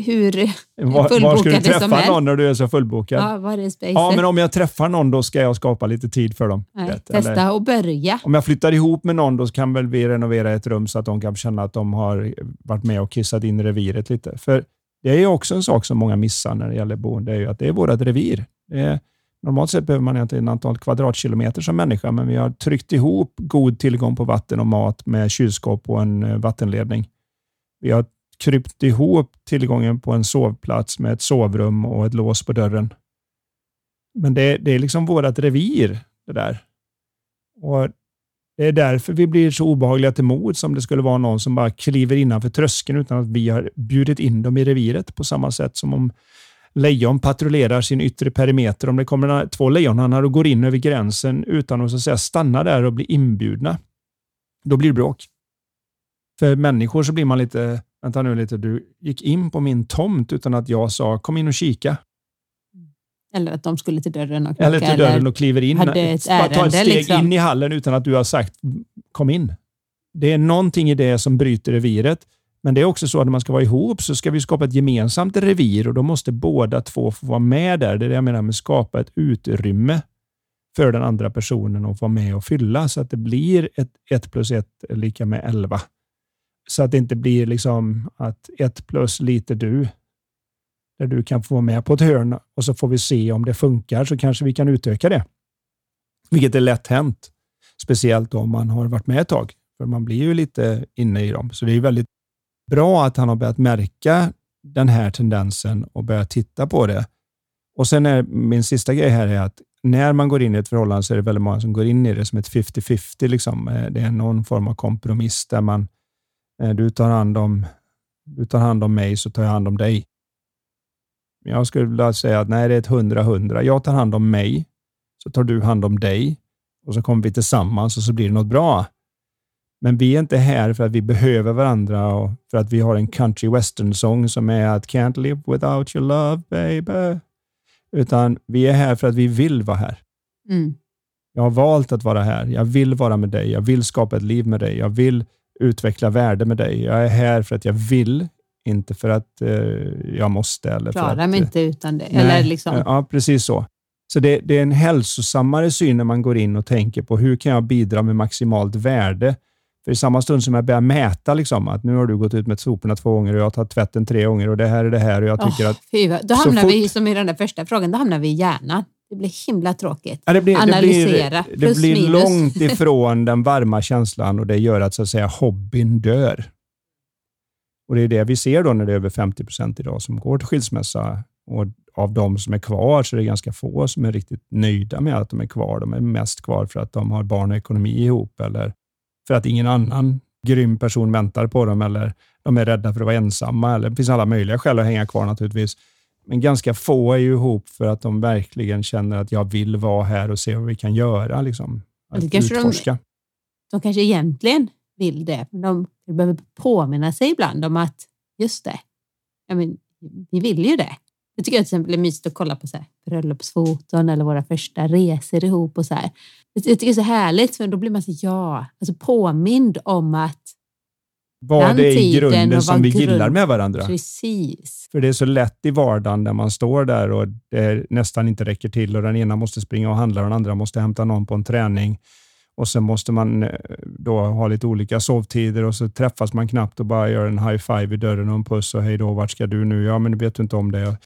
Hur 0.00 0.50
Var, 0.82 1.20
var 1.20 1.36
ska 1.36 1.50
du 1.50 1.60
träffa 1.60 2.06
någon 2.06 2.24
när 2.24 2.36
du 2.36 2.48
är 2.48 2.54
så 2.54 2.68
fullbokad? 2.68 3.22
Ja, 3.22 3.38
var 3.38 3.58
är 3.58 3.70
spacet? 3.70 3.94
Ja, 3.94 4.12
men 4.16 4.24
om 4.24 4.38
jag 4.38 4.52
träffar 4.52 4.88
någon 4.88 5.10
då 5.10 5.22
ska 5.22 5.40
jag 5.40 5.56
skapa 5.56 5.86
lite 5.86 6.08
tid 6.08 6.36
för 6.36 6.48
dem. 6.48 6.64
Nej, 6.74 6.88
vet, 6.88 7.04
testa 7.04 7.32
eller- 7.32 7.52
och 7.52 7.62
börja. 7.62 8.18
Om 8.24 8.34
jag 8.34 8.44
flyttar 8.44 8.72
ihop 8.72 9.04
med 9.04 9.16
någon 9.16 9.36
då 9.36 9.46
kan 9.46 9.72
väl 9.72 9.86
vi 9.86 10.08
renovera 10.08 10.52
ett 10.52 10.66
rum 10.66 10.86
så 10.86 10.98
att 10.98 11.04
de 11.04 11.20
kan 11.20 11.34
känna 11.36 11.62
att 11.62 11.72
de 11.72 11.92
har 11.92 12.34
varit 12.64 12.84
med 12.84 13.02
och 13.02 13.10
kissat 13.10 13.44
in 13.44 13.62
reviret 13.62 14.10
lite. 14.10 14.38
För 14.38 14.64
det 15.02 15.10
är 15.10 15.18
ju 15.18 15.26
också 15.26 15.54
en 15.54 15.62
sak 15.62 15.84
som 15.84 15.98
många 15.98 16.16
missar 16.16 16.54
när 16.54 16.68
det 16.68 16.74
gäller 16.74 16.96
boende, 16.96 17.32
det 17.32 17.36
är 17.36 17.40
ju 17.40 17.48
att 17.48 17.58
det 17.58 17.68
är 17.68 17.72
vårt 17.72 18.00
revir. 18.00 18.44
Är, 18.72 19.00
normalt 19.42 19.70
sett 19.70 19.84
behöver 19.84 20.02
man 20.02 20.16
inte 20.16 20.38
ett 20.38 20.48
antal 20.48 20.78
kvadratkilometer 20.78 21.62
som 21.62 21.76
människa, 21.76 22.12
men 22.12 22.28
vi 22.28 22.36
har 22.36 22.50
tryckt 22.50 22.92
ihop 22.92 23.34
god 23.36 23.78
tillgång 23.78 24.16
på 24.16 24.24
vatten 24.24 24.60
och 24.60 24.66
mat 24.66 25.06
med 25.06 25.30
kylskåp 25.30 25.88
och 25.90 26.02
en 26.02 26.22
eh, 26.22 26.36
vattenledning. 26.36 27.08
Vi 27.80 27.90
har 27.90 28.04
krypt 28.42 28.82
ihop 28.82 29.32
tillgången 29.44 30.00
på 30.00 30.12
en 30.12 30.24
sovplats 30.24 30.98
med 30.98 31.12
ett 31.12 31.22
sovrum 31.22 31.84
och 31.84 32.06
ett 32.06 32.14
lås 32.14 32.42
på 32.42 32.52
dörren. 32.52 32.94
Men 34.14 34.34
det, 34.34 34.56
det 34.56 34.70
är 34.70 34.78
liksom 34.78 35.06
vårt 35.06 35.38
revir, 35.38 35.98
det 36.26 36.32
där. 36.32 36.58
Och 37.60 37.88
det 38.56 38.66
är 38.66 38.72
därför 38.72 39.12
vi 39.12 39.26
blir 39.26 39.50
så 39.50 39.64
obehagliga 39.64 40.12
till 40.12 40.24
mod 40.24 40.56
som 40.56 40.74
det 40.74 40.82
skulle 40.82 41.02
vara 41.02 41.18
någon 41.18 41.40
som 41.40 41.54
bara 41.54 41.70
kliver 41.70 42.16
innanför 42.16 42.48
tröskeln 42.48 42.98
utan 42.98 43.18
att 43.18 43.28
vi 43.28 43.48
har 43.48 43.70
bjudit 43.74 44.18
in 44.18 44.42
dem 44.42 44.56
i 44.56 44.64
reviret 44.64 45.14
på 45.14 45.24
samma 45.24 45.50
sätt 45.50 45.76
som 45.76 45.94
om 45.94 46.12
lejon 46.74 47.18
patrullerar 47.18 47.80
sin 47.80 48.00
yttre 48.00 48.30
perimeter. 48.30 48.88
Om 48.88 48.96
det 48.96 49.04
kommer 49.04 49.46
två 49.46 49.68
lejonhannar 49.68 50.22
och 50.22 50.32
går 50.32 50.46
in 50.46 50.64
över 50.64 50.78
gränsen 50.78 51.44
utan 51.44 51.80
att, 51.80 51.90
så 51.90 51.96
att 51.96 52.02
säga, 52.02 52.16
stanna 52.16 52.64
där 52.64 52.82
och 52.82 52.92
bli 52.92 53.04
inbjudna, 53.04 53.78
då 54.64 54.76
blir 54.76 54.88
det 54.88 54.94
bråk. 54.94 55.24
För 56.38 56.56
människor 56.56 57.02
så 57.02 57.12
blir 57.12 57.24
man 57.24 57.38
lite, 57.38 57.82
vänta 58.02 58.22
nu 58.22 58.34
lite, 58.34 58.56
du 58.56 58.86
gick 59.00 59.22
in 59.22 59.50
på 59.50 59.60
min 59.60 59.84
tomt 59.84 60.32
utan 60.32 60.54
att 60.54 60.68
jag 60.68 60.92
sa 60.92 61.18
kom 61.18 61.36
in 61.36 61.48
och 61.48 61.54
kika. 61.54 61.96
Eller 63.34 63.52
att 63.52 63.62
de 63.62 63.78
skulle 63.78 64.00
till 64.00 64.12
dörren 64.12 64.46
och 64.46 64.56
knacka. 64.56 64.66
Eller 64.66 64.80
till 64.80 64.98
dörren 64.98 65.26
och 65.26 65.36
kliver 65.36 65.62
in. 65.62 65.78
hade 65.78 66.00
ett 66.00 66.24
ta 66.24 66.66
ett 66.66 66.72
steg 66.72 66.86
liksom. 66.86 67.20
in 67.20 67.32
i 67.32 67.36
hallen 67.36 67.72
utan 67.72 67.94
att 67.94 68.04
du 68.04 68.14
har 68.14 68.24
sagt 68.24 68.54
kom 69.12 69.30
in. 69.30 69.54
Det 70.14 70.32
är 70.32 70.38
någonting 70.38 70.90
i 70.90 70.94
det 70.94 71.18
som 71.18 71.38
bryter 71.38 71.72
reviret. 71.72 72.26
Men 72.62 72.74
det 72.74 72.80
är 72.80 72.84
också 72.84 73.08
så 73.08 73.20
att 73.20 73.26
när 73.26 73.30
man 73.30 73.40
ska 73.40 73.52
vara 73.52 73.62
ihop 73.62 74.02
så 74.02 74.14
ska 74.14 74.30
vi 74.30 74.40
skapa 74.40 74.64
ett 74.64 74.72
gemensamt 74.72 75.36
revir 75.36 75.88
och 75.88 75.94
då 75.94 76.02
måste 76.02 76.32
båda 76.32 76.80
två 76.80 77.10
få 77.10 77.26
vara 77.26 77.38
med 77.38 77.80
där. 77.80 77.98
Det 77.98 78.04
är 78.04 78.08
det 78.08 78.14
jag 78.14 78.24
menar 78.24 78.42
med 78.42 78.54
skapa 78.54 79.00
ett 79.00 79.12
utrymme 79.14 80.02
för 80.76 80.92
den 80.92 81.02
andra 81.02 81.30
personen 81.30 81.86
att 81.86 82.00
vara 82.00 82.12
med 82.12 82.36
och 82.36 82.44
fylla 82.44 82.88
så 82.88 83.00
att 83.00 83.10
det 83.10 83.16
blir 83.16 83.68
ett 83.74 83.90
1 84.10 84.32
plus 84.32 84.50
1 84.50 84.66
är 84.88 84.96
lika 84.96 85.26
med 85.26 85.40
11. 85.44 85.80
Så 86.68 86.82
att 86.82 86.90
det 86.90 86.98
inte 86.98 87.16
blir 87.16 87.46
liksom 87.46 88.10
att 88.16 88.50
ett 88.58 88.86
plus 88.86 89.20
lite 89.20 89.54
du 89.54 89.88
där 90.98 91.06
du 91.06 91.22
kan 91.22 91.42
få 91.42 91.54
vara 91.54 91.62
med 91.62 91.84
på 91.84 91.94
ett 91.94 92.00
hörn 92.00 92.38
och 92.56 92.64
så 92.64 92.74
får 92.74 92.88
vi 92.88 92.98
se 92.98 93.32
om 93.32 93.44
det 93.44 93.54
funkar 93.54 94.04
så 94.04 94.16
kanske 94.16 94.44
vi 94.44 94.52
kan 94.52 94.68
utöka 94.68 95.08
det. 95.08 95.24
Vilket 96.30 96.54
är 96.54 96.60
lätt 96.60 96.86
hänt. 96.86 97.30
Speciellt 97.82 98.34
om 98.34 98.50
man 98.50 98.70
har 98.70 98.86
varit 98.86 99.06
med 99.06 99.20
ett 99.20 99.28
tag. 99.28 99.52
För 99.78 99.86
man 99.86 100.04
blir 100.04 100.16
ju 100.16 100.34
lite 100.34 100.86
inne 100.94 101.24
i 101.24 101.30
dem. 101.30 101.50
Så 101.50 101.64
det 101.64 101.72
är 101.72 101.80
väldigt 101.80 102.06
bra 102.70 103.04
att 103.04 103.16
han 103.16 103.28
har 103.28 103.36
börjat 103.36 103.58
märka 103.58 104.32
den 104.62 104.88
här 104.88 105.10
tendensen 105.10 105.84
och 105.84 106.04
börjat 106.04 106.30
titta 106.30 106.66
på 106.66 106.86
det. 106.86 107.06
Och 107.78 107.88
sen 107.88 108.06
är 108.06 108.22
min 108.22 108.64
sista 108.64 108.94
grej 108.94 109.08
här 109.08 109.28
är 109.28 109.40
att 109.40 109.60
när 109.82 110.12
man 110.12 110.28
går 110.28 110.42
in 110.42 110.54
i 110.54 110.58
ett 110.58 110.68
förhållande 110.68 111.02
så 111.02 111.14
är 111.14 111.16
det 111.16 111.22
väldigt 111.22 111.42
många 111.42 111.60
som 111.60 111.72
går 111.72 111.84
in 111.84 112.06
i 112.06 112.14
det 112.14 112.24
som 112.24 112.38
ett 112.38 112.48
50-50. 112.48 113.28
Liksom. 113.28 113.68
Eh, 113.68 113.90
det 113.90 114.00
är 114.00 114.10
någon 114.10 114.44
form 114.44 114.68
av 114.68 114.74
kompromiss 114.74 115.46
där 115.46 115.60
man, 115.60 115.88
du 116.70 116.90
tar 116.90 117.08
hand 117.08 117.38
om, 117.38 117.66
du 118.24 118.46
tar 118.46 118.58
hand 118.58 118.84
om 118.84 118.94
mig 118.94 119.16
så 119.16 119.30
tar 119.30 119.42
jag 119.42 119.50
hand 119.50 119.68
om 119.68 119.76
dig. 119.76 120.04
Jag 121.44 121.66
skulle 121.66 121.84
vilja 121.84 122.12
säga 122.12 122.40
att 122.40 122.48
nej, 122.48 122.68
det 122.68 122.74
är 122.74 122.78
ett 122.78 122.88
100-100. 122.88 123.62
Jag 123.62 123.84
tar 123.84 123.92
hand 123.92 124.14
om 124.14 124.30
mig, 124.30 124.66
så 125.24 125.30
tar 125.30 125.44
du 125.44 125.60
hand 125.62 125.84
om 125.84 126.00
dig 126.00 126.36
och 126.86 126.94
så 126.94 127.02
kommer 127.02 127.22
vi 127.22 127.32
tillsammans 127.32 127.96
och 127.96 128.02
så 128.02 128.12
blir 128.12 128.28
det 128.28 128.34
något 128.34 128.46
bra. 128.46 128.86
Men 129.80 129.96
vi 129.96 130.14
är 130.16 130.18
inte 130.18 130.36
här 130.36 130.72
för 130.72 130.84
att 130.84 130.92
vi 130.92 131.02
behöver 131.02 131.52
varandra 131.52 132.14
och 132.14 132.30
för 132.50 132.58
att 132.58 132.72
vi 132.72 132.80
har 132.80 132.96
en 132.96 133.06
country 133.06 133.48
western 133.48 133.94
sång 133.94 134.28
som 134.28 134.50
är 134.50 134.66
att 134.66 134.86
Can't 134.86 135.18
live 135.18 135.42
without 135.46 135.96
your 135.96 136.06
love 136.06 136.42
baby. 136.48 137.20
Utan 137.96 138.38
vi 138.46 138.66
är 138.66 138.72
här 138.72 138.94
för 138.94 139.08
att 139.08 139.14
vi 139.14 139.26
vill 139.26 139.62
vara 139.62 139.76
här. 139.76 139.98
Mm. 140.48 140.74
Jag 141.32 141.42
har 141.42 141.50
valt 141.50 141.92
att 141.92 142.04
vara 142.04 142.22
här. 142.22 142.46
Jag 142.46 142.64
vill 142.64 142.94
vara 142.94 143.16
med 143.16 143.28
dig. 143.28 143.50
Jag 143.50 143.60
vill 143.60 143.84
skapa 143.84 144.16
ett 144.16 144.22
liv 144.22 144.46
med 144.46 144.60
dig. 144.60 144.78
Jag 144.78 144.88
vill 144.88 145.24
utveckla 145.62 146.10
värde 146.10 146.44
med 146.44 146.56
dig. 146.56 146.82
Jag 146.82 147.04
är 147.04 147.08
här 147.08 147.42
för 147.42 147.56
att 147.56 147.64
jag 147.64 147.72
vill, 147.72 148.28
inte 148.68 148.94
för 148.94 149.08
att 149.08 149.40
eh, 149.42 149.48
jag 150.16 150.30
måste. 150.30 150.70
Eller 150.72 150.92
för 150.92 151.00
Klarar 151.00 151.18
att, 151.18 151.30
mig 151.30 151.40
eh, 151.40 151.46
inte 151.46 151.60
utan 151.60 151.98
det. 151.98 152.06
Nej, 152.10 152.22
Eller 152.22 152.42
liksom, 152.48 152.82
Ja, 152.86 153.06
precis 153.10 153.44
så. 153.44 153.66
Så 154.12 154.20
det, 154.20 154.40
det 154.44 154.58
är 154.58 154.62
en 154.62 154.72
hälsosammare 154.72 155.70
syn 155.70 155.96
när 155.96 156.04
man 156.04 156.22
går 156.22 156.36
in 156.36 156.56
och 156.56 156.66
tänker 156.66 157.02
på 157.02 157.16
hur 157.18 157.36
kan 157.36 157.52
jag 157.52 157.62
bidra 157.64 158.02
med 158.02 158.16
maximalt 158.16 158.74
värde? 158.76 159.36
För 159.84 159.92
i 159.92 159.96
samma 159.96 160.22
stund 160.22 160.44
som 160.44 160.54
jag 160.54 160.64
börjar 160.64 160.80
mäta, 160.80 161.34
liksom, 161.34 161.68
att 161.68 161.84
nu 161.84 161.94
har 161.96 162.06
du 162.06 162.16
gått 162.16 162.34
ut 162.34 162.46
med 162.46 162.60
soporna 162.60 162.96
två 162.96 163.12
gånger 163.14 163.32
och 163.34 163.38
jag 163.38 163.44
har 163.44 163.50
tagit 163.50 163.70
tvätten 163.70 164.06
tre 164.06 164.24
gånger 164.24 164.48
och 164.48 164.56
det 164.56 164.66
här 164.66 164.84
är 164.84 164.90
det 164.90 164.98
här 164.98 165.22
och 165.22 165.28
jag 165.28 165.40
tycker 165.40 165.64
Åh, 165.64 165.70
att... 165.70 165.80
fy, 165.90 166.08
vad- 166.08 166.26
då 166.26 166.34
hamnar 166.34 166.62
fort- 166.62 166.72
vi, 166.72 166.88
som 166.88 167.06
i 167.06 167.14
den 167.14 167.26
där 167.26 167.34
första 167.34 167.66
frågan, 167.66 167.90
då 167.90 167.98
hamnar 167.98 168.18
vi 168.18 168.28
i 168.28 168.32
hjärnan. 168.32 168.84
Det 169.12 169.16
blir 169.16 169.46
himla 169.46 169.74
tråkigt. 169.74 170.22
Ja, 170.24 170.32
det 170.32 170.40
blir, 170.40 170.56
Analysera, 170.56 171.44
det 171.50 171.56
blir, 171.56 171.68
det 171.68 171.74
blir 171.74 172.08
långt 172.08 172.56
ifrån 172.72 173.24
den 173.24 173.42
varma 173.42 173.82
känslan 173.82 174.38
och 174.38 174.46
det 174.46 174.56
gör 174.56 174.80
att, 174.80 174.94
så 174.94 175.02
att 175.02 175.08
säga, 175.08 175.26
hobbyn 175.26 176.00
dör. 176.00 176.44
Och 177.88 177.94
Det 177.94 178.02
är 178.02 178.08
det 178.08 178.24
vi 178.24 178.36
ser 178.36 178.62
då 178.62 178.72
när 178.72 178.86
det 178.86 178.92
är 178.92 178.96
över 178.96 179.10
50 179.10 179.44
procent 179.44 179.80
idag 179.80 180.02
som 180.02 180.20
går 180.20 180.38
till 180.38 180.46
skilsmässa. 180.46 181.24
Och 181.46 181.66
av 181.94 182.12
de 182.12 182.38
som 182.38 182.54
är 182.54 182.58
kvar 182.58 183.02
så 183.02 183.16
är 183.16 183.18
det 183.18 183.24
ganska 183.24 183.52
få 183.52 183.88
som 183.88 184.04
är 184.04 184.12
riktigt 184.12 184.46
nöjda 184.50 185.00
med 185.00 185.14
att 185.14 185.30
de 185.30 185.40
är 185.40 185.46
kvar. 185.46 185.80
De 185.80 185.92
är 185.92 186.00
mest 186.00 186.42
kvar 186.42 186.66
för 186.66 186.80
att 186.80 186.92
de 186.92 187.10
har 187.10 187.22
barn 187.22 187.50
och 187.50 187.56
ekonomi 187.56 188.04
ihop 188.04 188.40
eller 188.40 188.72
för 189.26 189.34
att 189.34 189.46
ingen 189.46 189.66
annan 189.66 190.20
grym 190.46 190.78
person 190.78 191.12
väntar 191.12 191.46
på 191.46 191.64
dem 191.64 191.82
eller 191.82 192.14
de 192.42 192.58
är 192.58 192.64
rädda 192.64 192.92
för 192.92 193.00
att 193.00 193.06
vara 193.06 193.16
ensamma. 193.16 193.74
Eller 193.74 193.90
det 193.90 193.96
finns 193.96 194.08
alla 194.08 194.26
möjliga 194.26 194.58
skäl 194.58 194.78
att 194.78 194.84
hänga 194.84 195.06
kvar 195.06 195.26
naturligtvis. 195.26 195.76
Men 196.24 196.40
ganska 196.40 196.74
få 196.74 197.12
är 197.12 197.18
ju 197.18 197.32
ihop 197.32 197.68
för 197.68 197.86
att 197.86 198.00
de 198.00 198.20
verkligen 198.20 198.82
känner 198.82 199.16
att 199.16 199.32
jag 199.32 199.50
vill 199.52 199.76
vara 199.76 200.04
här 200.04 200.30
och 200.30 200.38
se 200.38 200.56
vad 200.56 200.66
vi 200.66 200.74
kan 200.74 200.94
göra. 200.94 201.42
Liksom. 201.42 201.82
Det 202.10 202.16
Att 202.16 202.30
kanske 202.32 202.54
de- 202.54 202.58
utforska. 202.58 202.98
De 203.70 203.80
kanske 203.80 204.02
egentligen 204.02 204.68
vill 204.96 205.24
det, 205.24 205.46
men 205.50 205.60
de 205.60 205.86
behöver 206.06 206.36
påminna 206.54 207.12
sig 207.12 207.30
ibland 207.30 207.64
om 207.64 207.76
att 207.76 208.06
just 208.38 208.64
det, 208.64 208.80
ja, 209.46 209.54
men, 209.54 209.76
vi 210.30 210.40
vill 210.40 210.66
ju 210.66 210.76
det. 210.76 210.96
Jag 211.34 211.44
tycker 211.44 211.58
till 211.58 211.62
exempel 211.62 211.92
det 211.92 211.96
är 211.96 212.00
mysigt 212.00 212.26
att 212.26 212.34
kolla 212.34 212.56
på 212.56 212.66
så 212.66 212.76
här, 212.76 212.86
bröllopsfoton 213.06 214.08
eller 214.08 214.24
våra 214.24 214.42
första 214.44 214.86
resor 214.88 215.44
ihop 215.44 215.78
och 215.78 215.86
så 215.86 215.94
här. 215.94 216.10
Jag 216.52 216.66
jag 216.66 216.78
tycker 216.78 216.86
det 216.86 216.90
är 216.92 216.94
så 216.94 217.00
härligt, 217.02 217.56
för 217.56 217.66
då 217.66 217.76
blir 217.76 217.90
man 217.90 218.02
så 218.02 218.12
ja, 218.22 218.66
alltså 218.80 218.94
påmind 218.94 219.78
om 219.84 220.14
att 220.14 220.42
Vad 221.44 221.76
det 221.76 221.86
är 221.86 221.96
i 221.98 222.12
grunden 222.16 222.62
som 222.62 222.82
vi 222.82 222.90
grund- 222.90 223.00
gillar 223.00 223.30
med 223.30 223.48
varandra. 223.48 223.86
precis, 223.86 224.88
För 224.92 225.00
det 225.00 225.08
är 225.08 225.12
så 225.12 225.24
lätt 225.24 225.58
i 225.66 225.70
vardagen 225.70 226.24
där 226.24 226.32
man 226.32 226.50
står 226.50 226.84
där 226.84 227.10
och 227.10 227.28
det 227.50 227.86
nästan 227.90 228.28
inte 228.28 228.44
räcker 228.44 228.68
till 228.68 228.96
och 228.96 229.02
den 229.02 229.16
ena 229.16 229.36
måste 229.36 229.60
springa 229.60 229.90
och 229.90 229.96
handla 229.96 230.20
och 230.20 230.26
den 230.26 230.32
andra 230.32 230.54
måste 230.54 230.80
hämta 230.80 231.04
någon 231.04 231.26
på 231.26 231.34
en 231.34 231.44
träning. 231.44 231.98
Och 232.56 232.68
sen 232.68 232.82
måste 232.82 233.12
man 233.12 233.42
eh, 233.42 233.48
då 233.84 234.20
ha 234.20 234.48
lite 234.48 234.66
olika 234.66 235.00
sovtider 235.00 235.64
och 235.64 235.74
så 235.74 235.88
träffas 235.88 236.32
man 236.32 236.48
knappt 236.48 236.80
och 236.80 236.86
bara 236.86 237.10
gör 237.10 237.26
en 237.26 237.38
high 237.38 237.58
five 237.58 237.94
i 237.94 237.96
dörren 237.96 238.28
och 238.28 238.34
en 238.34 238.44
puss 238.44 238.74
och 238.74 238.82
hej 238.82 238.98
då, 238.98 239.12
vart 239.12 239.30
ska 239.30 239.46
du 239.46 239.64
nu? 239.64 239.84
Ja, 239.84 239.98
men 239.98 240.18
vet 240.18 240.34
du 240.34 240.42
inte 240.42 240.56
om 240.56 240.72
det. 240.72 240.96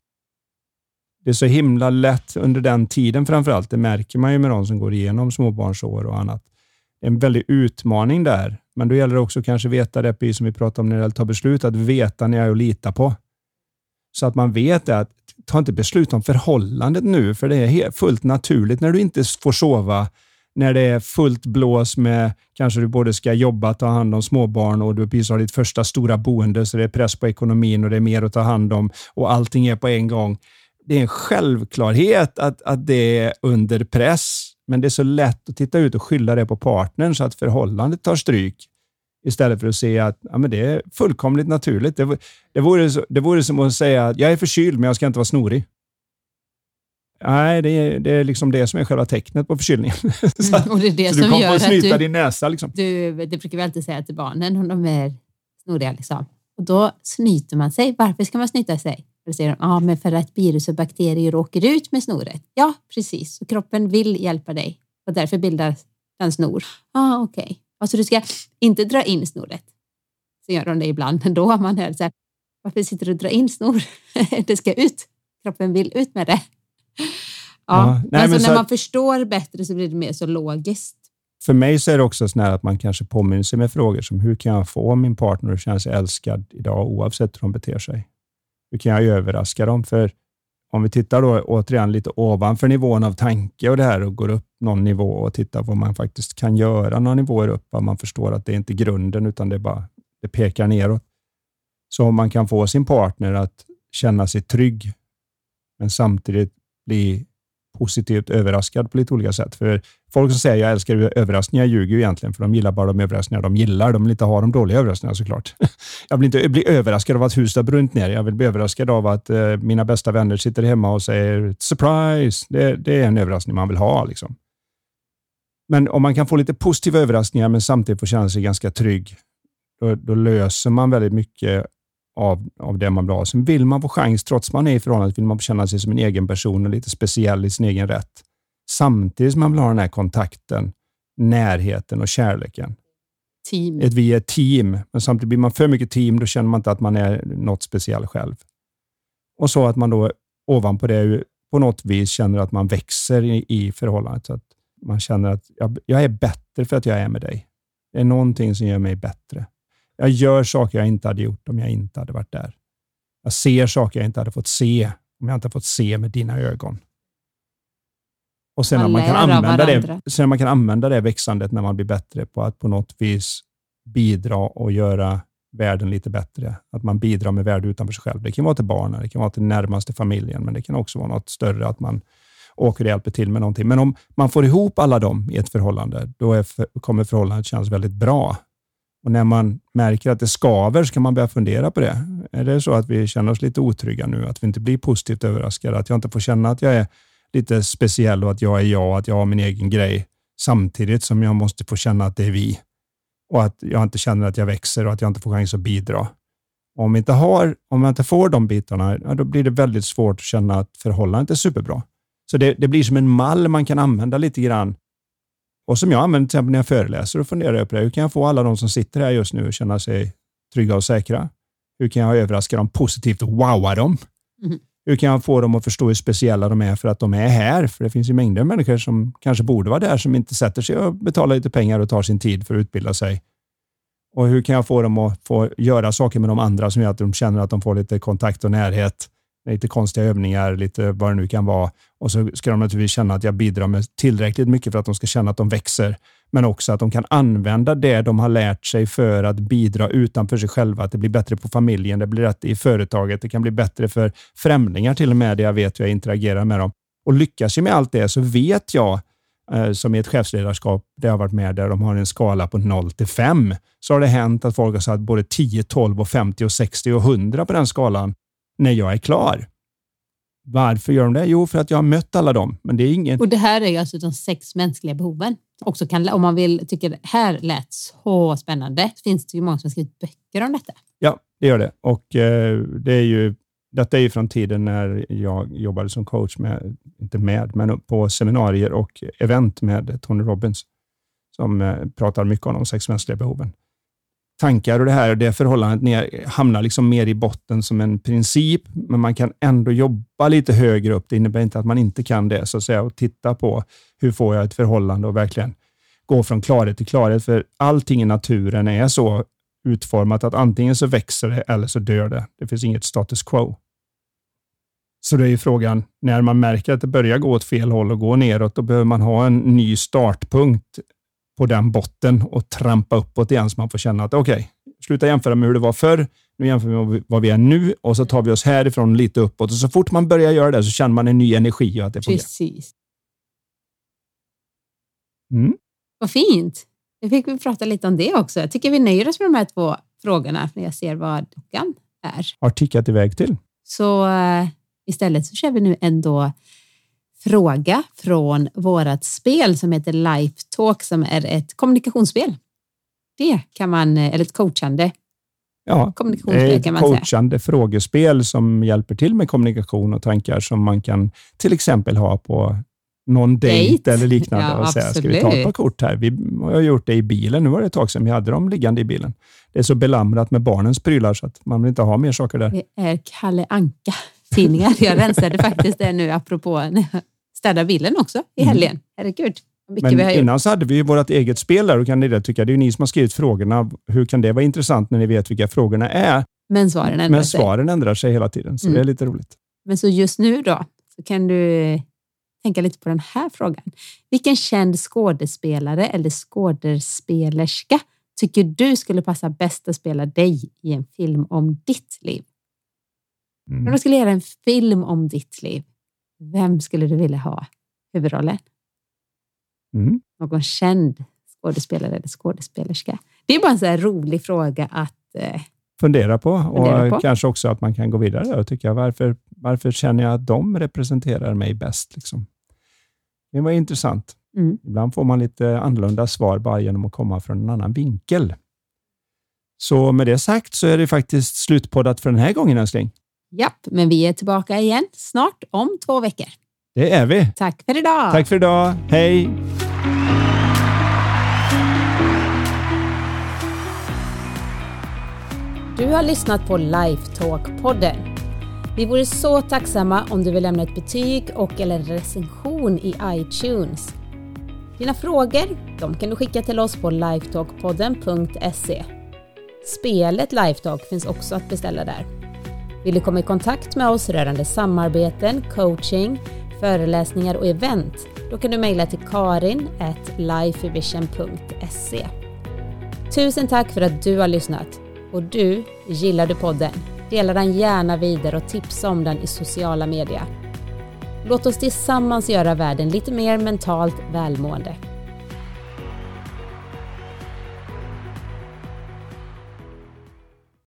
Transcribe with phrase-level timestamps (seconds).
[1.24, 3.70] Det är så himla lätt under den tiden framför allt.
[3.70, 6.43] Det märker man ju med de som går igenom småbarnsår och annat.
[7.01, 10.53] En väldig utmaning där, men då gäller det också kanske veta det, precis som vi
[10.53, 12.93] pratade om när det tar att ta beslut, att veta när jag är att lita
[12.93, 13.14] på.
[14.12, 15.11] Så att man vet det att
[15.45, 19.24] ta inte beslut om förhållandet nu, för det är helt fullt naturligt när du inte
[19.43, 20.09] får sova,
[20.55, 24.83] när det är fullt blås med kanske du både ska jobba, ta hand om småbarn
[24.83, 27.91] och du precis har ditt första stora boende, så det är press på ekonomin och
[27.91, 30.39] det är mer att ta hand om och allting är på en gång.
[30.87, 35.49] Det är en självklarhet att, att det är under press, men det är så lätt
[35.49, 38.69] att titta ut och skylla det på partnern så att förhållandet tar stryk
[39.27, 41.97] istället för att se att ja, men det är fullkomligt naturligt.
[41.97, 42.19] Det,
[42.53, 45.19] det, vore, det vore som att säga att jag är förkyld, men jag ska inte
[45.19, 45.64] vara snorig.
[47.25, 49.97] Nej, det är, det är liksom det som är själva tecknet på förkylningen.
[50.39, 52.12] så Mm, och det är det så du som kommer gör att snyta du, din
[52.12, 52.49] näsa.
[52.49, 52.73] Liksom.
[52.75, 55.14] du, det brukar vi alltid säga till barnen om de är
[55.64, 55.93] snoriga.
[55.93, 56.27] Liksom.
[56.57, 57.95] Och då snyter man sig.
[57.99, 59.07] Varför ska man snyta sig?
[59.27, 62.43] Då säger de, ja, men för att virus och bakterier åker ut med snoret.
[62.55, 63.41] Ja, precis.
[63.41, 65.77] Och kroppen vill hjälpa dig och därför bildar
[66.18, 66.64] den snor.
[66.93, 67.45] Ja, ah, okej.
[67.45, 67.57] Okay.
[67.81, 68.22] Alltså du ska
[68.61, 69.64] inte dra in snoret.
[70.47, 72.12] Så gör de det ibland, men då har man hört så här,
[72.62, 73.83] varför sitter du och drar in snor?
[74.47, 75.09] det ska ut.
[75.43, 76.43] Kroppen vill ut med det.
[76.99, 77.07] Ja,
[77.66, 78.55] ja nej, alltså när så...
[78.55, 80.97] man förstår bättre så blir det mer så logiskt.
[81.45, 84.20] För mig så är det också så att man kanske påminner sig med frågor som
[84.20, 87.79] hur kan jag få min partner att känna sig älskad idag oavsett hur de beter
[87.79, 88.09] sig?
[88.71, 89.85] Hur kan jag överraska dem?
[89.85, 90.12] För
[90.73, 94.29] om vi tittar då återigen lite ovanför nivån av tanke och det här och går
[94.29, 97.83] upp någon nivå och tittar på vad man faktiskt kan göra några nivåer upp, att
[97.83, 99.89] man förstår att det är inte grunden utan det, bara,
[100.23, 101.03] det pekar neråt.
[101.89, 104.93] Så om man kan få sin partner att känna sig trygg,
[105.79, 106.53] men samtidigt
[106.87, 107.27] bli
[107.79, 109.55] positivt överraskad på lite olika sätt.
[109.55, 109.83] För
[110.17, 113.43] folk som säger jag älskar överraskningar ljuger ju egentligen, för de gillar bara de överraskningar
[113.43, 113.93] de gillar.
[113.93, 115.55] De vill inte ha de dåliga överraskningarna såklart.
[116.09, 118.11] Jag vill inte bli överraskad av att huset har brunnit ner.
[118.11, 122.47] Jag vill bli överraskad av att eh, mina bästa vänner sitter hemma och säger surprise.
[122.49, 124.05] Det, det är en överraskning man vill ha.
[124.05, 124.37] Liksom.
[125.69, 129.17] Men om man kan få lite positiva överraskningar, men samtidigt få känna sig ganska trygg,
[129.81, 131.67] då, då löser man väldigt mycket
[132.21, 133.25] av, av det man vill ha.
[133.25, 135.79] Sen vill man få chans, trots man är i förhållandet, vill man få känna sig
[135.79, 138.26] som en egen person och lite speciell i sin egen rätt.
[138.71, 140.73] Samtidigt som man vill ha den här kontakten,
[141.17, 142.77] närheten och kärleken.
[143.51, 143.81] Team.
[143.81, 146.71] Ett, vi är team, men samtidigt blir man för mycket team, då känner man inte
[146.71, 148.37] att man är något speciellt själv.
[149.39, 150.12] Och så att man då
[150.47, 154.27] ovanpå det på något vis känner att man växer i, i förhållandet.
[154.27, 154.45] Så att
[154.83, 157.47] man känner att jag, jag är bättre för att jag är med dig.
[157.93, 159.47] Det är någonting som gör mig bättre.
[159.97, 162.55] Jag gör saker jag inte hade gjort om jag inte hade varit där.
[163.23, 164.91] Jag ser saker jag inte hade fått se
[165.21, 166.79] om jag inte fått se med dina ögon.
[168.57, 171.76] Och sen man, man kan använda det, sen man kan använda det växandet när man
[171.76, 173.40] blir bättre på att på något vis
[173.94, 175.20] bidra och göra
[175.57, 176.57] världen lite bättre.
[176.72, 178.22] Att man bidrar med värde utanför sig själv.
[178.22, 180.98] Det kan vara till barnen, det kan vara till närmaste familjen, men det kan också
[180.98, 182.00] vara något större, att man
[182.57, 183.68] åker och hjälper till med någonting.
[183.68, 186.46] Men om man får ihop alla dem i ett förhållande, då är,
[186.80, 188.36] kommer förhållandet kännas väldigt bra.
[189.04, 191.96] Och när man märker att det skaver så kan man börja fundera på det.
[192.32, 194.28] Är det så att vi känner oss lite otrygga nu?
[194.28, 195.78] Att vi inte blir positivt överraskade?
[195.78, 196.86] Att jag inte får känna att jag är
[197.37, 200.07] lite speciell och att jag är jag, att jag har min egen grej
[200.41, 202.61] samtidigt som jag måste få känna att det är vi
[203.32, 205.61] och att jag inte känner att jag växer och att jag inte får chans att
[205.61, 206.09] bidra.
[206.78, 210.14] Om, vi inte har, om jag inte får de bitarna, då blir det väldigt svårt
[210.14, 211.82] att känna att förhållandet är superbra.
[212.30, 214.76] Så det, det blir som en mall man kan använda lite grann
[215.66, 217.82] och som jag använder till exempel när jag föreläser och funderar på det.
[217.82, 220.12] Hur kan jag få alla de som sitter här just nu att känna sig
[220.55, 221.28] trygga och säkra?
[221.78, 223.99] Hur kan jag överraska dem positivt och wowa dem?
[224.45, 224.59] Mm.
[224.87, 227.28] Hur kan jag få dem att förstå hur speciella de är för att de är
[227.28, 227.66] här?
[227.66, 230.62] För det finns ju mängder av människor som kanske borde vara där som inte sätter
[230.62, 233.22] sig och betalar lite pengar och tar sin tid för att utbilda sig.
[234.16, 236.91] Och hur kan jag få dem att få göra saker med de andra som gör
[236.91, 239.09] att de känner att de får lite kontakt och närhet?
[239.51, 241.70] lite konstiga övningar, lite vad det nu kan vara.
[242.01, 244.95] Och så ska de naturligtvis känna att jag bidrar med tillräckligt mycket för att de
[244.95, 245.97] ska känna att de växer,
[246.33, 250.37] men också att de kan använda det de har lärt sig för att bidra utanför
[250.37, 250.85] sig själva.
[250.85, 253.89] Att det blir bättre på familjen, det blir rätt i företaget, det kan bli bättre
[253.89, 256.72] för främlingar till och med, det jag vet hur jag interagerar med dem.
[257.07, 259.01] Och lyckas jag med allt det så vet jag,
[259.53, 262.47] eh, som i ett chefsledarskap där jag har varit med, där de har en skala
[262.47, 266.01] på 0 till 5, så har det hänt att folk har satt både 10, 12,
[266.01, 268.14] och 50, och 60 och 100 på den skalan
[268.59, 269.47] när jag är klar.
[270.49, 271.27] Varför gör de det?
[271.27, 272.59] Jo, för att jag har mött alla dem.
[272.62, 273.20] Men det är ingen...
[273.20, 275.37] Och det här är alltså de sex mänskliga behoven.
[275.61, 279.59] Också kan, om man vill tycker det här lät så spännande, finns det ju många
[279.59, 280.72] som har skrivit böcker om detta.
[280.98, 281.72] Ja, det gör det.
[281.80, 283.34] Och eh, det är ju,
[283.72, 288.09] detta är ju från tiden när jag jobbade som coach, med, inte med, men på
[288.09, 290.62] seminarier och event med Tony Robbins,
[291.36, 293.52] som eh, pratar mycket om de sex mänskliga behoven
[294.41, 298.62] tankar och det här det förhållandet ner, hamnar liksom mer i botten som en princip,
[298.89, 301.07] men man kan ändå jobba lite högre upp.
[301.09, 303.62] Det innebär inte att man inte kan det, så att säga, och titta på
[304.01, 305.55] hur får jag ett förhållande och verkligen
[306.07, 307.24] gå från klarhet till klarhet.
[307.24, 309.24] För allting i naturen är så
[309.68, 312.26] utformat att antingen så växer det eller så dör det.
[312.39, 313.57] Det finns inget status quo.
[315.01, 317.93] Så det är ju frågan, när man märker att det börjar gå åt fel håll
[317.93, 320.78] och gå neråt, då behöver man ha en ny startpunkt
[321.37, 324.45] på den botten och trampa uppåt igen så man får känna att okej, okay,
[324.87, 326.07] sluta jämföra med hur det var förr.
[326.39, 329.20] Nu jämför vi med vad vi är nu och så tar vi oss härifrån lite
[329.20, 331.87] uppåt och så fort man börjar göra det så känner man en ny energi och
[331.87, 332.22] att det fungerar.
[332.22, 332.72] Precis.
[335.32, 335.55] Mm.
[335.99, 336.66] Vad fint.
[337.03, 338.41] Nu fick vi prata lite om det också.
[338.41, 341.74] Jag tycker vi nöjer oss med de här två frågorna när jag ser vad klockan
[342.03, 342.26] är.
[342.41, 343.37] Har tickat iväg till.
[343.64, 344.49] Så uh,
[344.87, 346.32] istället så kör vi nu ändå
[347.25, 352.35] fråga från vårt spel som heter Life Talk som är ett kommunikationsspel.
[353.19, 354.91] Det kan man, eller ett coachande
[355.69, 356.97] Ja, kommunikationsspel kan man säga.
[356.97, 362.19] coachande frågespel som hjälper till med kommunikation och tankar som man kan till exempel ha
[362.19, 362.57] på
[363.07, 365.45] någon dejt, eller liknande Ja, och säga, ska vi ta ett absolut.
[365.45, 365.97] par kort här?
[365.97, 367.45] Vi har gjort det i bilen.
[367.45, 369.14] Nu var det ett tag sedan vi hade dem liggande i bilen.
[369.53, 372.39] Det är så belamrat med barnens prylar så att man vill inte ha mer saker
[372.39, 372.51] där.
[372.51, 373.95] Det är Kalle Anka
[374.35, 374.74] tidningar.
[374.79, 377.03] Jag rensade faktiskt det nu apropå när jag
[377.37, 378.81] städade bilen också i helgen.
[378.97, 379.35] Herregud,
[379.66, 380.20] vad mycket Men har gjort.
[380.22, 382.45] innan så hade vi ju vårt eget spel där och kan ni det tycka.
[382.45, 383.70] Det är ju ni som har skrivit frågorna.
[383.93, 386.24] Hur kan det vara intressant när ni vet vilka frågorna är?
[386.49, 387.41] Men svaren ändrar Men sig.
[387.41, 388.74] svaren ändrar sig hela tiden, så Mm.
[388.74, 389.35] det är lite roligt.
[389.64, 390.64] Men så just nu då,
[390.97, 391.81] så kan du
[392.43, 393.62] tänka lite på den här frågan.
[394.11, 397.79] Vilken känd skådespelare eller skådespelerska
[398.20, 402.22] tycker du skulle passa bäst att spela dig i en film om ditt liv?
[403.51, 403.72] Om Mm.
[403.72, 405.64] du skulle göra en film om ditt liv,
[406.32, 407.47] vem skulle du vilja ha
[407.92, 408.38] huvudrollen?
[409.74, 410.01] Mm.
[410.20, 411.05] Någon känd
[411.40, 412.99] skådespelare eller skådespelerska?
[413.26, 415.40] Det är bara en så rolig fråga att eh,
[415.80, 417.01] Fundera på och Fundera på.
[417.01, 420.59] kanske också att man kan gå vidare och tycka varför, varför känner jag att de
[420.59, 421.97] representerar mig bäst?
[421.97, 422.26] Liksom?
[423.32, 424.16] Det var intressant.
[424.36, 424.59] Mm.
[424.62, 428.34] Ibland får man lite annorlunda svar bara genom att komma från en annan vinkel.
[429.59, 432.90] Så med det sagt så är det faktiskt slutpoddat för den här gången älskling.
[433.39, 436.26] Japp, men vi är tillbaka igen snart om två veckor.
[436.74, 437.26] Det är vi.
[437.37, 438.12] Tack för idag!
[438.12, 438.74] Tack för idag.
[438.91, 439.28] Hej!
[445.78, 447.97] Du har lyssnat på Lifetalk-podden.
[448.76, 453.95] Vi vore så tacksamma om du vill lämna ett betyg och eller recension i iTunes.
[454.78, 458.84] Dina frågor de kan du skicka till oss på lifetalkpodden.se.
[459.66, 462.16] Spelet Lifetalk finns också att beställa där.
[462.87, 466.20] Vill du komma i kontakt med oss rörande samarbeten, coaching,
[466.61, 468.07] föreläsningar och event?
[468.30, 469.68] Då kan du mejla till karin
[470.16, 472.07] lifevision.se.
[473.14, 474.80] Tusen tack för att du har lyssnat.
[475.12, 476.70] Och du, gillar du podden?
[477.11, 480.24] Dela den gärna vidare och tipsa om den i sociala medier.
[481.28, 484.76] Låt oss tillsammans göra världen lite mer mentalt välmående.